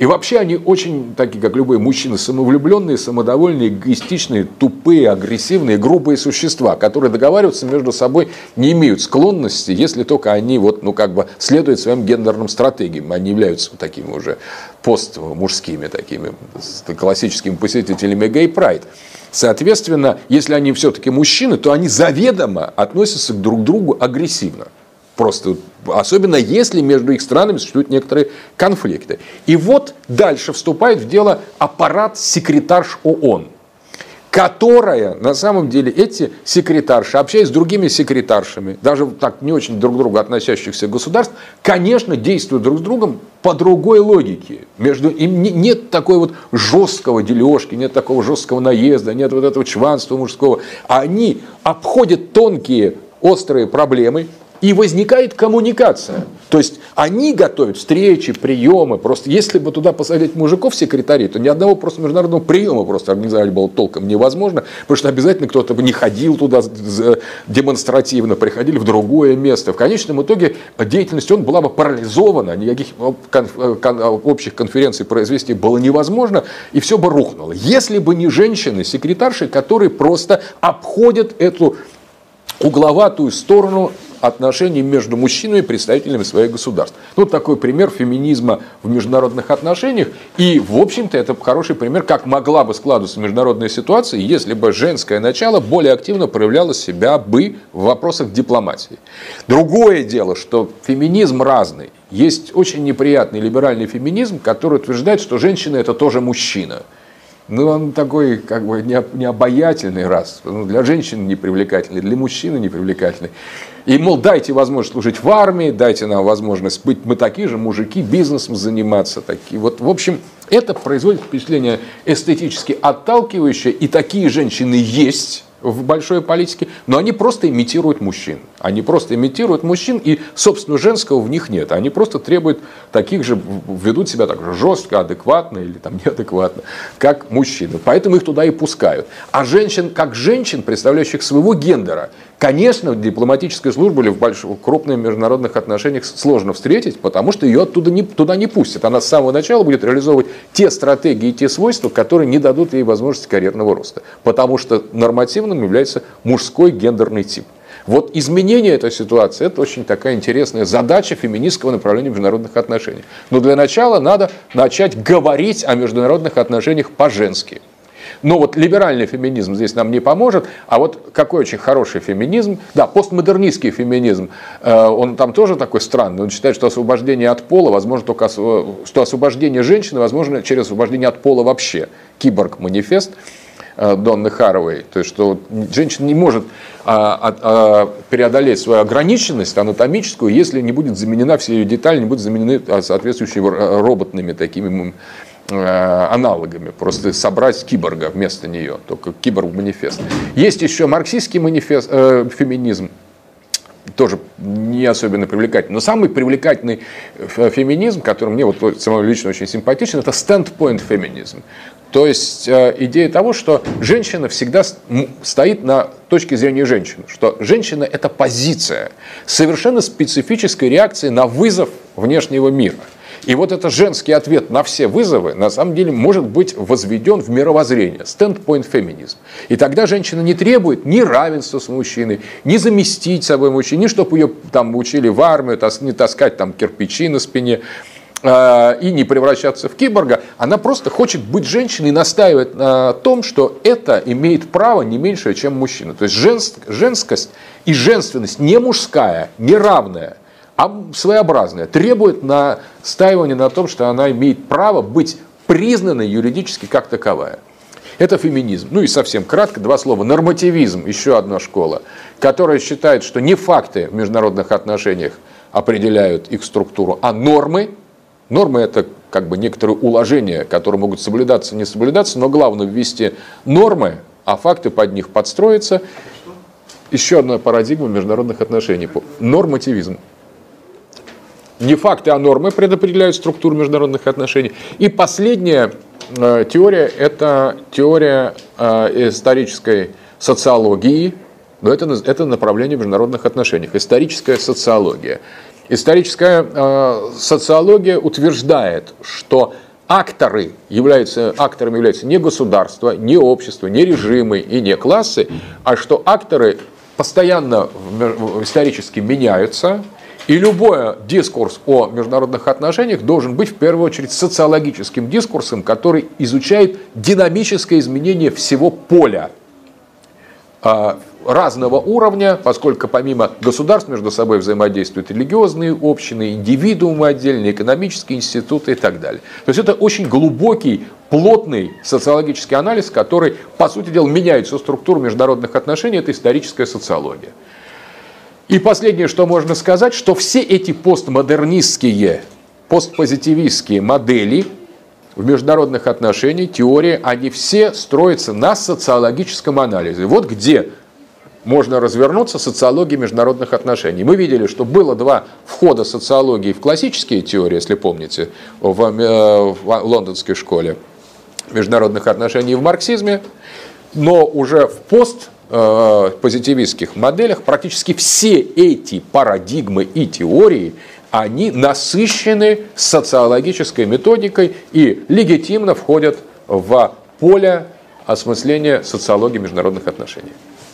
И 0.00 0.06
вообще 0.06 0.38
они 0.38 0.56
очень, 0.56 1.14
такие 1.14 1.42
как 1.42 1.54
любые 1.54 1.78
мужчины, 1.78 2.16
самовлюбленные, 2.16 2.96
самодовольные, 2.96 3.68
эгоистичные, 3.68 4.44
тупые, 4.44 5.10
агрессивные, 5.10 5.76
грубые 5.76 6.16
существа, 6.16 6.74
которые 6.74 7.12
договариваться 7.12 7.66
между 7.66 7.92
собой 7.92 8.30
не 8.56 8.72
имеют 8.72 9.02
склонности, 9.02 9.72
если 9.72 10.04
только 10.04 10.32
они 10.32 10.58
вот, 10.58 10.82
ну, 10.82 10.94
как 10.94 11.12
бы 11.12 11.28
следуют 11.36 11.80
своим 11.80 12.06
гендерным 12.06 12.48
стратегиям. 12.48 13.12
Они 13.12 13.32
являются 13.32 13.76
такими 13.76 14.10
уже 14.10 14.38
постмужскими, 14.82 15.86
такими 15.86 16.32
классическими 16.98 17.56
посетителями 17.56 18.26
гей-прайд. 18.26 18.84
Соответственно, 19.30 20.18
если 20.30 20.54
они 20.54 20.72
все-таки 20.72 21.10
мужчины, 21.10 21.58
то 21.58 21.72
они 21.72 21.88
заведомо 21.88 22.72
относятся 22.74 23.34
друг 23.34 23.60
к 23.60 23.64
другу 23.64 23.98
агрессивно. 24.00 24.68
Просто, 25.14 25.56
особенно 25.86 26.36
если 26.36 26.80
между 26.80 27.12
их 27.12 27.20
странами 27.20 27.58
существуют 27.58 27.90
некоторые 27.90 28.28
конфликты. 28.56 29.18
И 29.46 29.56
вот 29.56 29.94
дальше 30.08 30.52
вступает 30.52 30.98
в 30.98 31.08
дело 31.08 31.40
аппарат 31.58 32.18
секретарш 32.18 32.98
ООН, 33.02 33.48
которая, 34.30 35.14
на 35.14 35.34
самом 35.34 35.68
деле, 35.68 35.90
эти 35.90 36.32
секретарши, 36.44 37.18
общаясь 37.18 37.48
с 37.48 37.50
другими 37.50 37.88
секретаршами, 37.88 38.78
даже 38.80 39.06
так 39.06 39.42
не 39.42 39.52
очень 39.52 39.80
друг 39.80 39.94
к 39.94 39.98
другу 39.98 40.18
относящихся 40.18 40.86
государств, 40.86 41.34
конечно, 41.62 42.16
действуют 42.16 42.62
друг 42.62 42.78
с 42.78 42.82
другом 42.82 43.18
по 43.42 43.54
другой 43.54 43.98
логике. 43.98 44.66
Между 44.78 45.08
им 45.08 45.42
нет 45.42 45.90
такой 45.90 46.18
вот 46.18 46.32
жесткого 46.52 47.22
дележки, 47.22 47.74
нет 47.74 47.92
такого 47.92 48.22
жесткого 48.22 48.60
наезда, 48.60 49.14
нет 49.14 49.32
вот 49.32 49.44
этого 49.44 49.64
чванства 49.64 50.16
мужского. 50.16 50.60
Они 50.86 51.40
обходят 51.64 52.32
тонкие 52.32 52.94
острые 53.20 53.66
проблемы, 53.66 54.28
и 54.60 54.72
возникает 54.72 55.34
коммуникация. 55.34 56.26
То 56.50 56.58
есть 56.58 56.80
они 56.94 57.32
готовят 57.32 57.76
встречи, 57.76 58.32
приемы. 58.32 58.98
Просто 58.98 59.30
если 59.30 59.58
бы 59.58 59.72
туда 59.72 59.92
посадить 59.92 60.34
мужиков 60.34 60.74
секретарей, 60.74 61.28
то 61.28 61.38
ни 61.38 61.48
одного 61.48 61.76
просто 61.76 62.00
международного 62.00 62.40
приема 62.40 62.84
просто 62.84 63.12
организовать 63.12 63.52
было 63.52 63.68
толком 63.68 64.08
невозможно, 64.08 64.64
потому 64.82 64.96
что 64.96 65.08
обязательно 65.08 65.48
кто-то 65.48 65.74
бы 65.74 65.82
не 65.82 65.92
ходил 65.92 66.36
туда 66.36 66.60
демонстративно, 67.46 68.34
приходили 68.36 68.78
в 68.78 68.84
другое 68.84 69.36
место. 69.36 69.72
В 69.72 69.76
конечном 69.76 70.22
итоге 70.22 70.56
деятельность 70.78 71.30
он 71.30 71.44
была 71.44 71.60
бы 71.60 71.70
парализована, 71.70 72.56
никаких 72.56 72.88
общих 72.98 74.54
конференций 74.54 75.06
произвести 75.06 75.54
было 75.54 75.78
невозможно, 75.78 76.44
и 76.72 76.80
все 76.80 76.98
бы 76.98 77.08
рухнуло. 77.08 77.52
Если 77.52 77.98
бы 77.98 78.14
не 78.14 78.28
женщины, 78.28 78.84
секретарши, 78.84 79.48
которые 79.48 79.90
просто 79.90 80.42
обходят 80.60 81.34
эту 81.38 81.76
угловатую 82.60 83.30
сторону 83.30 83.92
отношений 84.20 84.82
между 84.82 85.16
мужчинами 85.16 85.60
и 85.60 85.62
представителями 85.62 86.22
своих 86.22 86.52
государств. 86.52 86.96
Ну, 87.16 87.24
вот 87.24 87.30
такой 87.30 87.56
пример 87.56 87.90
феминизма 87.90 88.60
в 88.82 88.88
международных 88.88 89.50
отношениях. 89.50 90.08
И, 90.36 90.58
в 90.58 90.76
общем-то, 90.78 91.16
это 91.16 91.34
хороший 91.40 91.74
пример, 91.74 92.02
как 92.02 92.26
могла 92.26 92.64
бы 92.64 92.74
складываться 92.74 93.20
международная 93.20 93.68
ситуация, 93.68 94.20
если 94.20 94.54
бы 94.54 94.72
женское 94.72 95.20
начало 95.20 95.60
более 95.60 95.92
активно 95.92 96.26
проявляло 96.26 96.74
себя 96.74 97.18
бы 97.18 97.56
в 97.72 97.84
вопросах 97.84 98.32
дипломатии. 98.32 98.98
Другое 99.48 100.04
дело, 100.04 100.36
что 100.36 100.70
феминизм 100.86 101.42
разный. 101.42 101.90
Есть 102.10 102.50
очень 102.54 102.84
неприятный 102.84 103.40
либеральный 103.40 103.86
феминизм, 103.86 104.40
который 104.40 104.76
утверждает, 104.76 105.20
что 105.20 105.38
женщина 105.38 105.76
это 105.76 105.94
тоже 105.94 106.20
мужчина. 106.20 106.82
Ну, 107.50 107.66
он 107.66 107.90
такой, 107.90 108.38
как 108.38 108.64
бы, 108.64 108.80
необаятельный 108.80 110.06
раз. 110.06 110.40
Ну, 110.44 110.64
для 110.64 110.84
женщин 110.84 111.26
непривлекательный, 111.26 112.00
для 112.00 112.16
мужчины 112.16 112.58
непривлекательный. 112.58 113.30
И, 113.86 113.98
мол, 113.98 114.18
дайте 114.18 114.52
возможность 114.52 114.92
служить 114.92 115.22
в 115.22 115.28
армии, 115.28 115.72
дайте 115.72 116.06
нам 116.06 116.24
возможность 116.24 116.86
быть, 116.86 117.04
мы 117.04 117.16
такие 117.16 117.48
же 117.48 117.58
мужики, 117.58 118.02
бизнесом 118.02 118.54
заниматься. 118.54 119.20
Такие. 119.20 119.60
Вот, 119.60 119.80
в 119.80 119.88
общем, 119.88 120.20
это 120.48 120.74
производит 120.74 121.22
впечатление 121.22 121.80
эстетически 122.06 122.78
отталкивающее, 122.80 123.72
и 123.72 123.88
такие 123.88 124.28
женщины 124.28 124.76
есть 124.76 125.44
в 125.60 125.82
большой 125.82 126.22
политике, 126.22 126.68
но 126.86 126.98
они 126.98 127.10
просто 127.10 127.48
имитируют 127.48 128.00
мужчин. 128.00 128.38
Они 128.60 128.82
просто 128.82 129.14
имитируют 129.14 129.62
мужчин, 129.62 130.00
и, 130.04 130.20
собственно, 130.34 130.76
женского 130.76 131.20
в 131.20 131.30
них 131.30 131.48
нет. 131.48 131.72
Они 131.72 131.88
просто 131.88 132.18
требуют 132.18 132.60
таких 132.92 133.24
же, 133.24 133.40
ведут 133.66 134.10
себя 134.10 134.26
так 134.26 134.44
же 134.44 134.52
жестко, 134.52 135.00
адекватно 135.00 135.58
или 135.58 135.78
там 135.78 135.98
неадекватно, 136.04 136.62
как 136.98 137.30
мужчины. 137.30 137.78
Поэтому 137.82 138.16
их 138.16 138.24
туда 138.24 138.44
и 138.44 138.50
пускают. 138.50 139.06
А 139.32 139.44
женщин, 139.44 139.88
как 139.88 140.14
женщин, 140.14 140.62
представляющих 140.62 141.22
своего 141.22 141.54
гендера, 141.54 142.10
конечно, 142.38 142.92
в 142.92 143.00
дипломатической 143.00 143.72
службе 143.72 144.02
или 144.02 144.08
в 144.10 144.18
больших, 144.18 144.50
крупных 144.62 144.98
международных 144.98 145.56
отношениях 145.56 146.04
сложно 146.04 146.52
встретить, 146.52 147.00
потому 147.00 147.32
что 147.32 147.46
ее 147.46 147.62
оттуда 147.62 147.90
не, 147.90 148.02
туда 148.02 148.36
не 148.36 148.46
пустят. 148.46 148.84
Она 148.84 149.00
с 149.00 149.06
самого 149.06 149.32
начала 149.32 149.62
будет 149.62 149.84
реализовывать 149.84 150.26
те 150.52 150.70
стратегии 150.70 151.30
и 151.30 151.32
те 151.32 151.48
свойства, 151.48 151.88
которые 151.88 152.28
не 152.28 152.38
дадут 152.38 152.74
ей 152.74 152.82
возможности 152.82 153.26
карьерного 153.28 153.74
роста. 153.74 154.02
Потому 154.22 154.58
что 154.58 154.84
нормативным 154.92 155.62
является 155.62 156.02
мужской 156.24 156.70
гендерный 156.72 157.24
тип. 157.24 157.46
Вот 157.90 158.12
изменение 158.14 158.72
этой 158.72 158.92
ситуации– 158.92 159.46
это 159.46 159.60
очень 159.60 159.84
такая 159.84 160.14
интересная 160.14 160.64
задача 160.64 161.16
феминистского 161.16 161.72
направления 161.72 162.10
международных 162.10 162.56
отношений. 162.56 163.02
Но 163.30 163.40
для 163.40 163.56
начала 163.56 163.98
надо 163.98 164.30
начать 164.54 165.02
говорить 165.02 165.64
о 165.64 165.74
международных 165.74 166.38
отношениях 166.38 166.92
по-женски. 166.92 167.60
Но 168.22 168.38
вот 168.38 168.54
либеральный 168.54 169.06
феминизм 169.06 169.56
здесь 169.56 169.74
нам 169.74 169.90
не 169.90 169.98
поможет. 169.98 170.46
А 170.68 170.78
вот 170.78 171.10
какой 171.12 171.40
очень 171.40 171.58
хороший 171.58 172.00
феминизм. 172.00 172.60
Да, 172.74 172.86
постмодернистский 172.86 173.72
феминизм. 173.72 174.30
Э, 174.60 174.86
он 174.86 175.16
там 175.16 175.32
тоже 175.32 175.56
такой 175.56 175.80
странный. 175.80 176.22
Он 176.22 176.30
считает, 176.30 176.54
что 176.54 176.68
освобождение 176.68 177.28
от 177.28 177.42
пола 177.42 177.72
возможно 177.72 178.06
только 178.06 178.28
что 178.28 179.02
освобождение 179.02 179.64
женщины 179.64 179.98
возможно 179.98 180.44
через 180.44 180.66
освобождение 180.66 181.08
от 181.08 181.22
пола 181.22 181.42
вообще. 181.42 181.88
Киборг-манифест. 182.20 183.10
Э, 183.76 183.96
Донны 183.96 184.30
Харовой, 184.30 184.84
то 184.92 184.98
есть 184.98 185.08
что 185.08 185.40
женщина 185.72 186.06
не 186.06 186.14
может 186.14 186.44
а, 186.84 187.18
а, 187.20 187.36
а, 187.40 187.94
преодолеть 188.10 188.58
свою 188.58 188.80
ограниченность 188.80 189.56
анатомическую, 189.56 190.32
если 190.32 190.60
не 190.60 190.72
будет 190.72 190.98
заменена 190.98 191.38
все 191.38 191.54
ее 191.54 191.64
детали, 191.64 191.98
не 191.98 192.04
будут 192.04 192.22
заменены 192.22 192.60
соответствующими 192.82 193.46
роботными 193.80 194.32
такими 194.32 194.92
э, 195.48 196.06
аналогами, 196.10 196.72
просто 196.78 197.12
собрать 197.12 197.64
киборга 197.64 198.10
вместо 198.10 198.48
нее, 198.48 198.78
только 198.86 199.12
киборг-манифест. 199.12 200.00
Есть 200.34 200.62
еще 200.62 200.86
марксистский 200.86 201.40
манифест, 201.40 201.88
э, 201.90 202.28
феминизм, 202.36 202.90
тоже 203.96 204.18
не 204.38 204.84
особенно 204.86 205.26
привлекательный. 205.26 205.74
Но 205.74 205.80
самый 205.80 206.08
привлекательный 206.08 206.80
феминизм, 207.28 208.00
который 208.00 208.30
мне 208.30 208.44
вот 208.44 208.80
самому 208.80 209.02
лично 209.02 209.30
очень 209.30 209.46
симпатичен, 209.46 210.00
это 210.00 210.10
standpoint 210.10 210.82
феминизм. 210.86 211.42
То 211.92 212.06
есть 212.06 212.46
э, 212.46 212.74
идея 212.78 213.08
того, 213.08 213.32
что 213.32 213.62
женщина 213.80 214.28
всегда 214.28 214.62
стоит 215.22 215.64
на 215.64 215.90
точке 216.08 216.36
зрения 216.36 216.64
женщины, 216.64 217.04
что 217.08 217.36
женщина– 217.40 217.84
это 217.90 218.08
позиция, 218.08 218.92
совершенно 219.26 219.80
специфической 219.80 220.68
реакции 220.68 221.08
на 221.08 221.26
вызов 221.26 221.70
внешнего 221.96 222.48
мира. 222.48 222.76
И 223.26 223.34
вот 223.34 223.52
этот 223.52 223.72
женский 223.72 224.12
ответ 224.12 224.50
на 224.50 224.62
все 224.62 224.86
вызовы, 224.86 225.34
на 225.34 225.50
самом 225.50 225.74
деле, 225.74 225.92
может 225.92 226.24
быть 226.24 226.56
возведен 226.56 227.20
в 227.20 227.28
мировоззрение, 227.28 228.00
standpoint 228.00 228.66
феминизм. 228.70 229.18
И 229.48 229.56
тогда 229.56 229.86
женщина 229.86 230.22
не 230.22 230.32
требует 230.32 230.86
ни 230.86 231.00
равенства 231.00 231.58
с 231.58 231.68
мужчиной, 231.68 232.20
ни 232.44 232.56
заместить 232.56 233.24
собой 233.24 233.50
мужчину, 233.50 233.82
ни 233.82 233.86
чтобы 233.88 234.16
ее 234.18 234.30
там 234.52 234.74
учили 234.74 235.08
в 235.08 235.20
армию, 235.20 235.58
не 235.82 235.92
таскать 235.92 236.38
там 236.38 236.52
кирпичи 236.52 237.08
на 237.08 237.18
спине, 237.18 237.60
и 238.22 238.92
не 238.92 239.04
превращаться 239.04 239.68
в 239.68 239.74
киборга, 239.74 240.20
она 240.36 240.58
просто 240.58 240.90
хочет 240.90 241.22
быть 241.22 241.46
женщиной 241.46 241.88
и 241.88 241.92
настаивает 241.92 242.54
на 242.54 242.92
том, 242.92 243.22
что 243.22 243.58
это 243.64 244.02
имеет 244.04 244.50
право 244.50 244.82
не 244.82 244.98
меньше, 244.98 245.32
чем 245.34 245.54
мужчина. 245.54 245.94
То 245.94 246.04
есть 246.04 246.14
женскость 246.14 247.30
и 247.64 247.72
женственность 247.72 248.38
не 248.38 248.58
мужская, 248.58 249.30
не 249.38 249.56
равная, 249.56 250.18
а 250.56 250.84
своеобразная, 250.92 251.66
требует 251.66 252.22
настаивания 252.22 253.36
на 253.36 253.48
том, 253.48 253.66
что 253.68 253.88
она 253.88 254.10
имеет 254.10 254.46
право 254.46 254.82
быть 254.82 255.16
признанной 255.46 256.06
юридически 256.06 256.66
как 256.66 256.88
таковая. 256.88 257.38
Это 257.96 258.18
феминизм. 258.18 258.68
Ну 258.70 258.82
и 258.82 258.86
совсем 258.86 259.24
кратко, 259.24 259.60
два 259.60 259.76
слова. 259.76 260.04
Нормативизм, 260.04 260.86
еще 260.86 261.18
одна 261.18 261.38
школа, 261.38 261.82
которая 262.18 262.58
считает, 262.58 263.02
что 263.02 263.20
не 263.20 263.34
факты 263.34 263.88
в 263.88 263.94
международных 263.94 264.52
отношениях 264.52 265.14
определяют 265.52 266.28
их 266.28 266.44
структуру, 266.44 266.98
а 267.02 267.12
нормы, 267.12 267.70
Нормы– 268.30 268.60
это 268.62 268.86
как 269.10 269.28
бы 269.28 269.36
некоторые 269.36 269.76
уложения, 269.76 270.44
которые 270.44 270.80
могут 270.80 271.00
соблюдаться, 271.00 271.56
не 271.56 271.64
соблюдаться, 271.64 272.18
но 272.18 272.28
главное 272.28 272.66
ввести 272.66 273.12
нормы, 273.44 273.96
а 274.24 274.36
факты 274.36 274.70
под 274.70 274.92
них 274.92 275.10
подстроиться. 275.10 275.82
Еще 276.92 277.18
одна 277.18 277.38
парадигма 277.38 277.88
международных 277.88 278.40
отношений– 278.40 278.88
нормативизм. 279.20 279.98
Не 281.58 281.74
факты, 281.74 282.10
а 282.10 282.18
нормы 282.18 282.52
предопределяют 282.52 283.16
структуру 283.16 283.54
международных 283.54 284.06
отношений. 284.06 284.52
И 284.78 284.88
последняя 284.88 285.72
э, 286.16 286.44
теория– 286.48 286.86
это 286.98 287.56
теория 287.70 288.34
э, 288.56 289.08
исторической 289.08 289.90
социологии, 290.18 291.14
но 291.60 291.72
это, 291.72 291.86
это 292.04 292.24
направление 292.24 292.76
в 292.76 292.80
международных 292.80 293.26
отношениях, 293.26 293.74
историческая 293.74 294.38
социология. 294.38 295.20
Историческая 295.68 296.44
э, 296.52 297.10
социология 297.16 297.98
утверждает, 297.98 298.94
что 299.02 299.54
акторы 299.86 300.52
являются, 300.68 301.34
акторами 301.36 301.76
являются 301.76 302.06
не 302.06 302.18
государство, 302.18 302.96
не 302.96 303.16
общество, 303.16 303.66
не 303.66 303.84
режимы 303.84 304.38
и 304.38 304.60
не 304.60 304.76
классы, 304.76 305.28
а 305.64 305.76
что 305.76 306.02
акторы 306.06 306.58
постоянно 306.96 307.68
исторически 308.42 309.00
меняются, 309.00 309.82
и 310.26 310.38
любой 310.38 310.94
дискурс 311.08 311.60
о 311.66 311.88
международных 311.88 312.46
отношениях 312.46 313.02
должен 313.02 313.34
быть 313.34 313.48
в 313.48 313.54
первую 313.54 313.84
очередь 313.84 314.12
социологическим 314.12 315.10
дискурсом, 315.10 315.64
который 315.64 316.08
изучает 316.18 316.78
динамическое 316.94 317.80
изменение 317.80 318.30
всего 318.30 318.70
поля. 318.70 319.30
А, 320.62 321.00
разного 321.32 321.76
уровня, 321.76 322.38
поскольку 322.42 322.88
помимо 322.88 323.30
государств 323.40 323.88
между 323.88 324.10
собой 324.10 324.38
взаимодействуют 324.38 325.10
религиозные 325.10 325.76
общины, 325.80 326.32
индивидуумы 326.32 327.08
отдельные, 327.08 327.52
экономические 327.52 328.18
институты 328.18 328.72
и 328.72 328.74
так 328.74 329.00
далее. 329.00 329.20
То 329.44 329.50
есть 329.50 329.58
это 329.58 329.72
очень 329.72 330.08
глубокий, 330.08 330.86
плотный 331.08 331.72
социологический 331.82 332.56
анализ, 332.56 332.90
который, 332.90 333.36
по 333.56 333.68
сути 333.68 333.90
дела, 333.90 334.06
меняет 334.06 334.46
всю 334.46 334.58
структуру 334.58 335.00
международных 335.00 335.54
отношений, 335.56 335.98
это 335.98 336.12
историческая 336.12 336.66
социология. 336.66 337.30
И 338.48 338.58
последнее, 338.58 339.06
что 339.06 339.26
можно 339.26 339.54
сказать, 339.54 339.94
что 339.94 340.14
все 340.16 340.40
эти 340.40 340.72
постмодернистские, 340.72 342.24
постпозитивистские 342.68 343.80
модели 343.80 344.44
в 345.14 345.24
международных 345.24 345.86
отношениях, 345.86 346.52
теории, 346.52 346.98
они 347.02 347.30
все 347.30 347.72
строятся 347.72 348.32
на 348.32 348.56
социологическом 348.56 349.60
анализе. 349.60 350.06
Вот 350.06 350.26
где 350.26 350.70
можно 351.44 351.80
развернуться 351.80 352.38
социологии 352.38 352.96
международных 352.96 353.52
отношений. 353.52 354.04
Мы 354.04 354.16
видели, 354.16 354.46
что 354.46 354.64
было 354.64 354.94
два 354.94 355.24
входа 355.46 355.84
социологии 355.84 356.52
в 356.52 356.60
классические 356.60 357.22
теории, 357.22 357.54
если 357.56 357.74
помните, 357.74 358.28
в, 358.60 358.82
э, 358.82 359.54
в 359.62 359.80
лондонской 359.84 360.34
школе 360.34 360.76
международных 361.50 362.06
отношений 362.06 362.54
в 362.54 362.62
марксизме, 362.62 363.22
но 363.94 364.24
уже 364.24 364.66
в 364.66 364.76
пост 364.80 365.30
э, 365.50 366.10
позитивистских 366.20 366.96
моделях 366.96 367.42
практически 367.42 367.94
все 367.94 368.38
эти 368.38 369.00
парадигмы 369.00 369.84
и 369.84 370.06
теории 370.06 370.74
они 371.10 371.50
насыщены 371.50 372.60
социологической 372.76 373.84
методикой 373.84 374.54
и 374.72 375.04
легитимно 375.08 375.74
входят 375.74 376.18
в 376.46 376.94
поле 377.18 377.66
осмысления 378.06 378.82
социологии 378.82 379.38
международных 379.38 379.88
отношений. 379.88 380.32